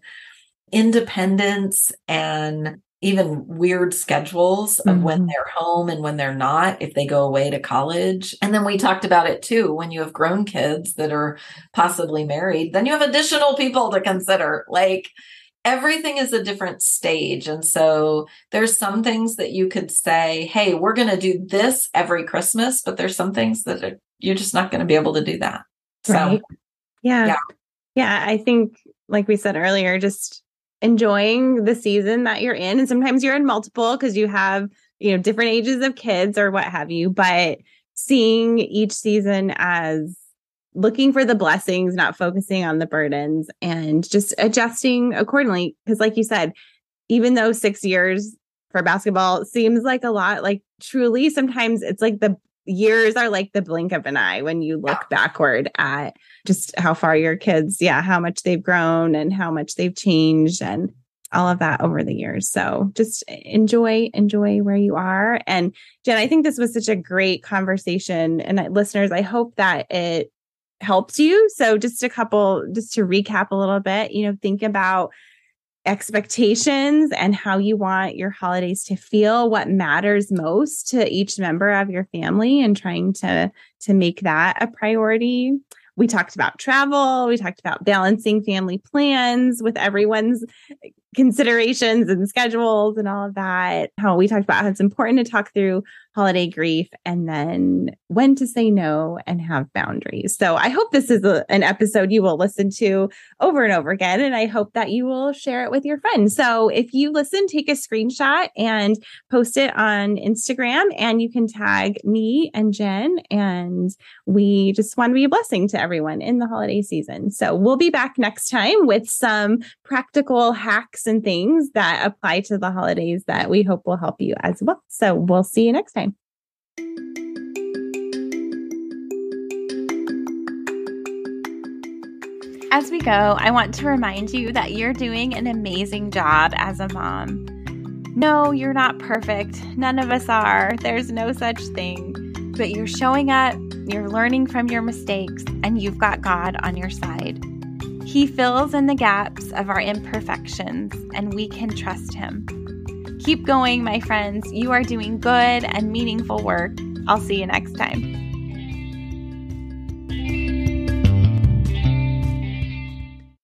independence 0.72 1.92
and 2.08 2.82
even 3.02 3.46
weird 3.46 3.94
schedules 3.94 4.80
of 4.80 4.96
mm-hmm. 4.96 5.04
when 5.04 5.26
they're 5.28 5.52
home 5.54 5.88
and 5.88 6.02
when 6.02 6.18
they're 6.18 6.34
not 6.34 6.82
if 6.82 6.94
they 6.96 7.06
go 7.06 7.24
away 7.24 7.50
to 7.50 7.60
college 7.60 8.36
and 8.42 8.54
then 8.54 8.66
we 8.66 8.78
talked 8.78 9.06
about 9.06 9.28
it 9.28 9.42
too 9.42 9.72
when 9.72 9.92
you 9.92 10.00
have 10.00 10.14
grown 10.14 10.44
kids 10.44 10.96
that 10.96 11.12
are 11.12 11.38
possibly 11.74 12.26
married 12.26 12.74
then 12.74 12.86
you 12.86 12.92
have 12.92 13.08
additional 13.08 13.56
people 13.56 13.92
to 13.92 14.02
consider 14.02 14.66
like 14.68 15.12
everything 15.64 16.18
is 16.18 16.34
a 16.34 16.44
different 16.44 16.82
stage 16.82 17.48
and 17.48 17.64
so 17.64 18.26
there's 18.52 18.78
some 18.78 19.04
things 19.04 19.36
that 19.36 19.52
you 19.52 19.68
could 19.68 19.92
say 19.92 20.48
hey 20.48 20.74
we're 20.74 20.94
going 20.94 21.10
to 21.10 21.18
do 21.18 21.40
this 21.46 21.90
every 21.94 22.24
christmas 22.24 22.82
but 22.82 22.98
there's 22.98 23.16
some 23.16 23.34
things 23.34 23.64
that 23.64 23.84
are, 23.84 24.00
you're 24.18 24.36
just 24.36 24.56
not 24.56 24.72
going 24.72 24.80
to 24.80 24.86
be 24.86 24.96
able 24.96 25.14
to 25.14 25.24
do 25.24 25.38
that 25.38 25.62
so 26.04 26.14
right. 26.14 26.42
yeah. 27.04 27.28
yeah 27.28 27.38
yeah 27.94 28.26
i 28.28 28.38
think 28.38 28.80
like 29.08 29.28
we 29.28 29.36
said 29.36 29.56
earlier 29.56 30.00
just 30.00 30.42
enjoying 30.82 31.64
the 31.64 31.76
season 31.76 32.24
that 32.26 32.42
you're 32.42 32.54
in. 32.54 32.80
And 32.80 32.88
sometimes 32.88 33.24
you're 33.24 33.36
in 33.36 33.46
multiple 33.46 33.98
because 33.98 34.16
you 34.16 34.28
have, 34.28 34.70
you 35.00 35.12
know, 35.12 35.22
different 35.22 35.52
ages 35.52 35.84
of 35.84 35.96
kids 35.96 36.38
or 36.38 36.52
what 36.52 36.66
have 36.66 36.92
you. 36.92 37.10
But 37.10 37.60
seeing 37.94 38.60
each 38.60 38.92
season 38.92 39.54
as 39.58 40.18
looking 40.76 41.12
for 41.12 41.26
the 41.26 41.36
blessings, 41.36 41.96
not 41.96 42.16
focusing 42.16 42.64
on 42.64 42.78
the 42.78 42.86
burdens 42.86 43.50
and 43.62 44.08
just 44.08 44.34
adjusting 44.38 45.14
accordingly. 45.14 45.76
Because, 45.84 46.00
like 46.00 46.16
you 46.16 46.24
said, 46.24 46.54
even 47.10 47.34
though 47.34 47.52
six 47.52 47.84
years 47.84 48.36
for 48.70 48.84
basketball 48.84 49.44
seems 49.46 49.84
like 49.84 50.04
a 50.04 50.12
lot, 50.12 50.44
like 50.44 50.62
truly 50.80 51.30
sometimes 51.30 51.82
it's 51.82 52.02
like 52.02 52.20
the 52.20 52.38
years 52.68 53.16
are 53.16 53.30
like 53.30 53.54
the 53.54 53.62
blink 53.62 53.92
of 53.92 54.06
an 54.06 54.18
eye 54.18 54.42
when 54.42 54.62
you 54.62 54.78
look 54.78 55.10
backward 55.10 55.70
at 55.78 56.16
just 56.46 56.78
how 56.78 56.94
far 56.94 57.16
your 57.16 57.36
kids, 57.36 57.82
yeah, 57.82 58.02
how 58.02 58.20
much 58.20 58.44
they've 58.44 58.62
grown 58.62 59.16
and 59.16 59.34
how 59.34 59.52
much 59.52 59.76
they've 59.76 59.96
changed 59.96 60.62
and 60.62 60.92
all 61.34 61.50
of 61.50 61.60
that 61.60 61.82
over 61.82 62.04
the 62.04 62.14
years. 62.14 62.50
So 62.50 62.92
just 62.94 63.24
enjoy, 63.28 64.10
enjoy 64.14 64.60
where 64.60 64.78
you 64.78 64.96
are. 64.96 65.42
And 65.46 65.76
Jen, 66.06 66.18
I 66.18 66.28
think 66.28 66.46
this 66.46 66.58
was 66.58 66.74
such 66.74 66.88
a 66.88 66.96
great 66.96 67.44
conversation. 67.44 68.40
And 68.40 68.60
uh, 68.60 68.70
listeners, 68.72 69.12
I 69.12 69.22
hope 69.22 69.56
that 69.56 69.92
it 69.92 70.32
helps 70.80 71.20
you. 71.20 71.50
So 71.56 71.78
just 71.78 72.04
a 72.04 72.10
couple, 72.10 72.66
just 72.74 72.94
to 72.94 73.02
recap 73.02 73.48
a 73.52 73.56
little 73.56 73.80
bit, 73.80 74.12
you 74.12 74.26
know, 74.26 74.38
think 74.42 74.64
about 74.64 75.12
expectations 75.88 77.12
and 77.18 77.34
how 77.34 77.58
you 77.58 77.78
want 77.78 78.18
your 78.18 78.30
holidays 78.30 78.84
to 78.84 78.96
feel 78.96 79.50
what 79.50 79.70
matters 79.70 80.32
most 80.32 80.90
to 80.90 81.10
each 81.12 81.40
member 81.40 81.70
of 81.70 81.90
your 81.90 82.06
family 82.12 82.62
and 82.62 82.76
trying 82.76 83.14
to 83.14 83.52
to 83.80 83.94
make 83.94 84.22
that 84.22 84.62
a 84.62 84.68
priority. 84.68 85.54
We 85.96 86.06
talked 86.06 86.36
about 86.36 86.60
travel. 86.60 87.28
We 87.28 87.38
talked 87.38 87.60
about 87.60 87.84
balancing 87.84 88.44
family 88.44 88.78
plans 88.78 89.64
with 89.64 89.78
everyone's 89.78 90.46
considerations 91.16 92.10
and 92.10 92.30
schedules 92.30 92.98
and 92.98 93.08
all 93.08 93.26
of 93.26 93.36
that. 93.36 93.92
How 93.98 94.16
we 94.16 94.28
talked 94.28 94.44
about 94.44 94.64
how 94.64 94.70
it's 94.70 94.80
important 94.80 95.26
to 95.26 95.32
talk 95.32 95.52
through 95.54 95.84
holiday 96.18 96.48
grief 96.48 96.90
and 97.06 97.30
then 97.30 97.92
when 98.08 98.34
to 98.34 98.48
say 98.48 98.72
no 98.72 99.20
and 99.28 99.40
have 99.40 99.72
boundaries. 99.74 100.36
So 100.36 100.56
I 100.56 100.70
hope 100.70 100.92
this 100.92 101.12
is 101.12 101.24
a, 101.24 101.46
an 101.48 101.62
episode 101.62 102.12
you 102.12 102.24
will 102.24 102.38
listen 102.38 102.72
to 102.78 103.12
over 103.40 103.64
and 103.64 103.72
over 103.72 103.92
again. 103.92 104.20
And 104.20 104.36
I 104.36 104.48
hope 104.48 104.74
that 104.74 104.90
you 104.90 105.06
will 105.06 105.32
share 105.32 105.64
it 105.64 105.70
with 105.70 105.86
your 105.86 106.00
friends. 106.00 106.36
So 106.36 106.70
if 106.70 106.92
you 106.92 107.12
listen, 107.12 107.46
take 107.46 107.70
a 107.70 107.74
screenshot 107.74 108.50
and 108.58 108.96
post 109.30 109.58
it 109.58 109.78
on 109.78 110.16
Instagram 110.16 110.86
and 110.98 111.22
you 111.22 111.32
can 111.32 111.46
tag 111.46 112.00
me 112.04 112.50
and 112.52 112.74
Jen. 112.74 113.18
And 113.30 113.92
we 114.26 114.72
just 114.72 114.98
want 114.98 115.12
to 115.12 115.14
be 115.14 115.26
a 115.26 115.30
blessing 115.30 115.68
to 115.68 115.80
everyone 115.80 116.24
in 116.24 116.40
the 116.40 116.48
holiday 116.48 116.82
season. 116.82 117.30
So 117.30 117.54
we'll 117.54 117.78
be 117.78 117.92
back 117.92 118.16
next 118.18 118.50
time 118.50 118.88
with 118.88 119.08
some 119.08 119.60
practical 119.86 120.52
hacks 120.54 121.06
and 121.06 121.24
things 121.24 121.70
that 121.76 122.04
apply 122.04 122.40
to 122.40 122.58
the 122.58 122.72
holidays 122.72 123.24
that 123.28 123.52
we 123.52 123.62
hope 123.62 123.84
will 123.86 123.98
help 123.98 124.16
you 124.20 124.34
as 124.40 124.64
well. 124.64 124.82
So 124.88 125.14
we'll 125.14 125.44
see 125.44 125.68
you 125.68 125.74
next 125.74 125.94
time. 125.94 126.07
As 132.70 132.92
we 132.92 133.00
go, 133.00 133.36
I 133.40 133.50
want 133.50 133.74
to 133.76 133.88
remind 133.88 134.32
you 134.32 134.52
that 134.52 134.74
you're 134.74 134.94
doing 134.94 135.34
an 135.34 135.48
amazing 135.48 136.12
job 136.12 136.54
as 136.58 136.80
a 136.80 136.88
mom. 136.94 137.48
No, 138.16 138.52
you're 138.52 138.72
not 138.72 139.00
perfect. 139.00 139.60
None 139.78 139.98
of 139.98 140.12
us 140.12 140.30
are. 140.30 140.76
There's 140.82 141.10
no 141.10 141.32
such 141.32 141.60
thing. 141.74 142.14
But 142.56 142.70
you're 142.70 142.86
showing 142.86 143.32
up, 143.32 143.56
you're 143.88 144.10
learning 144.10 144.46
from 144.48 144.68
your 144.68 144.84
mistakes, 144.84 145.44
and 145.64 145.82
you've 145.82 145.98
got 145.98 146.22
God 146.22 146.58
on 146.62 146.78
your 146.78 146.92
side. 146.92 147.44
He 148.06 148.28
fills 148.28 148.76
in 148.76 148.86
the 148.86 148.96
gaps 148.96 149.52
of 149.54 149.70
our 149.70 149.82
imperfections, 149.82 150.94
and 151.16 151.34
we 151.34 151.48
can 151.48 151.70
trust 151.70 152.14
Him. 152.14 152.46
Keep 153.28 153.46
going, 153.46 153.84
my 153.84 154.00
friends. 154.00 154.50
You 154.54 154.72
are 154.72 154.84
doing 154.84 155.20
good 155.20 155.66
and 155.66 155.92
meaningful 155.92 156.42
work. 156.46 156.72
I'll 157.10 157.20
see 157.20 157.42
you 157.42 157.46
next 157.46 157.74
time. 157.74 158.27